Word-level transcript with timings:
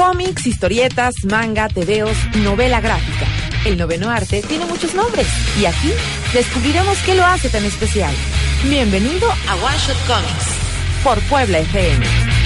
Cómics, 0.00 0.46
historietas, 0.46 1.14
manga, 1.26 1.68
tebeos, 1.68 2.16
novela 2.36 2.80
gráfica. 2.80 3.26
El 3.66 3.76
noveno 3.76 4.08
arte 4.08 4.40
tiene 4.40 4.64
muchos 4.64 4.94
nombres 4.94 5.26
y 5.60 5.66
aquí 5.66 5.92
descubriremos 6.32 6.96
qué 7.04 7.14
lo 7.14 7.26
hace 7.26 7.50
tan 7.50 7.66
especial. 7.66 8.14
Bienvenido 8.64 9.30
a 9.30 9.56
One 9.56 9.76
Shot 9.76 9.98
Comics 10.06 11.04
por 11.04 11.20
Puebla 11.28 11.58
FM. 11.58 12.39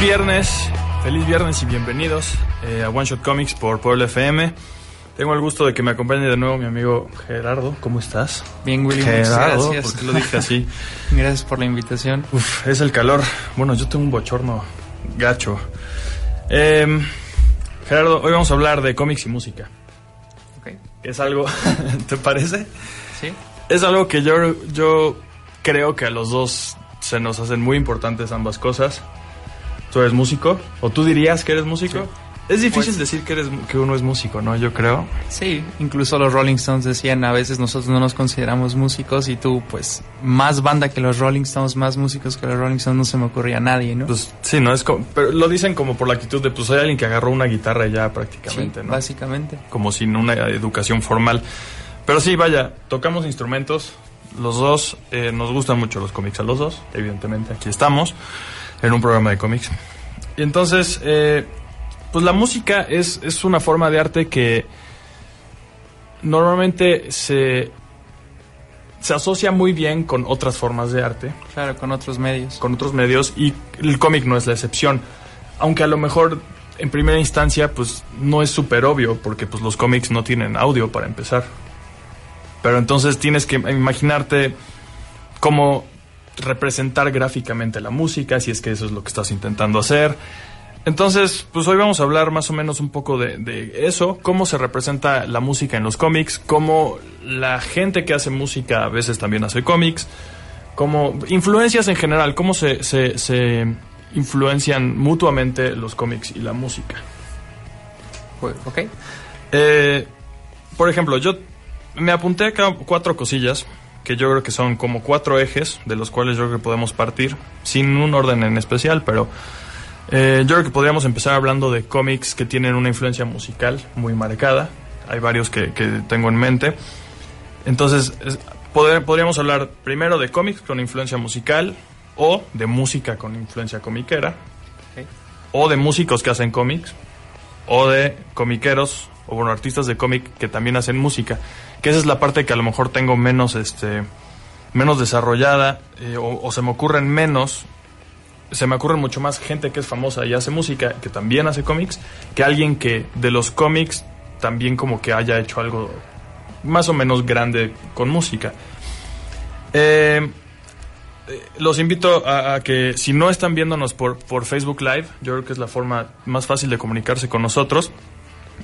Viernes, 0.00 0.70
feliz 1.04 1.26
viernes 1.26 1.62
y 1.62 1.66
bienvenidos 1.66 2.32
eh, 2.64 2.84
a 2.84 2.88
One 2.88 3.04
Shot 3.04 3.20
Comics 3.20 3.52
por 3.52 3.80
Puebla 3.82 4.06
FM. 4.06 4.54
Tengo 5.14 5.34
el 5.34 5.40
gusto 5.40 5.66
de 5.66 5.74
que 5.74 5.82
me 5.82 5.90
acompañe 5.90 6.26
de 6.26 6.38
nuevo 6.38 6.56
mi 6.56 6.64
amigo 6.64 7.10
Gerardo. 7.26 7.76
¿Cómo 7.80 7.98
estás? 7.98 8.42
Bien, 8.64 8.86
Willy. 8.86 9.02
Gerardo, 9.02 9.70
gracias. 9.70 9.92
¿por 9.92 10.00
qué 10.00 10.06
lo 10.06 10.12
dije 10.14 10.36
así? 10.38 10.66
gracias 11.10 11.44
por 11.44 11.58
la 11.58 11.66
invitación. 11.66 12.24
Uf, 12.32 12.66
es 12.66 12.80
el 12.80 12.92
calor. 12.92 13.20
Bueno, 13.56 13.74
yo 13.74 13.88
tengo 13.88 14.02
un 14.02 14.10
bochorno 14.10 14.64
gacho. 15.18 15.60
Em, 16.48 17.06
Gerardo, 17.86 18.22
hoy 18.22 18.32
vamos 18.32 18.50
a 18.50 18.54
hablar 18.54 18.80
de 18.80 18.94
cómics 18.94 19.26
y 19.26 19.28
música. 19.28 19.68
Ok. 20.60 20.72
Es 21.02 21.20
algo, 21.20 21.44
¿te 22.08 22.16
parece? 22.16 22.66
Sí. 23.20 23.34
Es 23.68 23.82
algo 23.82 24.08
que 24.08 24.22
yo, 24.22 24.54
yo 24.72 25.18
creo 25.60 25.94
que 25.94 26.06
a 26.06 26.10
los 26.10 26.30
dos 26.30 26.78
se 27.00 27.20
nos 27.20 27.38
hacen 27.38 27.60
muy 27.60 27.76
importantes 27.76 28.32
ambas 28.32 28.58
cosas. 28.58 29.02
¿Tú 29.92 30.00
eres 30.00 30.12
músico? 30.12 30.58
¿O 30.80 30.90
tú 30.90 31.04
dirías 31.04 31.44
que 31.44 31.52
eres 31.52 31.64
músico? 31.64 32.06
Es 32.48 32.62
difícil 32.62 32.86
pues- 32.94 32.98
decir 32.98 33.22
que, 33.22 33.34
eres, 33.34 33.46
que 33.68 33.78
uno 33.78 33.94
es 33.94 34.02
músico, 34.02 34.42
¿no? 34.42 34.56
Yo 34.56 34.72
creo. 34.72 35.06
Sí, 35.28 35.62
incluso 35.78 36.18
los 36.18 36.32
Rolling 36.32 36.56
Stones 36.56 36.84
decían, 36.84 37.22
a 37.22 37.30
veces 37.30 37.60
nosotros 37.60 37.88
no 37.88 38.00
nos 38.00 38.12
consideramos 38.12 38.74
músicos 38.74 39.28
y 39.28 39.36
tú, 39.36 39.62
pues, 39.70 40.02
más 40.24 40.60
banda 40.60 40.88
que 40.88 41.00
los 41.00 41.20
Rolling 41.20 41.42
Stones, 41.42 41.76
más 41.76 41.96
músicos 41.96 42.36
que 42.36 42.48
los 42.48 42.56
Rolling 42.56 42.78
Stones, 42.78 42.98
no 42.98 43.04
se 43.04 43.16
me 43.18 43.26
ocurría 43.26 43.58
a 43.58 43.60
nadie, 43.60 43.94
¿no? 43.94 44.06
Pues 44.06 44.34
sí, 44.42 44.58
¿no? 44.58 44.72
Es 44.72 44.82
como, 44.82 45.06
pero 45.14 45.30
lo 45.30 45.48
dicen 45.48 45.74
como 45.74 45.96
por 45.96 46.08
la 46.08 46.14
actitud 46.14 46.42
de, 46.42 46.50
pues, 46.50 46.66
soy 46.66 46.80
alguien 46.80 46.96
que 46.96 47.06
agarró 47.06 47.30
una 47.30 47.44
guitarra 47.44 47.86
ya 47.86 48.12
prácticamente, 48.12 48.80
sí, 48.80 48.86
¿no? 48.86 48.92
básicamente. 48.94 49.56
Como 49.70 49.92
sin 49.92 50.16
una 50.16 50.32
educación 50.32 51.02
formal. 51.02 51.42
Pero 52.04 52.18
sí, 52.18 52.34
vaya, 52.34 52.74
tocamos 52.88 53.26
instrumentos, 53.26 53.92
los 54.40 54.56
dos, 54.56 54.96
eh, 55.12 55.30
nos 55.32 55.52
gustan 55.52 55.78
mucho 55.78 56.00
los 56.00 56.10
cómics 56.10 56.40
a 56.40 56.42
los 56.42 56.58
dos, 56.58 56.82
evidentemente, 56.94 57.52
aquí 57.52 57.68
estamos 57.68 58.12
en 58.82 58.92
un 58.92 59.00
programa 59.00 59.30
de 59.30 59.38
cómics. 59.38 59.70
Y 60.36 60.42
entonces, 60.42 61.00
eh, 61.02 61.44
pues 62.12 62.24
la 62.24 62.32
música 62.32 62.82
es, 62.82 63.20
es 63.22 63.44
una 63.44 63.60
forma 63.60 63.90
de 63.90 64.00
arte 64.00 64.28
que 64.28 64.66
normalmente 66.22 67.10
se, 67.10 67.70
se 69.00 69.14
asocia 69.14 69.50
muy 69.50 69.72
bien 69.72 70.04
con 70.04 70.24
otras 70.26 70.56
formas 70.56 70.92
de 70.92 71.02
arte. 71.02 71.32
Claro, 71.54 71.76
con 71.76 71.92
otros 71.92 72.18
medios. 72.18 72.58
Con 72.58 72.74
otros 72.74 72.92
medios 72.92 73.32
y 73.36 73.54
el 73.78 73.98
cómic 73.98 74.24
no 74.24 74.36
es 74.36 74.46
la 74.46 74.52
excepción. 74.52 75.00
Aunque 75.58 75.82
a 75.82 75.86
lo 75.86 75.98
mejor 75.98 76.40
en 76.78 76.90
primera 76.90 77.18
instancia 77.18 77.72
pues 77.72 78.04
no 78.20 78.42
es 78.42 78.50
súper 78.50 78.84
obvio 78.84 79.20
porque 79.20 79.46
pues 79.46 79.62
los 79.62 79.76
cómics 79.76 80.10
no 80.10 80.24
tienen 80.24 80.56
audio 80.56 80.90
para 80.90 81.06
empezar. 81.06 81.44
Pero 82.62 82.78
entonces 82.78 83.18
tienes 83.18 83.46
que 83.46 83.56
imaginarte 83.56 84.54
cómo 85.40 85.84
representar 86.40 87.10
gráficamente 87.10 87.80
la 87.80 87.90
música, 87.90 88.40
si 88.40 88.50
es 88.50 88.60
que 88.60 88.70
eso 88.70 88.86
es 88.86 88.92
lo 88.92 89.02
que 89.02 89.08
estás 89.08 89.30
intentando 89.30 89.78
hacer. 89.78 90.16
Entonces, 90.86 91.46
pues 91.52 91.68
hoy 91.68 91.76
vamos 91.76 92.00
a 92.00 92.04
hablar 92.04 92.30
más 92.30 92.48
o 92.48 92.54
menos 92.54 92.80
un 92.80 92.88
poco 92.88 93.18
de, 93.18 93.72
eso, 93.86 94.18
cómo 94.22 94.46
se 94.46 94.56
representa 94.56 95.26
la 95.26 95.40
música 95.40 95.76
en 95.76 95.82
los 95.82 95.96
cómics, 95.96 96.38
cómo 96.38 96.98
la 97.22 97.60
gente 97.60 98.04
que 98.04 98.14
hace 98.14 98.30
música 98.30 98.84
a 98.84 98.88
veces 98.88 99.18
también 99.18 99.44
hace 99.44 99.62
cómics, 99.62 100.08
cómo 100.74 101.18
influencias 101.28 101.86
en 101.88 101.96
general, 101.96 102.34
cómo 102.34 102.54
se, 102.54 102.82
se, 102.82 103.66
influencian 104.14 104.98
mutuamente 104.98 105.76
los 105.76 105.94
cómics 105.94 106.32
y 106.34 106.40
la 106.40 106.54
música. 106.54 106.96
Pues, 108.40 108.56
ok. 108.64 108.78
Eh, 109.52 110.06
por 110.78 110.88
ejemplo, 110.88 111.18
yo 111.18 111.36
me 111.94 112.10
apunté 112.10 112.46
acá 112.46 112.74
cuatro 112.86 113.16
cosillas 113.16 113.66
que 114.04 114.16
yo 114.16 114.30
creo 114.30 114.42
que 114.42 114.50
son 114.50 114.76
como 114.76 115.02
cuatro 115.02 115.38
ejes 115.38 115.80
de 115.84 115.96
los 115.96 116.10
cuales 116.10 116.36
yo 116.36 116.46
creo 116.46 116.58
que 116.58 116.62
podemos 116.62 116.92
partir, 116.92 117.36
sin 117.62 117.96
un 117.96 118.14
orden 118.14 118.42
en 118.42 118.56
especial, 118.56 119.02
pero 119.04 119.28
eh, 120.10 120.44
yo 120.46 120.56
creo 120.56 120.64
que 120.64 120.70
podríamos 120.70 121.04
empezar 121.04 121.34
hablando 121.34 121.70
de 121.70 121.84
cómics 121.84 122.34
que 122.34 122.44
tienen 122.44 122.74
una 122.74 122.88
influencia 122.88 123.24
musical 123.24 123.80
muy 123.94 124.14
marcada. 124.14 124.70
Hay 125.08 125.20
varios 125.20 125.50
que, 125.50 125.68
tengo 126.08 126.28
en 126.28 126.36
mente. 126.36 126.74
Entonces, 127.66 128.12
podríamos 128.72 129.38
hablar 129.38 129.68
primero 129.84 130.18
de 130.18 130.30
cómics 130.30 130.60
con 130.60 130.80
influencia 130.80 131.18
musical, 131.18 131.76
o 132.16 132.42
de 132.52 132.66
música 132.66 133.16
con 133.16 133.34
influencia 133.34 133.80
comiquera, 133.80 134.34
o 135.52 135.68
de 135.68 135.76
músicos 135.76 136.22
que 136.22 136.30
hacen 136.30 136.50
cómics, 136.50 136.94
o 137.66 137.88
de 137.88 138.16
comiqueros, 138.34 139.08
o 139.26 139.36
bueno, 139.36 139.50
artistas 139.50 139.86
de 139.86 139.96
cómic 139.96 140.36
que 140.38 140.48
también 140.48 140.76
hacen 140.76 140.98
música 140.98 141.38
que 141.82 141.90
esa 141.90 141.98
es 141.98 142.06
la 142.06 142.18
parte 142.20 142.44
que 142.44 142.52
a 142.52 142.56
lo 142.56 142.62
mejor 142.62 142.90
tengo 142.90 143.16
menos, 143.16 143.54
este, 143.54 144.02
menos 144.72 144.98
desarrollada 144.98 145.80
eh, 146.00 146.16
o, 146.18 146.50
se 146.52 146.62
me 146.62 146.70
ocurren 146.70 147.08
menos, 147.08 147.64
se 148.50 148.66
me 148.66 148.76
ocurren 148.76 149.00
mucho 149.00 149.20
más 149.20 149.38
gente 149.38 149.70
que 149.70 149.80
es 149.80 149.86
famosa 149.86 150.26
y 150.26 150.34
hace 150.34 150.50
música, 150.50 150.94
que 151.00 151.08
también 151.08 151.46
hace 151.46 151.62
cómics, 151.62 152.00
que 152.34 152.44
alguien 152.44 152.76
que 152.76 153.06
de 153.14 153.30
los 153.30 153.50
cómics 153.50 154.04
también 154.40 154.76
como 154.76 155.00
que 155.00 155.12
haya 155.12 155.38
hecho 155.38 155.60
algo 155.60 155.90
más 156.64 156.88
o 156.88 156.92
menos 156.92 157.24
grande 157.24 157.72
con 157.94 158.08
música. 158.08 158.52
Eh, 159.72 160.30
eh, 161.28 161.42
los 161.58 161.78
invito 161.78 162.26
a, 162.26 162.60
que 162.60 162.94
si 162.96 163.12
no 163.12 163.30
están 163.30 163.54
viéndonos 163.54 163.94
por, 163.94 164.18
por 164.18 164.44
Facebook 164.44 164.82
Live, 164.82 165.06
yo 165.20 165.34
creo 165.34 165.44
que 165.44 165.52
es 165.52 165.58
la 165.58 165.68
forma 165.68 166.08
más 166.26 166.46
fácil 166.46 166.70
de 166.70 166.78
comunicarse 166.78 167.28
con 167.28 167.42
nosotros. 167.42 167.92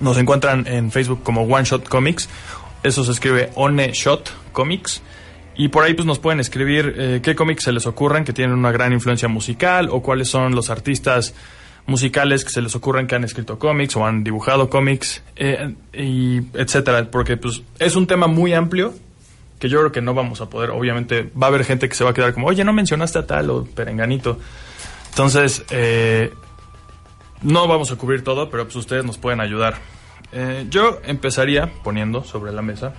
Nos 0.00 0.18
encuentran 0.18 0.66
en 0.66 0.90
Facebook 0.90 1.22
como 1.22 1.42
One 1.42 1.64
Shot 1.64 1.88
Comics 1.88 2.28
eso 2.86 3.04
se 3.04 3.12
escribe 3.12 3.50
One 3.54 3.92
Shot 3.92 4.30
Comics. 4.52 5.02
Y 5.56 5.68
por 5.68 5.84
ahí 5.84 5.94
pues 5.94 6.06
nos 6.06 6.18
pueden 6.18 6.38
escribir 6.38 6.94
eh, 6.98 7.20
qué 7.22 7.34
cómics 7.34 7.64
se 7.64 7.72
les 7.72 7.86
ocurran 7.86 8.24
que 8.24 8.32
tienen 8.32 8.56
una 8.56 8.72
gran 8.72 8.92
influencia 8.92 9.26
musical 9.26 9.88
o 9.90 10.02
cuáles 10.02 10.28
son 10.28 10.54
los 10.54 10.68
artistas 10.68 11.34
musicales 11.86 12.44
que 12.44 12.50
se 12.50 12.60
les 12.60 12.74
ocurran 12.74 13.06
que 13.06 13.14
han 13.14 13.24
escrito 13.24 13.58
cómics 13.58 13.96
o 13.96 14.04
han 14.04 14.22
dibujado 14.22 14.68
cómics, 14.68 15.22
eh, 15.36 15.74
y 15.94 16.38
etcétera. 16.52 17.10
Porque 17.10 17.36
pues 17.36 17.62
es 17.78 17.96
un 17.96 18.06
tema 18.06 18.26
muy 18.26 18.52
amplio 18.52 18.94
que 19.58 19.68
yo 19.68 19.78
creo 19.78 19.92
que 19.92 20.02
no 20.02 20.12
vamos 20.12 20.40
a 20.40 20.50
poder. 20.50 20.70
Obviamente 20.70 21.30
va 21.40 21.46
a 21.46 21.48
haber 21.48 21.64
gente 21.64 21.88
que 21.88 21.94
se 21.94 22.04
va 22.04 22.10
a 22.10 22.14
quedar 22.14 22.34
como, 22.34 22.48
oye, 22.48 22.62
no 22.64 22.72
mencionaste 22.72 23.18
a 23.18 23.26
tal 23.26 23.50
o 23.50 23.64
perenganito. 23.64 24.38
Entonces, 25.10 25.64
eh, 25.70 26.32
no 27.42 27.66
vamos 27.66 27.90
a 27.90 27.96
cubrir 27.96 28.22
todo, 28.22 28.50
pero 28.50 28.64
pues 28.64 28.76
ustedes 28.76 29.04
nos 29.04 29.16
pueden 29.16 29.40
ayudar. 29.40 29.78
Eh, 30.32 30.66
yo 30.68 31.00
empezaría 31.04 31.72
poniendo 31.82 32.24
sobre 32.24 32.52
la 32.52 32.62
mesa 32.62 32.92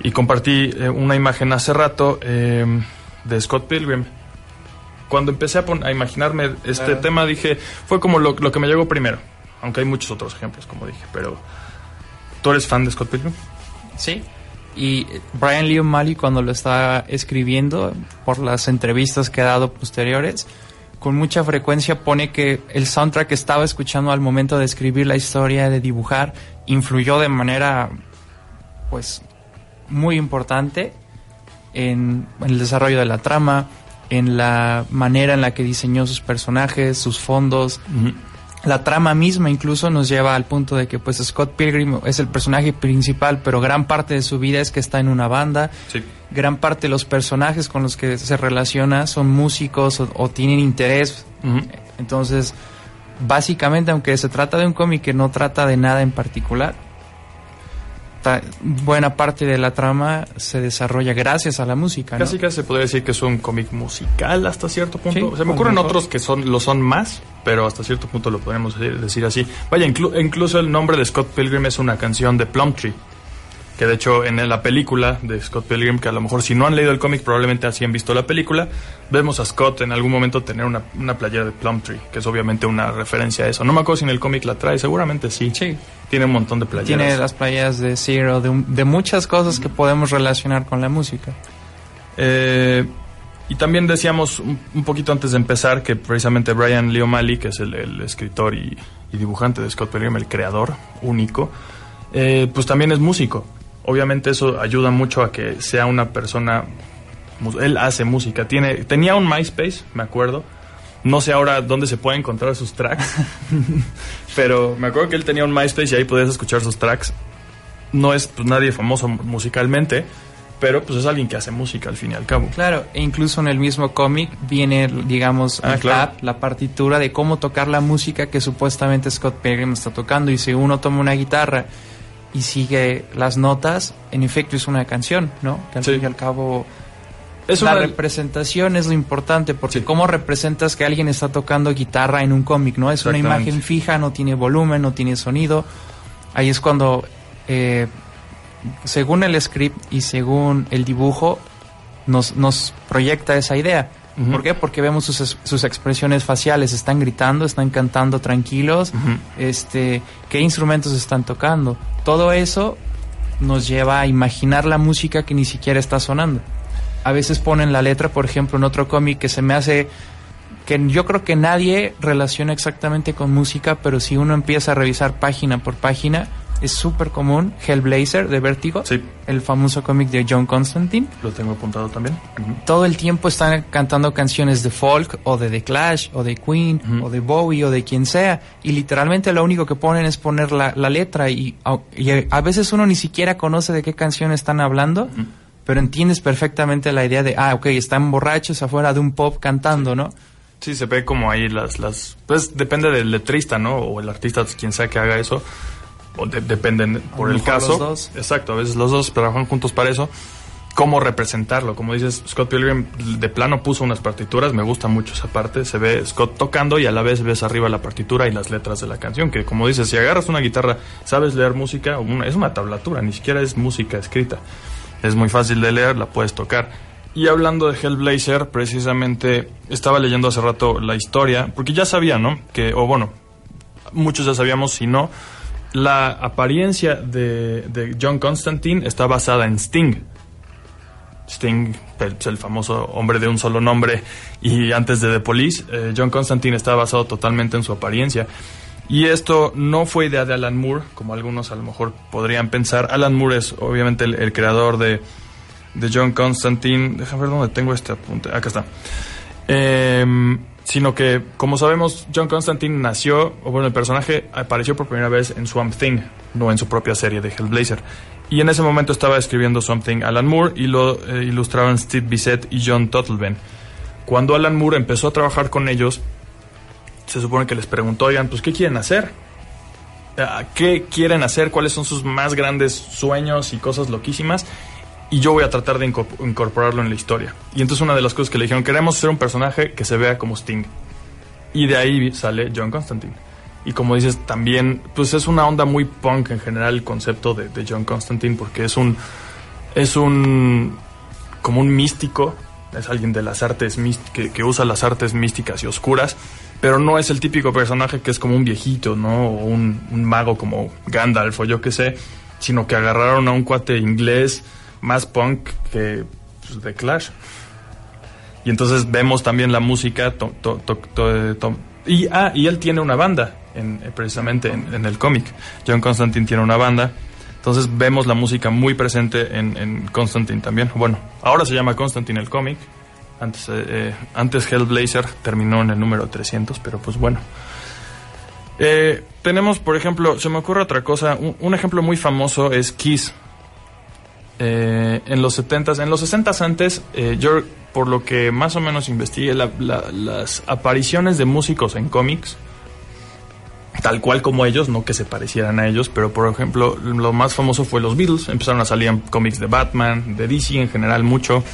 y 0.00 0.12
compartí 0.12 0.70
eh, 0.76 0.88
una 0.88 1.16
imagen 1.16 1.52
hace 1.52 1.72
rato 1.72 2.18
em, 2.22 2.84
de 3.24 3.40
Scott 3.40 3.66
Pilgrim. 3.66 4.04
Cuando 5.08 5.32
empecé 5.32 5.58
a, 5.58 5.90
imaginarme 5.90 6.50
este 6.64 6.94
tema 6.96 7.24
dije, 7.24 7.56
fue 7.56 7.98
como 7.98 8.18
lo, 8.18 8.34
que 8.36 8.58
me 8.58 8.66
llegó 8.66 8.86
primero, 8.86 9.18
aunque 9.62 9.80
hay 9.80 9.86
muchos 9.86 10.10
otros 10.10 10.34
ejemplos, 10.34 10.66
como 10.66 10.86
dije, 10.86 11.02
pero 11.12 11.38
¿tú 12.42 12.50
eres 12.50 12.66
fan 12.66 12.84
de 12.84 12.90
Scott 12.90 13.08
Pilgrim? 13.08 13.32
Sí, 13.96 14.22
y 14.76 15.06
Brian 15.32 15.66
Lee 15.66 15.78
O'Malley 15.78 16.14
cuando 16.14 16.42
lo 16.42 16.52
estaba 16.52 17.04
escribiendo, 17.08 17.94
por 18.26 18.38
las 18.38 18.68
entrevistas 18.68 19.30
que 19.30 19.40
ha 19.40 19.46
dado 19.46 19.72
posteriores, 19.72 20.46
con 20.98 21.16
mucha 21.16 21.44
frecuencia 21.44 22.00
pone 22.00 22.30
que 22.32 22.60
el 22.70 22.86
soundtrack 22.86 23.28
que 23.28 23.34
estaba 23.34 23.64
escuchando 23.64 24.10
al 24.10 24.20
momento 24.20 24.58
de 24.58 24.64
escribir 24.64 25.06
la 25.06 25.16
historia, 25.16 25.70
de 25.70 25.80
dibujar, 25.80 26.34
influyó 26.66 27.18
de 27.18 27.28
manera, 27.28 27.90
pues, 28.90 29.22
muy 29.88 30.16
importante 30.16 30.92
en, 31.74 32.26
el 32.44 32.58
desarrollo 32.58 32.98
de 32.98 33.06
la 33.06 33.18
trama, 33.18 33.68
en 34.10 34.36
la 34.36 34.84
manera 34.90 35.34
en 35.34 35.40
la 35.40 35.52
que 35.52 35.62
diseñó 35.62 36.06
sus 36.06 36.20
personajes, 36.20 36.98
sus 36.98 37.18
fondos. 37.18 37.80
La 38.64 38.82
trama 38.82 39.14
misma 39.14 39.50
incluso 39.50 39.88
nos 39.88 40.08
lleva 40.08 40.34
al 40.34 40.44
punto 40.44 40.76
de 40.76 40.88
que 40.88 40.98
pues 40.98 41.18
Scott 41.18 41.52
Pilgrim 41.54 42.00
es 42.04 42.18
el 42.18 42.28
personaje 42.28 42.72
principal, 42.72 43.40
pero 43.42 43.60
gran 43.60 43.86
parte 43.86 44.14
de 44.14 44.22
su 44.22 44.38
vida 44.38 44.60
es 44.60 44.72
que 44.72 44.80
está 44.80 44.98
en 44.98 45.08
una 45.08 45.28
banda. 45.28 45.70
Gran 46.30 46.56
parte 46.56 46.82
de 46.82 46.88
los 46.88 47.04
personajes 47.04 47.68
con 47.68 47.82
los 47.82 47.96
que 47.96 48.18
se 48.18 48.36
relaciona 48.36 49.06
son 49.06 49.28
músicos 49.28 50.00
o, 50.00 50.28
tienen 50.28 50.58
interés. 50.58 51.24
Entonces, 51.98 52.52
básicamente, 53.26 53.92
aunque 53.92 54.16
se 54.16 54.28
trata 54.28 54.58
de 54.58 54.66
un 54.66 54.72
cómic 54.72 55.02
que 55.02 55.14
no 55.14 55.30
trata 55.30 55.66
de 55.66 55.76
nada 55.76 56.02
en 56.02 56.10
particular, 56.10 56.74
buena 58.60 59.14
parte 59.14 59.46
de 59.46 59.58
la 59.58 59.72
trama 59.72 60.26
se 60.36 60.60
desarrolla 60.60 61.12
gracias 61.12 61.60
a 61.60 61.66
la 61.66 61.74
música. 61.74 62.18
Casi 62.18 62.38
casi 62.38 62.56
se 62.56 62.64
podría 62.64 62.82
decir 62.82 63.02
que 63.04 63.12
es 63.12 63.22
un 63.22 63.38
cómic 63.38 63.72
musical 63.72 64.46
hasta 64.46 64.68
cierto 64.68 64.98
punto. 64.98 65.36
se 65.36 65.44
me 65.44 65.52
ocurren 65.52 65.78
otros 65.78 66.08
que 66.08 66.18
son 66.18 66.50
lo 66.50 66.60
son 66.60 66.80
más, 66.80 67.22
pero 67.44 67.66
hasta 67.66 67.82
cierto 67.84 68.06
punto 68.08 68.30
lo 68.30 68.38
podemos 68.38 68.78
decir, 68.78 69.24
así. 69.24 69.46
Vaya, 69.70 69.86
incluso 69.86 70.58
el 70.58 70.70
nombre 70.70 70.96
de 70.96 71.04
Scott 71.04 71.28
Pilgrim 71.28 71.66
es 71.66 71.78
una 71.78 71.96
canción 71.96 72.36
de 72.36 72.46
Plumtree 72.46 72.92
que 73.78 73.86
de 73.86 73.94
hecho 73.94 74.24
en 74.24 74.46
la 74.48 74.60
película 74.60 75.18
de 75.22 75.40
Scott 75.40 75.64
Pilgrim, 75.66 76.00
que 76.00 76.08
a 76.08 76.12
lo 76.12 76.20
mejor 76.20 76.42
si 76.42 76.54
no 76.54 76.66
han 76.66 76.74
leído 76.74 76.90
el 76.90 76.98
cómic 76.98 77.22
probablemente 77.22 77.68
así 77.68 77.84
han 77.84 77.92
visto 77.92 78.12
la 78.12 78.26
película, 78.26 78.68
vemos 79.08 79.38
a 79.38 79.44
Scott 79.44 79.82
en 79.82 79.92
algún 79.92 80.10
momento 80.10 80.42
tener 80.42 80.66
una, 80.66 80.82
una 80.98 81.16
playera 81.16 81.44
de 81.44 81.52
Plumtree, 81.52 82.00
que 82.12 82.18
es 82.18 82.26
obviamente 82.26 82.66
una 82.66 82.90
referencia 82.90 83.44
a 83.44 83.48
eso. 83.48 83.62
No 83.62 83.72
me 83.72 83.80
acuerdo 83.80 83.98
si 83.98 84.04
en 84.04 84.10
el 84.10 84.18
cómic 84.18 84.44
la 84.44 84.56
trae, 84.56 84.80
seguramente 84.80 85.30
sí. 85.30 85.52
Sí. 85.54 85.76
Tiene 86.10 86.24
un 86.24 86.32
montón 86.32 86.60
de 86.60 86.66
playeras. 86.66 86.86
Tiene 86.86 87.16
las 87.18 87.34
playeras 87.34 87.78
de 87.78 87.96
Zero, 87.96 88.40
de, 88.40 88.64
de 88.66 88.84
muchas 88.84 89.26
cosas 89.26 89.60
que 89.60 89.68
podemos 89.68 90.10
relacionar 90.10 90.66
con 90.66 90.80
la 90.80 90.88
música. 90.88 91.32
Eh, 92.16 92.86
y 93.48 93.54
también 93.54 93.86
decíamos 93.86 94.40
un, 94.40 94.84
poquito 94.84 95.12
antes 95.12 95.32
de 95.32 95.36
empezar 95.36 95.82
que 95.82 95.96
precisamente 95.96 96.52
Brian 96.52 96.92
Lee 96.92 97.00
O'Malley, 97.00 97.38
que 97.38 97.48
es 97.48 97.60
el, 97.60 98.00
escritor 98.02 98.54
y, 98.54 98.76
dibujante 99.12 99.62
de 99.62 99.70
Scott 99.70 99.90
Pilgrim, 99.90 100.16
el 100.16 100.26
creador 100.26 100.74
único, 101.00 101.50
eh, 102.12 102.50
pues 102.52 102.66
también 102.66 102.92
es 102.92 102.98
músico 102.98 103.46
obviamente 103.88 104.28
eso 104.28 104.60
ayuda 104.60 104.90
mucho 104.90 105.22
a 105.22 105.32
que 105.32 105.62
sea 105.62 105.86
una 105.86 106.10
persona 106.12 106.64
él 107.58 107.78
hace 107.78 108.04
música 108.04 108.46
tiene 108.46 108.84
tenía 108.84 109.14
un 109.14 109.26
MySpace 109.26 109.80
me 109.94 110.02
acuerdo 110.02 110.44
no 111.04 111.22
sé 111.22 111.32
ahora 111.32 111.62
dónde 111.62 111.86
se 111.86 111.96
puede 111.96 112.18
encontrar 112.18 112.54
sus 112.54 112.74
tracks 112.74 113.16
pero 114.34 114.76
me 114.78 114.88
acuerdo 114.88 115.08
que 115.10 115.16
él 115.16 115.24
tenía 115.24 115.44
un 115.44 115.52
MySpace 115.52 115.94
y 115.94 115.98
ahí 115.98 116.04
podías 116.04 116.28
escuchar 116.28 116.60
sus 116.60 116.76
tracks 116.76 117.12
no 117.92 118.14
es 118.14 118.26
pues, 118.26 118.46
nadie 118.46 118.72
famoso 118.72 119.08
musicalmente 119.08 120.04
pero 120.60 120.82
pues 120.82 120.98
es 120.98 121.06
alguien 121.06 121.28
que 121.28 121.36
hace 121.36 121.50
música 121.50 121.88
al 121.88 121.96
fin 121.96 122.12
y 122.12 122.14
al 122.14 122.26
cabo. 122.26 122.48
Claro, 122.54 122.86
e 122.92 123.00
incluso 123.00 123.40
en 123.40 123.48
el 123.48 123.58
mismo 123.58 123.92
cómic 123.92 124.30
viene, 124.48 124.88
digamos, 124.88 125.60
ah, 125.62 126.12
la 126.20 126.40
partitura 126.40 126.98
de 126.98 127.12
cómo 127.12 127.38
tocar 127.38 127.68
la 127.68 127.80
música 127.80 128.26
que 128.26 128.40
supuestamente 128.40 129.10
Scott 129.10 129.36
Pilgrim 129.36 129.74
está 129.74 129.90
tocando. 129.90 130.30
Y 130.30 130.38
si 130.38 130.54
uno 130.54 130.80
toma 130.80 131.00
una 131.00 131.12
guitarra 131.12 131.66
y 132.34 132.42
sigue 132.42 133.04
las 133.14 133.36
notas, 133.36 133.94
en 134.10 134.22
efecto 134.22 134.56
es 134.56 134.66
una 134.66 134.84
canción, 134.84 135.30
¿no? 135.42 135.60
Que 135.72 135.78
al 135.78 135.84
fin 135.84 136.00
y 136.02 136.06
al 136.06 136.16
cabo 136.16 136.66
es 137.48 137.62
la 137.62 137.74
representación 137.74 138.76
es 138.76 138.86
lo 138.86 138.92
importante, 138.92 139.54
porque 139.54 139.82
cómo 139.82 140.06
representas 140.06 140.76
que 140.76 140.84
alguien 140.84 141.08
está 141.08 141.30
tocando 141.30 141.72
guitarra 141.72 142.22
en 142.22 142.32
un 142.32 142.42
cómic, 142.42 142.76
¿no? 142.76 142.92
Es 142.92 143.06
una 143.06 143.18
imagen 143.18 143.62
fija, 143.62 143.96
no 143.96 144.12
tiene 144.12 144.34
volumen, 144.34 144.82
no 144.82 144.92
tiene 144.92 145.16
sonido. 145.16 145.64
Ahí 146.34 146.50
es 146.50 146.60
cuando, 146.60 147.04
eh, 147.48 147.86
según 148.84 149.24
el 149.24 149.40
script 149.40 149.76
y 149.90 150.02
según 150.02 150.66
el 150.70 150.84
dibujo, 150.84 151.38
nos, 152.06 152.36
nos 152.36 152.74
proyecta 152.88 153.36
esa 153.36 153.56
idea. 153.56 153.90
¿Por 154.32 154.42
qué? 154.42 154.52
Porque 154.52 154.80
vemos 154.80 155.04
sus, 155.04 155.38
sus, 155.44 155.62
expresiones 155.62 156.24
faciales, 156.24 156.72
están 156.72 156.98
gritando, 156.98 157.44
están 157.44 157.70
cantando 157.70 158.20
tranquilos, 158.20 158.92
este, 159.38 160.02
qué 160.28 160.40
instrumentos 160.40 160.92
están 160.92 161.22
tocando. 161.22 161.76
Todo 162.04 162.32
eso 162.32 162.76
nos 163.38 163.68
lleva 163.68 164.00
a 164.00 164.06
imaginar 164.08 164.64
la 164.64 164.76
música 164.76 165.22
que 165.22 165.34
ni 165.34 165.44
siquiera 165.44 165.78
está 165.78 166.00
sonando. 166.00 166.40
A 167.04 167.12
veces 167.12 167.38
ponen 167.38 167.72
la 167.72 167.82
letra, 167.82 168.08
por 168.08 168.24
ejemplo, 168.24 168.58
en 168.58 168.64
otro 168.64 168.88
cómic 168.88 169.18
que 169.18 169.28
se 169.28 169.42
me 169.42 169.54
hace 169.54 169.88
que 170.66 170.78
yo 170.88 171.06
creo 171.06 171.24
que 171.24 171.34
nadie 171.34 171.94
relaciona 171.98 172.52
exactamente 172.52 173.14
con 173.14 173.32
música, 173.32 173.76
pero 173.76 174.00
si 174.00 174.18
uno 174.18 174.34
empieza 174.34 174.72
a 174.72 174.74
revisar 174.74 175.18
página 175.18 175.62
por 175.62 175.74
página, 175.74 176.28
es 176.60 176.72
súper 176.72 177.10
común. 177.10 177.54
Hellblazer 177.66 178.28
de 178.28 178.40
Vertigo, 178.40 178.82
sí. 178.84 179.02
el 179.26 179.40
famoso 179.40 179.82
cómic 179.82 180.10
de 180.10 180.26
John 180.28 180.46
Constantine. 180.46 181.06
Lo 181.22 181.30
tengo 181.30 181.52
apuntado 181.52 181.88
también. 181.88 182.18
Todo 182.66 182.84
el 182.84 182.96
tiempo 182.96 183.28
están 183.28 183.64
cantando 183.70 184.12
canciones 184.12 184.62
de 184.62 184.70
folk 184.70 185.20
o 185.24 185.36
de 185.36 185.50
The 185.50 185.64
Clash 185.64 186.10
o 186.12 186.22
de 186.22 186.34
Queen 186.34 187.00
o 187.02 187.10
de 187.10 187.20
Bowie 187.20 187.64
o 187.64 187.70
de 187.70 187.84
quien 187.84 188.06
sea. 188.06 188.40
Y 188.62 188.72
literalmente 188.72 189.32
lo 189.32 189.42
único 189.44 189.66
que 189.66 189.74
ponen 189.74 190.04
es 190.04 190.16
poner 190.16 190.52
la, 190.52 190.72
letra 190.90 191.30
y, 191.30 191.56
a 191.64 192.40
veces 192.40 192.72
uno 192.72 192.86
ni 192.86 192.94
siquiera 192.94 193.38
conoce 193.38 193.72
de 193.72 193.82
qué 193.82 193.94
canción 193.94 194.32
están 194.32 194.60
hablando. 194.60 195.08
Pero 195.68 195.80
entiendes 195.80 196.22
perfectamente 196.22 196.92
la 196.92 197.04
idea 197.04 197.22
de, 197.22 197.34
ah, 197.36 197.52
ok, 197.54 197.66
están 197.66 198.10
borrachos 198.10 198.62
afuera 198.62 198.94
de 198.94 199.00
un 199.00 199.12
pop 199.12 199.36
cantando, 199.38 199.94
¿no? 199.94 200.08
Sí, 200.60 200.74
se 200.74 200.86
ve 200.86 201.04
como 201.04 201.30
ahí 201.30 201.50
las, 201.50 201.78
las... 201.78 202.16
Pues 202.24 202.56
depende 202.56 202.90
del 202.90 203.10
letrista, 203.10 203.58
¿no? 203.58 203.76
O 203.76 204.00
el 204.00 204.08
artista, 204.08 204.46
quien 204.58 204.72
sea 204.72 204.88
que 204.88 204.98
haga 204.98 205.18
eso 205.18 205.42
dependen 206.24 207.00
por 207.16 207.30
el 207.30 207.42
caso. 207.42 207.94
Exacto, 208.16 208.54
a 208.54 208.56
veces 208.56 208.76
los 208.76 208.90
dos 208.90 209.12
trabajan 209.12 209.44
juntos 209.44 209.72
para 209.72 209.90
eso. 209.90 210.08
Cómo 210.74 211.00
representarlo, 211.00 211.76
como 211.76 211.92
dices, 211.92 212.22
Scott 212.26 212.48
Pilgrim 212.48 212.86
de 213.18 213.28
plano 213.28 213.62
puso 213.62 213.84
unas 213.84 214.00
partituras, 214.00 214.54
me 214.54 214.62
gusta 214.62 214.88
mucho 214.88 215.12
esa 215.12 215.28
parte, 215.28 215.66
se 215.66 215.76
ve 215.76 216.06
Scott 216.06 216.38
tocando 216.38 216.78
y 216.78 216.86
a 216.86 216.92
la 216.92 217.02
vez 217.02 217.22
ves 217.22 217.42
arriba 217.42 217.68
la 217.68 217.82
partitura 217.82 218.26
y 218.26 218.32
las 218.32 218.48
letras 218.50 218.80
de 218.80 218.86
la 218.86 218.96
canción, 218.96 219.30
que 219.30 219.44
como 219.44 219.68
dices, 219.68 219.88
si 219.88 219.98
agarras 219.98 220.30
una 220.30 220.38
guitarra, 220.38 220.78
sabes 221.04 221.34
leer 221.34 221.52
música, 221.54 221.98
es 222.24 222.36
una 222.36 222.54
tablatura, 222.54 223.02
ni 223.02 223.12
siquiera 223.12 223.42
es 223.42 223.56
música 223.56 223.98
escrita, 223.98 224.38
es 225.02 225.14
muy 225.14 225.28
fácil 225.28 225.60
de 225.60 225.72
leer, 225.72 225.96
la 225.96 226.06
puedes 226.06 226.34
tocar. 226.34 226.70
Y 227.14 227.28
hablando 227.28 227.70
de 227.70 227.78
Hellblazer, 227.78 228.50
precisamente 228.50 229.48
estaba 229.68 229.98
leyendo 229.98 230.28
hace 230.28 230.40
rato 230.40 230.78
la 230.80 230.94
historia, 230.94 231.52
porque 231.54 231.72
ya 231.72 231.84
sabía, 231.84 232.18
¿no? 232.18 232.38
Que, 232.52 232.72
o 232.74 232.86
bueno, 232.86 233.12
muchos 233.92 234.26
ya 234.26 234.34
sabíamos, 234.34 234.72
si 234.72 234.86
no, 234.86 235.10
la 235.72 236.10
apariencia 236.10 236.94
de, 236.94 237.96
John 238.00 238.18
Constantine 238.18 238.86
está 238.86 239.06
basada 239.06 239.46
en 239.46 239.58
Sting. 239.58 239.96
Sting, 241.28 241.74
el, 242.00 242.16
el, 242.24 242.36
famoso 242.38 242.84
hombre 242.86 243.18
de 243.18 243.28
un 243.28 243.38
solo 243.38 243.60
nombre, 243.60 244.02
y 244.40 244.72
antes 244.72 245.00
de 245.00 245.12
The 245.12 245.20
Police, 245.20 245.64
eh, 245.70 245.92
John 245.96 246.10
Constantine 246.10 246.56
está 246.56 246.74
basado 246.74 247.04
totalmente 247.04 247.56
en 247.56 247.62
su 247.64 247.72
apariencia. 247.72 248.26
Y 248.88 249.06
esto 249.06 249.52
no 249.54 249.84
fue 249.84 250.06
idea 250.06 250.24
de 250.24 250.34
Alan 250.34 250.56
Moore, 250.56 250.82
como 250.94 251.12
algunos 251.12 251.52
a 251.52 251.56
lo 251.56 251.62
mejor 251.62 251.92
podrían 252.10 252.48
pensar. 252.48 252.88
Alan 252.90 253.14
Moore 253.14 253.36
es 253.36 253.54
obviamente 253.58 254.04
el, 254.04 254.32
creador 254.32 254.78
de, 254.78 255.02
de, 255.74 255.90
John 255.92 256.12
Constantine. 256.12 256.96
Déjame 256.96 257.22
ver 257.22 257.30
dónde 257.30 257.48
tengo 257.48 257.74
este 257.74 257.92
apunte. 257.92 258.30
Acá 258.30 258.48
está. 258.48 258.64
Eh, 259.46 260.06
sino 260.68 260.94
que, 260.94 261.22
como 261.38 261.56
sabemos, 261.56 262.06
John 262.14 262.28
Constantine 262.28 262.76
nació, 262.78 263.32
o 263.42 263.50
bueno, 263.50 263.66
el 263.66 263.72
personaje 263.72 264.28
apareció 264.34 264.76
por 264.76 264.86
primera 264.86 265.08
vez 265.08 265.32
en 265.34 265.46
Swamp 265.46 265.74
Thing, 265.74 266.00
no 266.34 266.50
en 266.50 266.58
su 266.58 266.68
propia 266.68 266.94
serie 266.94 267.22
de 267.22 267.30
Hellblazer. 267.30 267.82
Y 268.28 268.42
en 268.42 268.50
ese 268.50 268.60
momento 268.60 268.92
estaba 268.92 269.16
escribiendo 269.16 269.62
Swamp 269.62 269.82
Thing 269.82 270.02
Alan 270.02 270.26
Moore 270.26 270.52
y 270.56 270.66
lo 270.66 271.02
eh, 271.08 271.24
ilustraban 271.24 271.78
Steve 271.78 272.06
Bissett 272.06 272.46
y 272.50 272.62
John 272.62 272.88
Tuttleben. 272.88 273.38
Cuando 274.04 274.34
Alan 274.34 274.56
Moore 274.56 274.76
empezó 274.76 275.08
a 275.08 275.10
trabajar 275.10 275.48
con 275.48 275.70
ellos, 275.70 276.02
se 277.08 277.20
supone 277.20 277.46
que 277.46 277.54
les 277.54 277.66
preguntó, 277.66 278.06
oigan, 278.06 278.28
pues, 278.28 278.42
¿qué 278.42 278.52
quieren 278.52 278.76
hacer? 278.76 279.10
Ah, 280.16 280.44
¿Qué 280.54 280.84
quieren 280.84 281.22
hacer? 281.22 281.50
¿Cuáles 281.50 281.72
son 281.72 281.84
sus 281.84 282.04
más 282.04 282.34
grandes 282.34 282.72
sueños 282.74 283.52
y 283.52 283.58
cosas 283.58 283.88
loquísimas? 283.88 284.46
y 285.10 285.20
yo 285.20 285.32
voy 285.32 285.44
a 285.44 285.50
tratar 285.50 285.78
de 285.78 285.86
incorporarlo 285.86 286.82
en 286.82 286.88
la 286.88 286.94
historia. 286.94 287.34
Y 287.54 287.62
entonces 287.62 287.82
una 287.82 287.94
de 287.94 288.02
las 288.02 288.14
cosas 288.14 288.30
que 288.30 288.38
le 288.38 288.44
dijeron, 288.44 288.62
queremos 288.62 288.96
ser 288.96 289.10
un 289.10 289.16
personaje 289.16 289.72
que 289.72 289.84
se 289.84 289.96
vea 289.96 290.18
como 290.18 290.36
Sting. 290.36 290.64
Y 291.54 291.66
de 291.66 291.76
ahí 291.76 292.12
sale 292.12 292.52
John 292.54 292.70
Constantine. 292.70 293.14
Y 293.64 293.72
como 293.72 293.94
dices, 293.94 294.18
también, 294.26 294.82
pues 294.94 295.14
es 295.14 295.26
una 295.26 295.46
onda 295.46 295.64
muy 295.64 295.84
punk 295.84 296.30
en 296.30 296.40
general 296.40 296.74
el 296.74 296.84
concepto 296.84 297.34
de, 297.34 297.48
John 297.66 297.84
Constantine, 297.84 298.36
porque 298.36 298.64
es 298.64 298.76
un, 298.76 298.96
es 299.74 299.96
un, 299.96 300.78
como 301.42 301.60
un 301.60 301.74
místico, 301.74 302.34
es 302.78 302.88
alguien 302.88 303.12
de 303.12 303.22
las 303.22 303.42
artes, 303.42 303.78
que, 304.12 304.30
que 304.30 304.44
usa 304.44 304.64
las 304.64 304.84
artes 304.84 305.14
místicas 305.14 305.62
y 305.62 305.66
oscuras, 305.66 306.16
pero 306.60 306.78
no 306.78 306.98
es 306.98 307.10
el 307.10 307.20
típico 307.20 307.52
personaje 307.52 308.00
que 308.00 308.10
es 308.10 308.18
como 308.18 308.34
un 308.34 308.44
viejito, 308.44 308.96
¿no? 308.96 309.28
O 309.28 309.44
un, 309.44 309.80
mago 309.90 310.36
como 310.36 310.72
Gandalf 310.86 311.40
o 311.40 311.44
yo 311.44 311.60
qué 311.60 311.70
sé, 311.70 311.96
sino 312.38 312.66
que 312.66 312.76
agarraron 312.76 313.28
a 313.28 313.32
un 313.32 313.44
cuate 313.44 313.76
inglés, 313.78 314.42
más 314.80 315.06
punk 315.06 315.48
que 315.72 316.04
pues, 316.40 316.62
de 316.62 316.74
Clash. 316.74 317.08
Y 318.44 318.50
entonces 318.50 318.90
vemos 318.90 319.22
también 319.22 319.52
la 319.52 319.60
música. 319.60 320.14
y, 321.86 322.06
ah, 322.10 322.32
y 322.34 322.46
él 322.46 322.58
tiene 322.58 322.80
una 322.80 322.96
banda, 322.96 323.36
en, 323.54 323.80
eh, 323.84 323.90
precisamente 323.94 324.50
en, 324.50 324.84
el 324.84 324.98
cómic. 324.98 325.24
John 325.66 325.80
Constantine 325.80 326.26
tiene 326.26 326.42
una 326.42 326.56
banda. 326.56 326.92
Entonces 327.36 327.68
vemos 327.76 328.06
la 328.06 328.14
música 328.14 328.50
muy 328.50 328.74
presente 328.74 329.38
en, 329.38 329.86
Constantine 329.92 330.40
también. 330.40 330.70
Bueno, 330.74 330.98
ahora 331.22 331.44
se 331.44 331.54
llama 331.54 331.76
Constantine 331.76 332.20
el 332.20 332.28
cómic. 332.28 332.58
Antes, 333.20 333.48
eh, 333.48 333.64
eh, 333.66 333.94
antes 334.14 334.50
Hellblazer 334.50 335.06
terminó 335.22 335.62
en 335.62 335.70
el 335.70 335.80
número 335.80 336.08
300, 336.08 336.58
pero 336.60 336.78
pues 336.78 336.96
bueno. 336.96 337.18
tenemos, 339.22 339.58
por 339.58 339.76
ejemplo, 339.76 340.18
se 340.18 340.28
me 340.28 340.38
ocurre 340.38 340.62
otra 340.62 340.82
cosa. 340.82 341.16
Un, 341.18 341.36
un 341.40 341.54
ejemplo 341.54 341.82
muy 341.82 341.96
famoso 341.96 342.52
es 342.52 342.72
Kiss 342.72 343.12
eh, 344.40 345.00
en 345.06 345.20
los 345.20 345.34
70 345.34 345.82
en 345.82 345.90
los 345.90 346.00
60 346.00 346.30
antes, 346.44 346.82
eh, 346.94 347.16
yo 347.18 347.40
por 347.72 347.88
lo 347.88 348.04
que 348.04 348.30
más 348.30 348.54
o 348.54 348.60
menos 348.60 348.88
investigué, 348.88 349.34
las 349.34 350.42
apariciones 350.46 351.18
de 351.18 351.24
músicos 351.24 351.74
en 351.74 351.88
cómics 351.88 352.36
tal 353.82 354.00
cual 354.00 354.22
como 354.22 354.44
ellos, 354.44 354.68
no 354.68 354.84
que 354.84 354.94
se 354.94 355.04
parecieran 355.04 355.60
a 355.60 355.68
ellos, 355.68 355.88
pero 355.88 356.12
por 356.12 356.28
ejemplo, 356.28 356.76
lo 356.76 357.12
más 357.12 357.34
famoso 357.34 357.64
fue 357.64 357.80
los 357.80 357.96
Beatles, 357.96 358.28
empezaron 358.28 358.60
a 358.60 358.64
salir 358.64 358.88
en 358.88 358.98
cómics 358.98 359.38
de 359.38 359.46
Batman, 359.46 360.16
de 360.16 360.26
DC 360.26 360.60
en 360.60 360.68
general 360.68 361.04
mucho. 361.04 361.44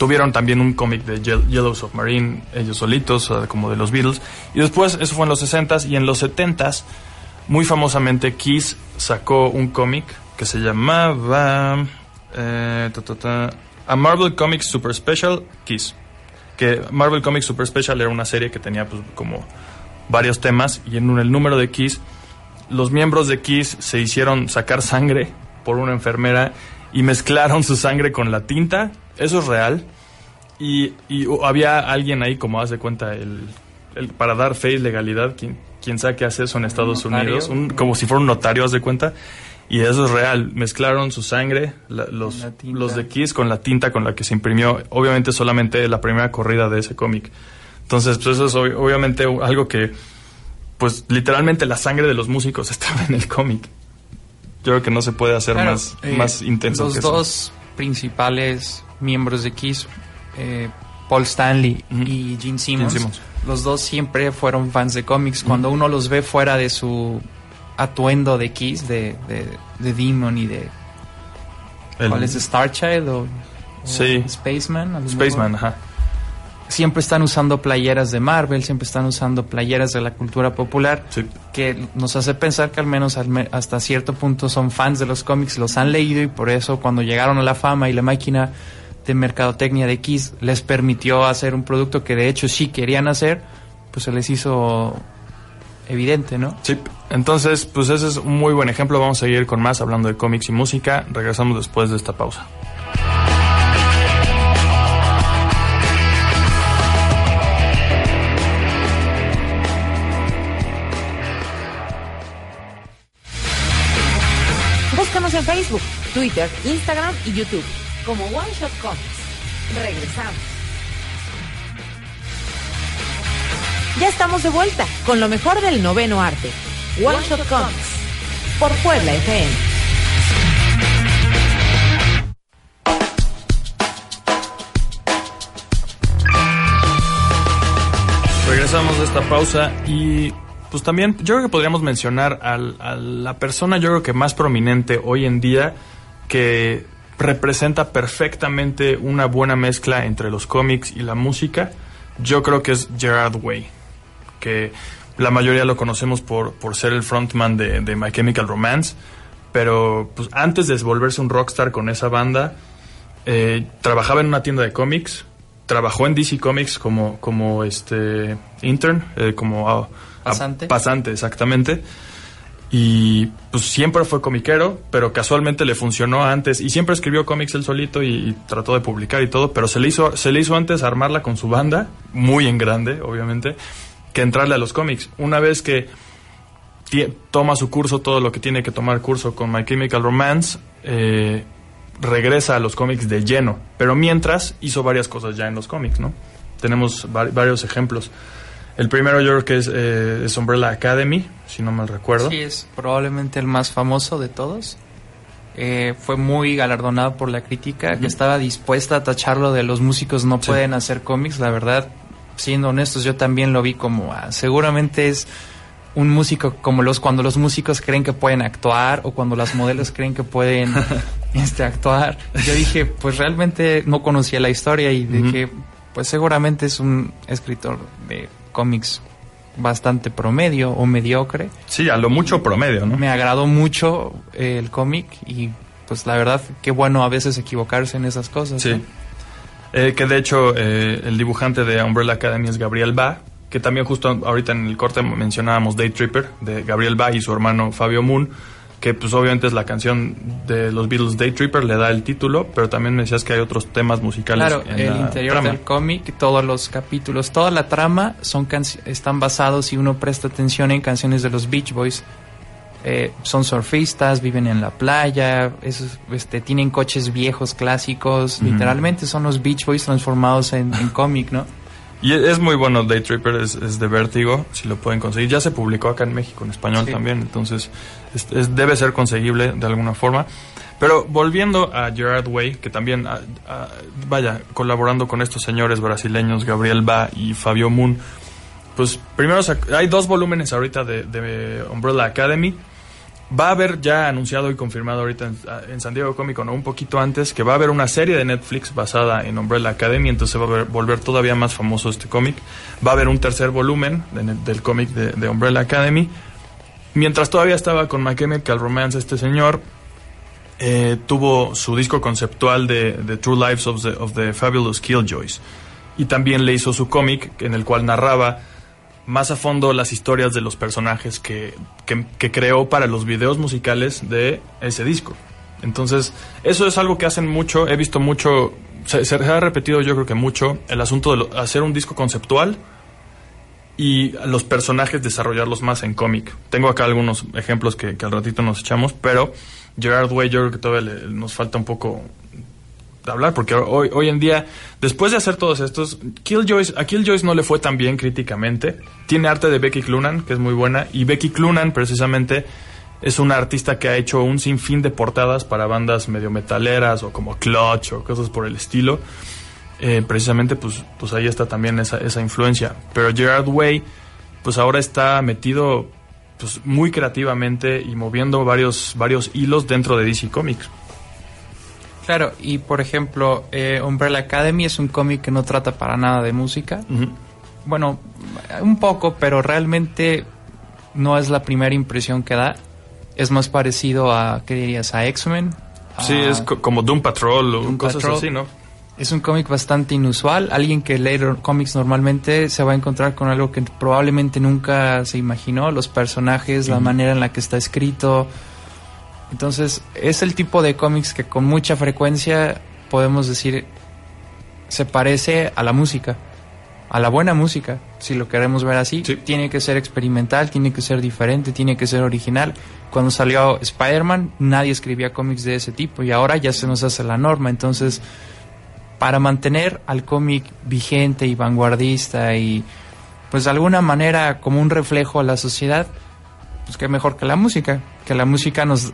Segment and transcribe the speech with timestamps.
[0.00, 4.22] Tuvieron también un cómic de Yellow Submarine, ellos solitos, como de los Beatles.
[4.54, 6.84] Y después, eso fue en los 60s y en los 70s,
[7.48, 10.06] muy famosamente, Kiss sacó un cómic
[10.38, 11.84] que se llamaba
[12.34, 12.90] eh,
[13.86, 15.94] A Marvel Comics Super Special Kiss.
[16.56, 19.46] Que Marvel Comics Super Special era una serie que tenía pues, como
[20.08, 22.00] varios temas y en el número de Kiss
[22.70, 25.28] los miembros de Kiss se hicieron sacar sangre
[25.64, 26.52] por una enfermera
[26.92, 28.92] y mezclaron su sangre con la tinta.
[29.18, 29.84] Eso es real.
[30.58, 30.92] Y,
[31.42, 33.40] había alguien ahí, como hace cuenta, el,
[34.16, 37.94] para dar fe y legalidad, quien, quien sabe qué hace eso en Estados Unidos, como
[37.94, 39.14] si fuera un notario, haz de cuenta.
[39.70, 40.50] Y eso es real.
[40.52, 44.82] Mezclaron su sangre, los, los de Kiss, con la tinta con la que se imprimió.
[44.90, 47.30] Obviamente solamente la primera corrida de ese cómic.
[47.82, 49.92] Entonces, pues eso es obviamente algo que,
[50.76, 53.68] pues literalmente la sangre de los músicos estaba en el cómic.
[54.62, 56.84] Yo creo que no se puede hacer más, eh, más intenso.
[56.84, 59.86] Los dos principales miembros de Kiss,
[60.36, 60.68] eh,
[61.08, 65.42] Paul Stanley y Gene Simmons, los dos siempre fueron fans de cómics.
[65.42, 67.20] Cuando uno los ve fuera de su
[67.76, 70.68] atuendo de Kiss, de, de, Demon y de...
[71.96, 72.34] ¿Cuál es?
[72.34, 73.26] ¿Star Child o,
[73.84, 74.22] sí.
[74.28, 75.08] Spaceman?
[75.08, 75.74] Spaceman, ajá
[76.70, 81.04] siempre están usando playeras de Marvel, siempre están usando playeras de la cultura popular,
[81.52, 83.18] que nos hace pensar que al menos
[83.50, 87.02] hasta cierto punto son fans de los cómics, los han leído y por eso cuando
[87.02, 88.52] llegaron a la fama y la máquina
[89.04, 93.42] de mercadotecnia de X les permitió hacer un producto que de hecho sí querían hacer,
[93.90, 94.94] pues se les hizo
[95.88, 96.56] evidente, ¿no?
[96.62, 96.78] Sí,
[97.10, 100.16] entonces pues ese es un muy buen ejemplo, vamos a seguir con más hablando de
[100.16, 102.46] cómics y música, regresamos después de esta pausa.
[115.40, 115.80] En Facebook,
[116.12, 117.64] Twitter, Instagram y YouTube
[118.04, 119.00] como One Shot Comics.
[119.74, 120.34] Regresamos.
[123.98, 126.50] Ya estamos de vuelta con lo mejor del noveno arte.
[127.02, 127.88] One, Shot, Comics
[128.58, 129.50] por Puebla FM.
[138.48, 140.32] Regresamos de esta pausa y
[140.70, 142.56] pues también yo creo que podríamos mencionar a
[142.96, 145.74] la persona, yo creo que más prominente hoy en día,
[146.28, 146.86] que
[147.18, 151.72] representa perfectamente una buena mezcla entre los cómics y la música.
[152.22, 153.66] Yo creo que es Gerard Way,
[154.38, 154.72] que
[155.18, 158.94] la mayoría lo conocemos por, por ser el frontman de, de My Chemical Romance,
[159.52, 162.54] pero pues antes de volverse un rockstar con esa banda,
[163.26, 165.24] eh, trabajaba en una tienda de cómics,
[165.66, 169.68] trabajó en DC Comics como, como este intern, eh, como...
[169.68, 169.88] Ah,
[170.22, 170.66] Pasante.
[170.66, 171.82] pasante, exactamente.
[172.72, 176.60] Y pues siempre fue comiquero, pero casualmente le funcionó antes.
[176.60, 179.88] Y siempre escribió cómics él solito y, trató de publicar y todo, pero se le,
[179.88, 183.56] hizo, se le hizo antes armarla con su banda, muy en grande, obviamente,
[184.12, 185.10] que entrarle a los cómics.
[185.18, 185.88] Una vez que
[187.30, 191.44] toma su curso, todo lo que tiene que tomar curso con My Chemical Romance, eh,
[192.00, 193.58] regresa a los cómics de lleno.
[193.78, 196.12] Pero mientras hizo varias cosas ya en los cómics, ¿no?
[196.60, 198.10] Tenemos varios ejemplos.
[198.80, 202.30] El primero yo creo que es, eh, Umbrella Academy, si no mal recuerdo.
[202.30, 204.78] Sí, es probablemente el más famoso de todos.
[205.54, 210.24] Eh, fue muy galardonado por la crítica, que estaba dispuesta a tacharlo de los músicos
[210.24, 211.38] no pueden hacer cómics.
[211.38, 211.88] La verdad,
[212.36, 215.28] siendo honestos, yo también lo vi como, ah, seguramente es
[215.94, 219.92] un músico como los cuando los músicos creen que pueden actuar o cuando las modelos
[219.94, 220.72] creen que pueden
[221.34, 222.16] este, actuar.
[222.46, 225.50] Yo dije, pues realmente no conocía la historia y dije,
[225.92, 229.02] pues seguramente es un escritor de cómics
[229.56, 231.50] bastante promedio o mediocre.
[231.66, 232.96] Sí, a lo mucho promedio, ¿no?
[232.96, 235.50] Me agradó mucho eh, el cómic y
[235.86, 238.62] pues la verdad qué bueno a veces equivocarse en esas cosas.
[238.62, 238.80] Sí.
[239.72, 243.86] Eh, que de hecho eh, el dibujante de Umbrella Academy es Gabriel Ba, que también
[243.86, 248.02] justo ahorita en el corte mencionábamos Day Tripper de Gabriel Ba y su hermano Fabio
[248.02, 248.30] Moon
[248.80, 252.46] que pues obviamente es la canción de los Beatles Day Tripper, le da el título,
[252.54, 254.46] pero también me decías que hay otros temas musicales.
[254.46, 258.48] Claro, en el interior del cómic, todos los capítulos, toda la trama son
[258.86, 262.02] están basados, si uno presta atención, en canciones de los Beach Boys.
[262.82, 265.52] Eh, son surfistas, viven en la playa,
[266.10, 271.44] este, tienen coches viejos, clásicos, literalmente son los Beach Boys transformados en, en cómic, ¿no?
[272.02, 275.28] Y es muy bueno Day Tripper, es, de vértigo, si lo pueden conseguir.
[275.28, 277.70] Ya se publicó acá en México en español también, entonces
[278.50, 280.26] debe ser conseguible de alguna forma.
[280.78, 283.06] Pero volviendo a Gerard Way, que también,
[284.08, 287.98] vaya, colaborando con estos señores brasileños, Gabriel Ba y Fabio Moon,
[288.76, 289.40] pues primero
[289.76, 292.54] hay dos volúmenes ahorita de, de Umbrella Academy.
[293.38, 295.30] Va a haber ya anunciado y confirmado ahorita
[295.68, 298.16] en, San Diego Comic Con o un poquito antes que va a haber una serie
[298.16, 302.08] de Netflix basada en Umbrella Academy, entonces va a ver- volver todavía más famoso este
[302.08, 302.34] cómic.
[302.84, 306.08] Va a haber un tercer volumen de- del cómic de, de Umbrella Academy.
[306.94, 309.60] Mientras todavía estaba con My Chemical Romance, este señor
[310.58, 315.40] eh, tuvo su disco conceptual de, de True Lives the, of the Fabulous Killjoys.
[315.96, 318.40] Y también le hizo su cómic en el cual narraba
[319.10, 324.08] más a fondo las historias de los personajes que, que, creó para los videos musicales
[324.08, 325.14] de ese disco.
[325.62, 326.12] Entonces,
[326.44, 328.52] eso es algo que hacen mucho, he visto mucho,
[328.86, 331.94] se, se ha repetido yo creo que mucho, el asunto de lo- hacer un disco
[331.94, 332.56] conceptual
[333.76, 336.34] y los personajes desarrollarlos más en cómic.
[336.50, 339.32] Tengo acá algunos ejemplos que, que al ratito nos echamos, pero
[339.78, 342.02] Gerard Way yo creo que todavía le- nos falta un poco
[343.06, 344.46] hablar, porque hoy, hoy en día,
[344.80, 348.78] después de hacer todos estos, Killjoys, a Killjoys no le fue tan bien críticamente.
[349.06, 352.44] Tiene arte de Becky Clunan, que es muy buena, y Becky Clunan precisamente
[353.02, 357.12] es una artista que ha hecho un sinfín de portadas para bandas medio metaleras o
[357.12, 359.00] como Clutch o cosas por el estilo.
[359.80, 362.74] Eh, precisamente pues, pues ahí está también esa, esa influencia.
[362.92, 363.82] Pero Gerard Way
[364.42, 365.86] pues ahora está metido
[366.38, 370.68] pues muy creativamente y moviendo varios, varios hilos dentro de DC Comics.
[372.06, 376.22] Claro, y por ejemplo, eh, Umbrella Academy es un cómic que no trata para nada
[376.22, 376.80] de música.
[377.66, 377.98] Bueno,
[378.62, 380.24] un poco, pero realmente
[380.94, 382.56] no es la primera impresión que da.
[383.16, 384.94] Es más parecido a, ¿qué dirías?
[384.94, 385.54] A X-Men.
[386.00, 388.16] Sí, es co- como Doom Patrol o Doom cosas Patrol.
[388.16, 388.46] así, ¿no?
[388.96, 390.48] Es un cómic bastante inusual.
[390.52, 395.16] Alguien que lee cómics normalmente se va a encontrar con algo que probablemente nunca se
[395.18, 395.70] imaginó.
[395.70, 398.26] Los personajes, la manera en la que está escrito.
[399.32, 402.60] Entonces, es el tipo de cómics que con mucha frecuencia
[402.90, 403.64] podemos decir
[404.68, 406.16] se parece a la música.
[406.88, 409.04] A la buena música, si lo queremos ver así.
[409.04, 409.16] Sí.
[409.16, 412.54] Tiene que ser experimental, tiene que ser diferente, tiene que ser original.
[412.90, 417.04] Cuando salió Spider-Man, nadie escribía cómics de ese tipo y ahora ya se nos hace
[417.04, 417.48] la norma.
[417.48, 418.02] Entonces,
[418.98, 422.64] para mantener al cómic vigente y vanguardista y
[423.30, 425.86] pues de alguna manera como un reflejo a la sociedad,
[426.64, 428.92] pues qué mejor que la música, que la música nos eh,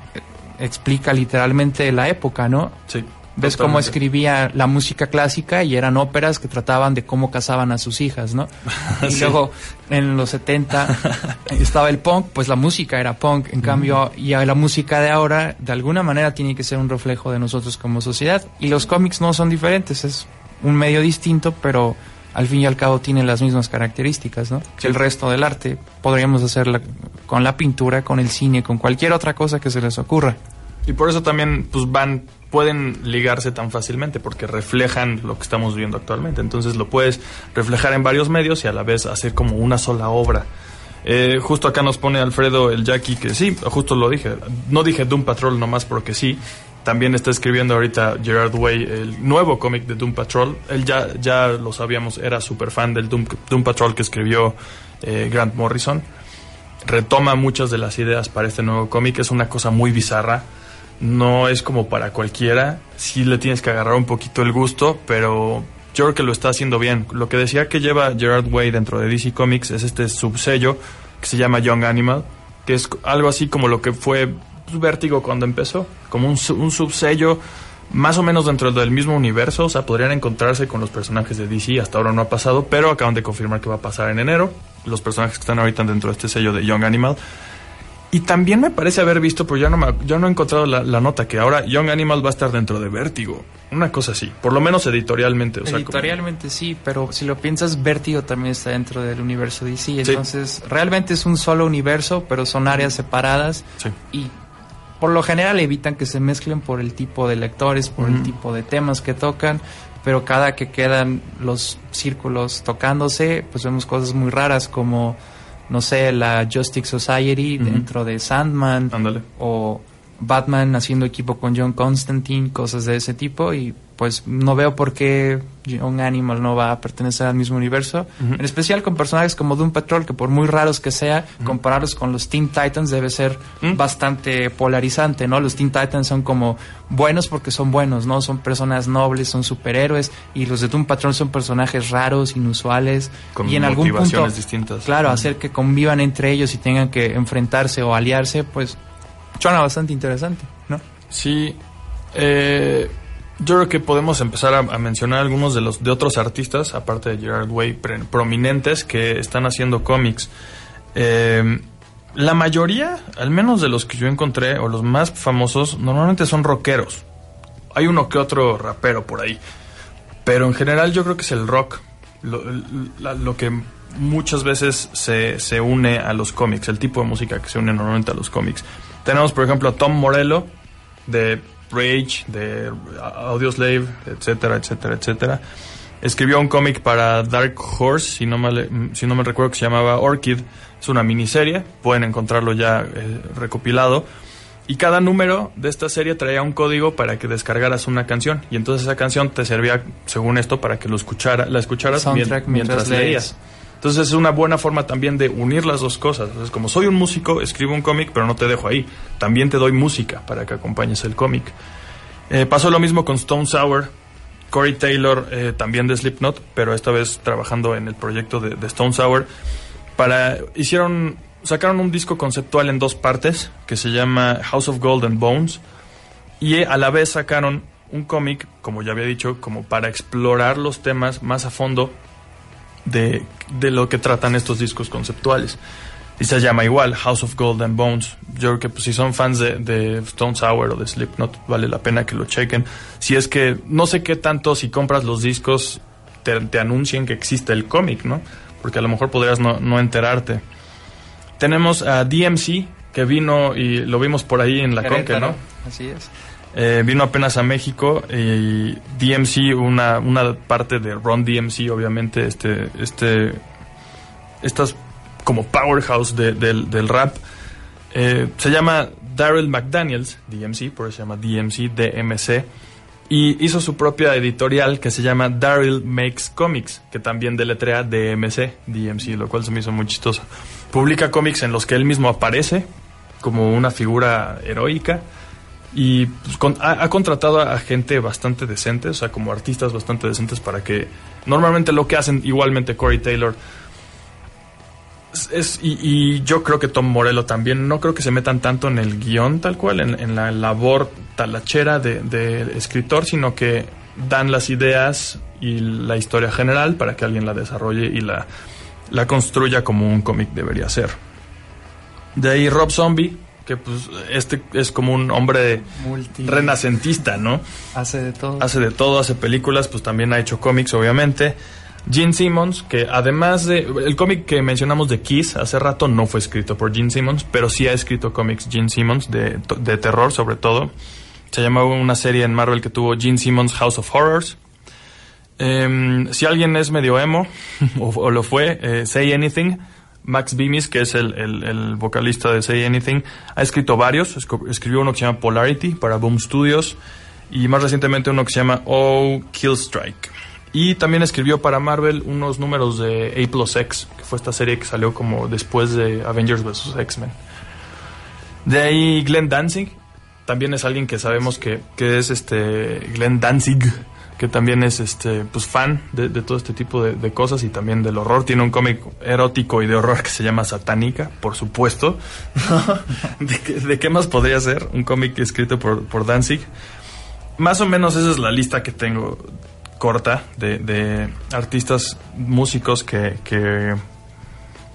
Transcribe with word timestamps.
explica 0.59 1.13
literalmente 1.13 1.91
la 1.93 2.09
época, 2.09 2.49
¿no? 2.49 2.71
Sí. 2.87 3.05
Ves 3.39 3.59
cómo 3.59 3.79
escribía 3.79 4.51
la 4.55 4.67
música 4.67 5.09
clásica 5.09 5.63
y 5.63 5.77
eran 5.77 5.99
óperas 5.99 6.39
que 6.39 6.49
trataban 6.49 6.95
de 6.95 7.05
cómo 7.05 7.31
casaban 7.31 7.71
a 7.71 7.77
sus 7.77 8.01
hijas, 8.01 8.33
¿no? 8.35 8.49
Y 9.07 9.11
Sí. 9.13 9.21
luego 9.21 9.51
en 9.91 10.17
los 10.17 10.31
70 10.31 10.97
estaba 11.61 11.91
el 11.91 11.99
punk, 11.99 12.29
pues 12.33 12.49
la 12.49 12.57
música 12.57 12.99
era 12.99 13.13
punk. 13.19 13.49
En 13.53 13.61
cambio, 13.61 14.11
ya 14.17 14.43
la 14.47 14.55
música 14.55 15.01
de 15.01 15.11
ahora 15.11 15.55
de 15.59 15.71
alguna 15.73 16.03
manera 16.03 16.33
tiene 16.33 16.55
que 16.55 16.65
ser 16.65 16.79
un 16.79 16.89
reflejo 16.89 17.31
de 17.31 17.39
nosotros 17.39 17.77
como 17.77 18.01
sociedad. 18.01 18.43
Y 18.59 18.69
los 18.69 18.87
cómics 18.87 19.21
no 19.21 19.35
son 19.35 19.51
diferentes, 19.51 20.05
es 20.07 20.27
un 20.63 20.75
medio 20.75 21.03
distinto, 21.03 21.53
pero 21.53 21.95
al 22.37 22.47
fin 22.47 22.61
y 22.61 22.67
al 22.67 22.77
cabo 22.77 23.01
tienen 23.01 23.27
las 23.27 23.41
mismas 23.41 23.71
características, 23.71 24.51
¿no? 24.51 24.61
Que 24.79 24.89
el 24.89 24.95
resto 24.95 25.31
del 25.31 25.43
arte 25.43 25.79
podríamos 26.03 26.43
hacerla 26.43 26.83
con 27.25 27.43
la 27.43 27.57
pintura, 27.57 28.03
con 28.03 28.21
el 28.21 28.29
cine, 28.29 28.63
con 28.63 28.77
cualquier 28.77 29.15
otra 29.15 29.35
cosa 29.35 29.59
que 29.59 29.71
se 29.71 29.81
les 29.81 29.99
ocurra. 29.99 30.37
Y 30.87 30.93
por 30.93 31.09
eso 31.09 31.23
también 31.23 31.67
pues 31.73 31.91
van 31.91 32.25
pueden 32.51 33.11
ligarse 33.11 33.53
tan 33.53 33.71
fácilmente 33.71 34.21
porque 34.21 34.47
reflejan 34.47 35.23
lo 35.25 35.37
que 35.37 35.45
estamos 35.45 35.75
viendo 35.75 35.97
actualmente. 35.97 36.43
Entonces 36.43 36.77
lo 36.77 36.91
puedes 36.91 37.21
reflejar 37.55 37.95
en 37.95 38.03
varios 38.03 38.29
medios 38.29 38.63
y 38.65 38.69
a 38.69 38.73
la 38.73 38.83
vez 38.83 39.07
hacer 39.07 39.33
como 39.33 39.57
una 39.57 39.79
sola 39.79 40.11
obra. 40.11 40.45
Eh, 41.07 41.39
justo 41.41 41.69
acá 41.69 41.81
nos 41.81 41.97
pone 41.97 42.19
Alfredo 42.19 42.71
el 42.71 42.85
Jackie 42.85 43.17
que 43.17 43.35
sí, 43.35 43.57
justo 43.65 43.95
lo 43.95 44.11
dije. 44.11 44.35
No 44.69 44.83
dije 44.83 45.07
Doom 45.07 45.25
Patrol 45.25 45.59
nomás 45.59 45.87
porque 45.87 46.13
sí. 46.13 46.39
También 46.87 47.17
está 47.17 47.33
escribiendo 47.33 47.75
ahorita 47.75 48.19
Gerard 48.23 48.55
Way 48.55 48.85
el 48.85 49.29
nuevo 49.29 49.59
cómic 49.59 49.87
de 49.87 49.97
Doom 49.97 50.15
Patrol. 50.15 50.57
Él 50.71 50.85
ya, 50.85 51.09
ya 51.21 51.49
lo 51.49 51.73
sabíamos, 51.73 52.17
era 52.17 52.41
súper 52.41 52.71
fan 52.71 52.95
del 52.95 53.09
Doom, 53.09 53.65
Patrol 53.65 53.93
que 53.93 54.03
escribió 54.03 54.55
eh, 55.03 55.29
Grant 55.29 55.57
Morrison. 55.57 56.01
Retoma 56.87 57.35
muchas 57.35 57.73
de 57.73 57.79
las 57.79 57.99
ideas 57.99 58.29
para 58.29 58.47
este 58.47 58.63
nuevo 58.63 58.89
cómic. 58.89 59.19
Es 59.19 59.33
una 59.33 59.49
cosa 59.49 59.71
muy 59.71 59.91
bizarra 59.91 60.45
no 61.01 61.49
es 61.49 61.61
como 61.61 61.89
para 61.89 62.13
cualquiera. 62.13 62.79
Sí 62.97 63.25
le 63.25 63.39
tienes 63.39 63.63
que 63.63 63.71
agarrar 63.71 63.95
un 63.95 64.05
poquito 64.05 64.43
el 64.43 64.53
gusto, 64.53 64.97
pero 65.09 65.65
yo 65.93 66.05
creo 66.05 66.15
que 66.15 66.23
lo 66.23 66.31
está 66.31 66.51
haciendo 66.51 66.79
bien. 66.79 67.05
Lo 67.11 67.29
que 67.29 67.37
decía 67.37 67.69
que 67.69 67.81
lleva 67.81 68.15
Gerard 68.17 68.47
Way 68.47 68.71
dentro 68.71 69.01
de 69.01 69.09
DC 69.09 69.33
Comics 69.33 69.73
es 69.73 69.83
este 69.83 70.09
subsello 70.09 70.79
que 71.21 71.27
se 71.27 71.37
llama 71.37 71.59
Young 71.59 71.83
Animal, 71.83 72.25
que 72.65 72.75
es 72.75 72.89
algo 73.03 73.29
así 73.29 73.49
como 73.49 73.67
lo 73.67 73.83
que 73.83 73.93
fue 73.93 74.33
pues, 74.67 74.79
Vértigo 74.81 75.23
cuando 75.23 75.47
empezó, 75.47 75.87
como 76.11 76.29
un, 76.29 76.39
un 76.59 76.71
subsello 76.71 77.39
más 77.93 78.19
o 78.19 78.23
menos 78.23 78.47
dentro 78.47 78.73
del 78.73 78.91
mismo 78.91 79.15
universo, 79.15 79.67
o 79.67 79.69
sea, 79.69 79.87
podrían 79.87 80.11
encontrarse 80.13 80.67
con 80.67 80.81
los 80.81 80.91
personajes 80.91 81.37
de 81.39 81.47
DC, 81.47 81.81
hasta 81.81 81.99
ahora 81.99 82.13
no 82.13 82.23
ha 82.23 82.29
pasado, 82.29 82.67
pero 82.69 82.91
acaban 82.91 83.15
de 83.15 83.23
confirmar 83.23 83.61
que 83.61 83.69
va 83.69 83.77
a 83.77 83.81
pasar 83.81 84.11
en 84.11 84.19
enero, 84.19 84.53
los 84.85 85.01
personajes 85.01 85.39
que 85.39 85.43
están 85.43 85.59
ahorita 85.61 85.85
dentro 85.85 86.11
de 86.11 86.13
este 86.17 86.29
sello 86.29 86.53
de 86.53 86.65
Young 86.67 86.83
Animal. 86.85 87.17
Y 88.11 88.21
también 88.21 88.61
me 88.61 88.71
parece 88.71 89.01
haber 89.01 89.21
visto, 89.21 89.47
pero 89.47 89.57
ya 89.59 89.69
no, 89.69 89.77
me, 89.77 89.87
ya 90.07 90.19
no 90.19 90.27
he 90.27 90.31
encontrado 90.31 90.65
la, 90.65 90.83
la 90.83 91.01
nota, 91.01 91.27
que 91.29 91.39
ahora 91.39 91.65
Young 91.67 91.91
Animal 91.91 92.25
va 92.25 92.31
a 92.31 92.31
estar 92.31 92.51
dentro 92.51 92.81
de 92.81 92.89
Vértigo. 92.89 93.45
Una 93.73 93.91
cosa 93.93 94.13
así, 94.13 94.33
por 94.41 94.53
lo 94.53 94.61
menos 94.61 94.87
editorialmente. 94.87 95.61
O 95.61 95.65
sea, 95.65 95.73
como- 95.73 95.83
Editorialmente 95.85 96.49
sí, 96.51 96.77
pero 96.85 97.11
si 97.13 97.25
lo 97.25 97.37
piensas, 97.37 97.83
Vértigo 97.83 98.23
también 98.23 98.53
está 98.53 98.71
dentro 98.71 99.03
del 99.03 99.21
universo 99.21 99.65
DC. 99.65 100.01
Entonces, 100.01 100.63
realmente 100.69 101.15
es 101.15 101.27
un 101.27 101.37
solo 101.37 101.67
universo, 101.67 102.25
pero 102.29 102.47
son 102.47 102.69
áreas 102.69 102.95
separadas 102.95 103.65
Sí. 103.79 103.91
y 104.13 104.29
por 105.01 105.11
lo 105.11 105.23
general 105.23 105.61
evitan 105.61 105.95
que 105.95 106.07
se 106.07 106.21
mezclen 106.21 106.61
por 106.61 106.81
el 106.81 106.95
tipo 106.95 107.29
de 107.29 107.37
lectores, 107.37 107.89
por 107.89 108.09
el 108.09 108.23
tipo 108.23 108.53
de 108.53 108.63
temas 108.63 109.01
que 109.01 109.15
tocan, 109.15 109.61
pero 110.05 110.25
cada 110.25 110.55
que 110.55 110.71
quedan 110.71 111.21
los 111.41 111.79
círculos 111.91 112.63
tocándose, 112.63 113.45
pues 113.51 113.65
vemos 113.65 113.87
cosas 113.87 114.15
muy 114.15 114.31
raras 114.31 114.69
como, 114.69 115.17
no 115.69 115.81
sé, 115.81 116.13
la 116.13 116.49
Justice 116.51 116.87
Society 116.89 117.59
dentro 117.59 118.05
de 118.05 118.19
Sandman 118.19 118.91
o 119.39 119.81
Batman 120.21 120.77
haciendo 120.77 121.05
equipo 121.05 121.39
con 121.39 121.57
John 121.57 121.73
Constantine, 121.73 122.51
cosas 122.51 122.85
de 122.87 122.97
ese 122.97 123.15
tipo 123.15 123.53
y 123.53 123.75
pues 123.97 124.25
no 124.27 124.55
veo 124.55 124.77
por 124.77 124.93
qué 124.93 125.43
Young 125.65 126.01
Animal 126.01 126.43
no 126.43 126.55
va 126.55 126.71
a 126.71 126.81
pertenecer 126.81 127.27
al 127.27 127.35
mismo 127.35 127.57
universo, 127.57 128.07
en 128.21 128.45
especial 128.45 128.83
con 128.83 128.95
personajes 128.95 129.35
como 129.35 129.57
Doom 129.57 129.73
Patrol 129.73 130.07
que 130.07 130.13
por 130.13 130.29
muy 130.29 130.47
raros 130.47 130.81
que 130.81 130.91
sea, 130.91 131.27
compararlos 131.45 131.95
con 131.95 132.13
los 132.13 132.29
Teen 132.29 132.49
Titans 132.49 132.91
debe 132.91 133.11
ser 133.11 133.39
bastante 133.75 134.51
polarizante, 134.51 135.27
¿no? 135.27 135.41
Los 135.41 135.57
Teen 135.57 135.71
Titans 135.71 136.07
son 136.07 136.23
como 136.23 136.57
buenos 136.89 137.27
porque 137.27 137.51
son 137.51 137.71
buenos, 137.73 138.07
¿no? 138.07 138.21
Son 138.21 138.39
personas 138.39 138.87
nobles, 138.87 139.29
son 139.29 139.43
superhéroes 139.43 140.13
y 140.35 140.47
los 140.47 140.61
de 140.61 140.69
Doom 140.69 140.85
Patrol 140.85 141.15
son 141.15 141.31
personajes 141.31 141.91
raros, 141.91 142.37
inusuales 142.37 143.11
Con 143.35 143.49
y 143.49 143.57
en 143.57 143.65
algún 143.65 143.89
punto 143.89 144.01
motivaciones 144.01 144.37
distintas. 144.37 144.85
Claro, 144.85 145.11
hacer 145.11 145.37
que 145.37 145.51
convivan 145.51 146.01
entre 146.01 146.31
ellos 146.31 146.55
y 146.55 146.59
tengan 146.59 146.91
que 146.91 147.15
enfrentarse 147.15 147.83
o 147.83 147.95
aliarse, 147.95 148.45
pues 148.45 148.77
suena 149.41 149.61
bastante 149.61 149.93
interesante, 149.93 150.45
¿no? 150.69 150.81
Sí. 151.09 151.57
eh, 152.15 152.89
Yo 153.39 153.57
creo 153.57 153.69
que 153.69 153.81
podemos 153.81 154.21
empezar 154.21 154.55
a, 154.55 154.63
mencionar 154.79 155.21
algunos 155.21 155.55
de 155.55 155.61
los 155.61 155.83
de 155.85 155.91
otros 155.91 156.17
artistas, 156.17 156.75
aparte 156.75 157.11
de 157.11 157.19
Gerard 157.19 157.51
Way, 157.51 157.75
pre- 157.75 157.99
prominentes 157.99 158.83
que 158.85 159.19
están 159.19 159.45
haciendo 159.45 159.85
cómics. 159.85 160.31
Eh, 160.95 161.61
la 162.15 162.33
mayoría, 162.33 162.99
al 163.19 163.31
menos 163.31 163.61
de 163.61 163.69
los 163.69 163.85
que 163.85 163.99
yo 163.99 164.07
encontré, 164.07 164.59
o 164.59 164.69
los 164.69 164.83
más 164.83 165.11
famosos, 165.13 165.79
normalmente 165.79 166.25
son 166.25 166.45
rockeros. 166.45 167.05
Hay 167.75 167.87
uno 167.87 168.09
que 168.09 168.17
otro 168.17 168.57
rapero 168.57 169.07
por 169.07 169.21
ahí. 169.21 169.39
Pero 170.25 170.47
en 170.47 170.55
general 170.55 170.93
yo 170.93 171.05
creo 171.05 171.17
que 171.17 171.23
es 171.23 171.33
el 171.33 171.47
rock 171.47 171.81
lo, 172.23 172.43
lo 173.15 173.37
que 173.37 173.53
muchas 173.99 174.45
veces 174.45 174.89
se, 174.95 175.39
se 175.39 175.61
une 175.61 175.99
a 175.99 176.13
los 176.15 176.33
cómics, 176.33 176.69
el 176.69 176.79
tipo 176.79 177.03
de 177.03 177.07
música 177.07 177.41
que 177.41 177.49
se 177.49 177.59
une 177.59 177.73
normalmente 177.75 178.11
a 178.11 178.15
los 178.15 178.31
cómics. 178.31 178.65
Tenemos, 179.05 179.33
por 179.33 179.45
ejemplo, 179.45 179.69
a 179.69 179.73
Tom 179.73 179.93
Morello 179.93 180.47
de 181.07 181.41
Rage, 181.71 182.25
de 182.29 182.71
Audioslave, 183.01 183.87
etcétera, 184.07 184.57
etcétera, 184.57 184.95
etcétera. 184.95 185.41
Escribió 186.03 186.39
un 186.39 186.49
cómic 186.49 186.81
para 186.81 187.23
Dark 187.23 187.55
Horse, 187.79 188.19
si 188.19 188.27
no, 188.27 188.39
mal, 188.39 188.91
si 188.93 189.07
no 189.07 189.15
me 189.15 189.25
recuerdo, 189.25 189.51
que 189.51 189.59
se 189.59 189.65
llamaba 189.65 189.99
Orchid. 189.99 190.41
Es 190.81 190.89
una 190.89 191.03
miniserie, 191.03 191.65
pueden 191.83 192.05
encontrarlo 192.05 192.53
ya 192.53 192.81
eh, 192.95 193.21
recopilado. 193.35 194.05
Y 194.69 194.77
cada 194.77 195.01
número 195.01 195.53
de 195.57 195.69
esta 195.69 195.89
serie 195.89 196.15
traía 196.17 196.43
un 196.43 196.53
código 196.53 196.97
para 196.97 197.19
que 197.19 197.29
descargaras 197.29 197.87
una 197.87 198.07
canción. 198.07 198.43
Y 198.51 198.57
entonces 198.57 198.83
esa 198.87 198.97
canción 198.97 199.31
te 199.31 199.45
servía, 199.45 199.83
según 200.07 200.39
esto, 200.39 200.61
para 200.61 200.79
que 200.79 200.89
lo 200.89 200.97
escuchara, 200.97 201.47
la 201.47 201.61
escucharas 201.61 202.05
mien- 202.07 202.15
mientras, 202.29 202.49
mientras 202.49 202.89
leías. 202.89 203.37
Entonces 203.87 204.09
es 204.09 204.15
una 204.15 204.31
buena 204.31 204.59
forma 204.59 204.85
también 204.85 205.17
de 205.17 205.29
unir 205.29 205.65
las 205.65 205.79
dos 205.79 205.97
cosas. 205.97 206.27
Entonces, 206.31 206.51
como 206.51 206.69
soy 206.69 206.87
un 206.87 206.97
músico, 206.97 207.41
escribo 207.41 207.73
un 207.73 207.83
cómic, 207.83 208.11
pero 208.13 208.27
no 208.27 208.35
te 208.35 208.49
dejo 208.49 208.67
ahí. 208.67 208.85
También 209.19 209.49
te 209.49 209.59
doy 209.59 209.71
música 209.71 210.27
para 210.27 210.45
que 210.45 210.55
acompañes 210.55 211.05
el 211.05 211.15
cómic. 211.15 211.45
Eh, 212.29 212.47
pasó 212.47 212.69
lo 212.69 212.81
mismo 212.81 213.05
con 213.05 213.15
Stone 213.15 213.47
Sour. 213.47 213.93
Corey 214.51 214.73
Taylor, 214.73 215.29
eh, 215.31 215.53
también 215.57 215.87
de 215.87 215.97
Slipknot, 215.97 216.43
pero 216.53 216.75
esta 216.75 216.91
vez 216.91 217.21
trabajando 217.23 217.77
en 217.77 217.87
el 217.87 217.95
proyecto 217.95 218.41
de, 218.41 218.57
de 218.57 218.67
Stone 218.67 218.93
Sour. 218.93 219.29
Para, 219.95 220.39
hicieron, 220.57 221.17
sacaron 221.45 221.79
un 221.79 221.93
disco 221.93 222.19
conceptual 222.19 222.69
en 222.69 222.81
dos 222.81 222.97
partes 222.97 223.53
que 223.69 223.77
se 223.77 223.91
llama 223.91 224.41
House 224.43 224.67
of 224.67 224.81
Gold 224.81 225.05
and 225.05 225.21
Bones. 225.21 225.61
Y 226.41 226.65
a 226.65 226.77
la 226.77 226.91
vez 226.91 227.11
sacaron 227.11 227.63
un 227.93 228.03
cómic, 228.03 228.49
como 228.63 228.83
ya 228.83 228.91
había 228.91 229.05
dicho, 229.05 229.41
como 229.41 229.63
para 229.63 229.89
explorar 229.89 230.59
los 230.59 230.81
temas 230.81 231.23
más 231.23 231.45
a 231.45 231.51
fondo 231.51 231.93
de, 232.87 233.23
de 233.61 233.71
lo 233.71 233.89
que 233.89 233.99
tratan 233.99 234.35
estos 234.35 234.59
discos 234.59 234.89
conceptuales. 234.89 235.59
Y 236.19 236.25
se 236.25 236.41
llama 236.41 236.65
igual, 236.65 236.95
House 236.95 237.23
of 237.23 237.35
Gold 237.37 237.63
and 237.63 237.77
Bones. 237.77 238.17
Yo 238.35 238.51
creo 238.51 238.59
que 238.59 238.69
pues, 238.71 238.85
si 238.85 238.93
son 238.95 239.13
fans 239.13 239.39
de, 239.39 239.57
de 239.59 239.99
Stone 239.99 240.35
Sour 240.35 240.73
o 240.73 240.77
de 240.77 240.87
Slipknot, 240.87 241.47
vale 241.47 241.69
la 241.69 241.79
pena 241.79 242.07
que 242.07 242.15
lo 242.15 242.25
chequen. 242.25 242.65
Si 242.99 243.17
es 243.17 243.29
que, 243.29 243.59
no 243.67 243.87
sé 243.87 244.03
qué 244.03 244.17
tanto 244.17 244.55
si 244.55 244.71
compras 244.71 245.05
los 245.05 245.21
discos 245.21 245.81
te, 246.23 246.41
te 246.41 246.59
anuncien 246.59 247.05
que 247.05 247.13
existe 247.13 247.53
el 247.53 247.67
cómic, 247.67 248.05
¿no? 248.05 248.23
Porque 248.63 248.79
a 248.79 248.83
lo 248.83 248.89
mejor 248.89 249.11
podrías 249.11 249.39
no, 249.41 249.61
no 249.61 249.79
enterarte. 249.79 250.41
Tenemos 251.39 251.83
a 251.83 252.05
DMC, 252.05 252.67
que 252.95 253.05
vino 253.05 253.55
y 253.55 253.85
lo 253.85 253.99
vimos 253.99 254.25
por 254.25 254.41
ahí 254.41 254.61
en 254.61 254.75
la 254.75 254.89
Conque, 254.89 255.21
¿no? 255.21 255.35
Así 255.69 255.87
es. 255.87 256.09
Eh, 256.59 256.83
vino 256.87 257.05
apenas 257.05 257.37
a 257.37 257.43
México 257.43 258.03
y 258.11 258.73
DMC, 258.99 259.55
una, 259.55 259.99
una 259.99 260.33
parte 260.35 260.79
de 260.79 260.95
Ron 260.95 261.23
DMC, 261.23 261.71
obviamente, 261.71 262.27
este, 262.27 262.71
este, 262.81 263.35
estas 264.43 264.75
como 265.23 265.45
powerhouse 265.45 266.17
de- 266.17 266.33
del, 266.33 266.89
rap, 266.89 267.15
eh, 267.93 268.29
se 268.39 268.51
llama 268.51 268.89
Daryl 269.15 269.49
McDaniels, 269.49 270.19
DMC, 270.29 270.71
por 270.71 270.87
eso 270.89 270.97
se 270.97 271.03
llama 271.03 271.17
DMC, 271.17 271.69
DMC, 271.75 272.45
y 273.11 273.45
hizo 273.45 273.61
su 273.61 273.77
propia 273.77 274.15
editorial 274.15 274.81
que 274.81 274.91
se 274.91 275.03
llama 275.03 275.29
Daryl 275.29 275.85
Makes 275.85 276.25
Comics, 276.35 276.81
que 276.91 277.01
también 277.01 277.37
deletrea 277.37 277.83
DMC, 277.83 278.53
DMC, 278.67 279.09
lo 279.19 279.29
cual 279.29 279.45
se 279.45 279.51
me 279.51 279.61
hizo 279.61 279.73
muy 279.73 279.87
chistoso. 279.87 280.23
Publica 280.71 281.11
cómics 281.11 281.43
en 281.43 281.53
los 281.53 281.67
que 281.67 281.75
él 281.75 281.85
mismo 281.85 282.09
aparece 282.09 282.65
como 283.21 283.53
una 283.55 283.71
figura 283.71 284.39
heroica 284.45 285.01
y 285.75 286.07
pues, 286.07 286.39
ha, 286.61 286.89
contratado 286.89 287.41
a, 287.41 287.59
gente 287.59 287.99
bastante 287.99 288.47
decente, 288.47 288.89
o 288.89 288.95
sea, 288.95 289.11
como 289.11 289.33
artistas 289.33 289.73
bastante 289.73 290.09
decentes 290.09 290.41
para 290.41 290.65
que 290.65 290.89
normalmente 291.27 291.73
lo 291.73 291.87
que 291.87 291.97
hacen 291.97 292.23
igualmente 292.25 292.77
Corey 292.77 292.99
Taylor 292.99 293.35
es, 295.33 295.59
y, 295.63 296.23
yo 296.23 296.43
creo 296.43 296.59
que 296.59 296.69
Tom 296.69 296.87
Morello 296.87 297.25
también, 297.25 297.69
no 297.69 297.81
creo 297.81 297.95
que 297.95 298.03
se 298.03 298.11
metan 298.11 298.41
tanto 298.41 298.69
en 298.69 298.79
el 298.79 298.99
guion 298.99 299.41
tal 299.41 299.57
cual, 299.57 299.81
en, 299.81 300.15
la 300.15 300.31
labor 300.31 300.91
talachera 301.15 301.79
de 301.79 302.53
escritor, 302.57 303.05
sino 303.05 303.35
que 303.35 303.67
dan 304.09 304.31
las 304.31 304.51
ideas 304.51 305.19
y 305.41 305.59
la 305.61 305.97
historia 305.97 306.31
general 306.31 306.77
para 306.77 306.97
que 306.97 307.05
alguien 307.05 307.25
la 307.27 307.35
desarrolle 307.35 307.87
y 307.87 308.01
la, 308.01 308.27
la 308.91 309.07
construya 309.07 309.65
como 309.65 309.89
un 309.89 310.03
cómic 310.03 310.31
debería 310.33 310.69
ser. 310.69 310.91
De 312.15 312.31
ahí 312.31 312.49
Rob 312.49 312.71
Zombie, 312.71 313.17
que 313.47 313.57
pues 313.57 313.89
este 314.11 314.43
es 314.53 314.73
como 314.73 314.93
un 314.93 315.11
hombre 315.11 315.63
Multi. 315.85 316.27
renacentista, 316.27 317.17
¿no? 317.17 317.41
Hace 317.75 318.03
de 318.03 318.13
todo. 318.13 318.39
Hace 318.43 318.61
de 318.61 318.71
todo, 318.73 318.99
hace 318.99 319.15
películas, 319.15 319.69
pues 319.69 319.83
también 319.83 320.13
ha 320.13 320.19
hecho 320.19 320.41
cómics, 320.41 320.75
obviamente. 320.75 321.37
Gene 321.89 322.13
Simmons, 322.13 322.65
que 322.65 322.89
además 322.91 323.47
de... 323.47 323.59
El 323.61 323.95
cómic 323.95 324.27
que 324.27 324.43
mencionamos 324.43 324.89
de 324.89 325.01
Kiss 325.01 325.37
hace 325.37 325.59
rato 325.61 325.87
no 325.87 326.07
fue 326.07 326.19
escrito 326.19 326.59
por 326.59 326.75
Gene 326.75 326.91
Simmons, 326.91 327.25
pero 327.31 327.49
sí 327.49 327.69
ha 327.69 327.73
escrito 327.73 328.13
cómics 328.13 328.49
Gene 328.51 328.69
Simmons 328.69 329.09
de, 329.09 329.39
de 329.61 329.77
terror 329.79 330.11
sobre 330.13 330.35
todo. 330.35 330.73
Se 331.31 331.43
llamaba 331.43 331.67
una 331.67 331.95
serie 331.95 332.25
en 332.25 332.35
Marvel 332.35 332.61
que 332.61 332.71
tuvo 332.71 332.97
Gene 332.99 333.19
Simmons 333.19 333.53
House 333.55 333.79
of 333.79 333.95
Horrors. 333.95 334.37
Em, 335.39 336.13
si 336.13 336.27
alguien 336.27 336.57
es 336.57 336.73
medio 336.73 336.99
emo, 336.99 337.27
o, 337.79 337.91
o 337.91 338.11
lo 338.11 338.25
fue, 338.25 338.59
eh, 338.61 338.87
Say 338.87 339.13
Anything, 339.13 339.59
Max 340.07 340.37
Bemis, 340.37 340.69
que 340.69 340.81
es 340.81 340.95
el, 340.95 341.13
el- 341.15 341.75
vocalista 341.77 342.33
de 342.33 342.41
Say 342.41 342.65
Anything, 342.65 343.03
ha 343.35 343.43
escrito 343.43 343.77
varios. 343.77 344.17
Escribió 344.49 344.81
uno 344.81 344.93
que 344.93 345.01
se 345.01 345.05
llama 345.05 345.21
Polarity 345.21 345.75
para 345.75 345.97
Boom 345.97 346.19
Studios 346.19 346.77
y 347.31 347.49
más 347.49 347.63
recientemente 347.63 348.09
uno 348.11 348.25
que 348.25 348.33
se 348.33 348.41
llama 348.41 348.63
Oh 348.65 349.21
Killstrike. 349.33 350.09
Y 350.53 350.77
también 350.77 351.03
escribió 351.03 351.43
para 351.43 351.59
Marvel 351.59 352.03
unos 352.07 352.39
números 352.39 352.79
de 352.79 353.23
A 353.23 353.31
Plus 353.31 353.57
X, 353.57 353.89
que 353.99 354.05
fue 354.05 354.17
esta 354.17 354.33
serie 354.33 354.59
que 354.59 354.65
salió 354.65 354.95
como 354.95 355.29
después 355.29 355.75
de 355.75 356.03
Avengers 356.07 356.43
vs. 356.43 356.75
X-Men. 356.79 357.11
De 358.47 358.61
ahí 358.63 359.03
Glenn 359.03 359.29
Danzig, 359.29 359.73
también 360.25 360.55
es 360.55 360.65
alguien 360.65 360.87
que 360.87 360.99
sabemos 360.99 361.39
que, 361.39 361.61
que 361.77 361.99
es 361.99 362.11
este 362.11 362.79
Glenn 362.95 363.21
Danzig, 363.21 363.59
que 364.19 364.29
también 364.29 364.63
es 364.63 364.81
este 364.81 365.25
pues 365.25 365.47
fan 365.47 365.83
de, 365.93 366.09
todo 366.09 366.39
este 366.39 366.55
tipo 366.55 366.83
de, 366.83 367.13
cosas 367.13 367.43
y 367.43 367.49
también 367.49 367.83
del 367.83 367.99
horror. 367.99 368.25
Tiene 368.25 368.43
un 368.43 368.51
cómic 368.51 368.81
erótico 369.03 369.63
y 369.63 369.67
de 369.67 369.77
horror 369.77 370.03
que 370.03 370.11
se 370.11 370.25
llama 370.25 370.45
Satánica, 370.45 371.11
por 371.21 371.35
supuesto. 371.35 371.99
¿De, 373.21 373.79
qué, 373.79 373.91
más 373.91 374.07
podría 374.07 374.41
ser? 374.41 374.69
Un 374.73 374.85
cómic 374.85 375.19
escrito 375.19 375.59
por, 375.59 375.85
por 375.85 376.07
Danzig. 376.07 376.41
Más 377.39 377.61
o 377.61 377.67
menos 377.67 377.97
esa 377.97 378.11
es 378.11 378.19
la 378.19 378.31
lista 378.31 378.63
que 378.63 378.73
tengo 378.73 379.19
corta 379.79 380.25
de, 380.39 380.59
de 380.59 381.09
artistas 381.33 381.99
músicos 382.17 382.83
que, 382.83 383.19
que, 383.23 383.75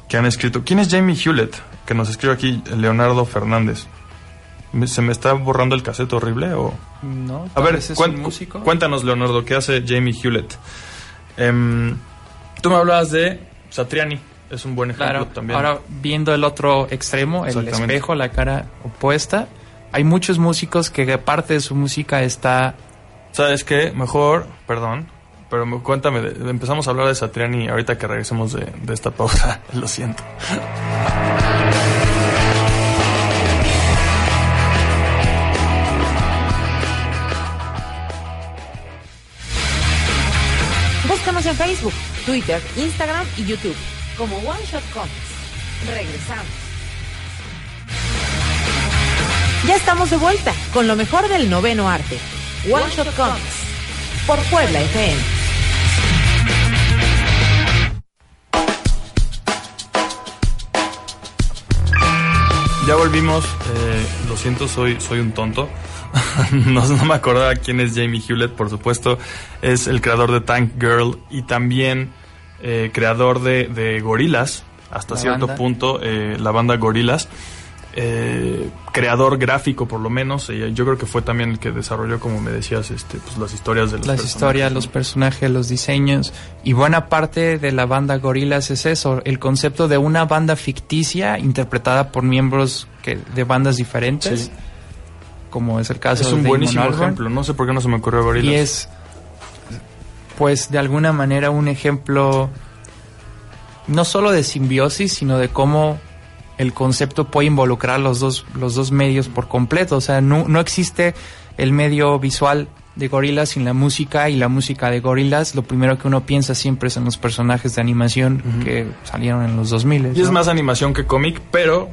que 0.07 0.17
han 0.17 0.27
escrito. 0.27 0.63
¿Quién 0.63 0.79
es 0.79 0.89
Jamie 0.89 1.15
Hewlett? 1.15 1.55
Que 1.87 1.95
nos 1.95 2.09
escribe 2.09 2.35
aquí 2.35 2.61
Leonardo 2.75 3.25
Fernández. 3.25 3.87
¿Me- 4.73 4.87
¿Se 4.87 5.01
me 5.01 5.11
está 5.11 5.33
borrando 5.33 5.75
el 5.75 5.83
cassette 5.83 6.13
horrible 6.13 6.53
o...? 6.53 6.73
No, 7.01 7.49
A 7.55 7.61
ver, 7.61 7.79
cuen- 7.79 8.15
un 8.15 8.21
músico. 8.21 8.59
cuéntanos, 8.61 9.03
Leonardo, 9.03 9.43
¿qué 9.43 9.55
hace 9.55 9.83
Jamie 9.85 10.13
Hewlett? 10.13 10.57
Em, 11.37 11.97
tú 12.61 12.69
me 12.69 12.75
hablabas 12.77 13.11
de 13.11 13.39
Satriani, 13.69 14.19
es 14.49 14.63
un 14.65 14.75
buen 14.75 14.91
ejemplo 14.91 15.07
Claro, 15.07 15.27
también. 15.27 15.55
ahora 15.57 15.79
viendo 15.89 16.33
el 16.33 16.43
otro 16.43 16.87
extremo, 16.91 17.45
el 17.45 17.67
espejo, 17.67 18.15
la 18.15 18.29
cara 18.29 18.65
opuesta, 18.83 19.47
hay 19.91 20.03
muchos 20.03 20.39
músicos 20.39 20.89
que 20.89 21.17
parte 21.17 21.53
de 21.55 21.59
su 21.59 21.75
música 21.75 22.21
está... 22.23 22.75
¿Sabes 23.33 23.63
qué? 23.63 23.91
Mejor, 23.91 24.45
perdón, 24.67 25.07
pero 25.49 25.65
me- 25.65 25.79
cuéntame, 25.79 26.19
empezamos 26.49 26.87
a 26.87 26.91
hablar 26.91 27.07
de 27.07 27.15
Satriani 27.15 27.67
ahorita 27.67 27.97
que 27.97 28.07
regresemos 28.07 28.53
de, 28.53 28.65
de 28.83 28.93
esta 28.93 29.11
pausa, 29.11 29.59
lo 29.73 29.87
siento. 29.87 30.23
En 41.51 41.57
Facebook, 41.57 41.93
Twitter, 42.25 42.61
Instagram 42.77 43.25
y 43.37 43.45
YouTube 43.45 43.75
como 44.17 44.37
One 44.37 44.61
Shot 44.71 44.83
Comics. 44.93 45.11
Regresamos. 45.85 46.45
Ya 49.67 49.75
estamos 49.75 50.09
de 50.09 50.17
vuelta 50.17 50.53
con 50.73 50.87
lo 50.87 50.95
mejor 50.95 51.27
del 51.27 51.49
noveno 51.49 51.89
arte. 51.89 52.17
One, 52.71 52.85
Shot, 52.95 53.13
Comics 53.15 53.43
por 54.25 54.39
Puebla 54.45 54.81
FM. 54.81 55.17
Ya 62.87 62.95
volvimos, 62.95 63.45
eh, 63.45 64.05
lo 64.27 64.37
siento, 64.37 64.67
soy, 64.67 64.99
soy 65.01 65.19
un 65.19 65.33
tonto. 65.33 65.69
no, 66.51 66.85
no, 66.85 67.05
me 67.05 67.13
acordaba 67.13 67.55
quién 67.55 67.79
es 67.79 67.95
Jamie 67.95 68.21
Hewlett, 68.27 68.51
por 68.51 68.69
supuesto, 68.69 69.17
es 69.61 69.87
el 69.87 70.01
creador 70.01 70.31
de 70.31 70.41
Tank 70.41 70.73
Girl 70.79 71.17
y 71.29 71.43
también 71.43 72.11
eh, 72.61 72.91
creador 72.93 73.41
de, 73.41 73.67
de 73.67 74.01
Gorilas, 74.01 74.63
hasta 74.89 75.15
La 75.15 75.21
cierto 75.21 75.47
banda. 75.47 75.55
punto, 75.55 75.99
eh, 76.01 76.37
la 76.39 76.51
banda 76.51 76.75
Gorilas. 76.77 77.29
Eh, 77.93 78.69
creador 78.93 79.37
gráfico 79.37 79.85
por 79.85 79.99
lo 79.99 80.09
menos 80.09 80.49
eh, 80.49 80.71
yo 80.73 80.85
creo 80.85 80.97
que 80.97 81.05
fue 81.05 81.21
también 81.21 81.49
el 81.49 81.59
que 81.59 81.71
desarrolló 81.71 82.21
como 82.21 82.39
me 82.39 82.49
decías 82.49 82.89
este 82.89 83.17
pues 83.17 83.37
las 83.37 83.53
historias 83.53 83.91
de 83.91 83.97
los 83.97 84.07
Las 84.07 84.15
personajes, 84.15 84.33
historias, 84.33 84.71
los 84.71 84.87
personajes, 84.87 85.51
los 85.51 85.67
diseños. 85.67 86.31
Y 86.63 86.71
buena 86.71 87.09
parte 87.09 87.57
de 87.57 87.71
la 87.73 87.85
banda 87.85 88.15
Gorillaz 88.15 88.71
es 88.71 88.85
eso, 88.85 89.21
el 89.25 89.39
concepto 89.39 89.89
de 89.89 89.97
una 89.97 90.23
banda 90.23 90.55
ficticia 90.55 91.37
interpretada 91.37 92.13
por 92.13 92.23
miembros 92.23 92.87
que, 93.01 93.19
de 93.35 93.43
bandas 93.43 93.75
diferentes. 93.75 94.39
Sí. 94.45 94.51
Como 95.51 95.79
es 95.79 95.91
el 95.91 95.99
caso 95.99 96.23
es 96.23 96.29
de 96.29 96.33
un 96.33 96.39
Damon 96.41 96.49
buenísimo 96.49 96.85
ejemplo 96.85 97.29
no 97.29 97.43
sé 97.43 97.53
por 97.53 97.67
qué 97.67 97.73
no 97.73 97.81
se 97.81 97.87
me 97.87 97.97
ocurrió 97.97 98.23
Gorilas 98.23 98.51
Y 98.51 98.55
es, 98.55 98.89
pues, 100.39 100.71
de 100.71 100.79
alguna 100.79 101.13
manera 101.13 101.51
un 101.51 101.67
ejemplo 101.67 102.49
no 103.87 104.05
solo 104.05 104.31
de 104.31 104.43
simbiosis, 104.43 105.13
sino 105.13 105.37
de 105.37 105.49
cómo 105.49 105.99
el 106.57 106.73
concepto 106.73 107.25
puede 107.25 107.47
involucrar 107.47 107.99
los 107.99 108.19
dos, 108.19 108.45
los 108.55 108.75
dos 108.75 108.91
medios 108.91 109.27
por 109.27 109.47
completo. 109.47 109.97
O 109.97 110.01
sea, 110.01 110.21
no, 110.21 110.47
no 110.47 110.59
existe 110.59 111.13
el 111.57 111.71
medio 111.71 112.17
visual 112.19 112.67
de 112.95 113.07
Gorillaz 113.07 113.49
sin 113.49 113.65
la 113.65 113.73
música 113.73 114.29
y 114.29 114.35
la 114.35 114.47
música 114.47 114.89
de 114.89 114.99
Gorillaz. 114.99 115.55
Lo 115.55 115.63
primero 115.63 115.97
que 115.97 116.07
uno 116.07 116.25
piensa 116.25 116.55
siempre 116.55 116.87
es 116.87 116.97
en 116.97 117.05
los 117.05 117.17
personajes 117.17 117.75
de 117.75 117.81
animación 117.81 118.43
que 118.63 118.87
salieron 119.03 119.43
en 119.43 119.55
los 119.57 119.69
2000. 119.69 120.11
y 120.15 120.21
es 120.21 120.27
¿no? 120.27 120.33
más 120.33 120.47
animación 120.47 120.93
que 120.93 121.05
cómic 121.05 121.41
pero 121.51 121.89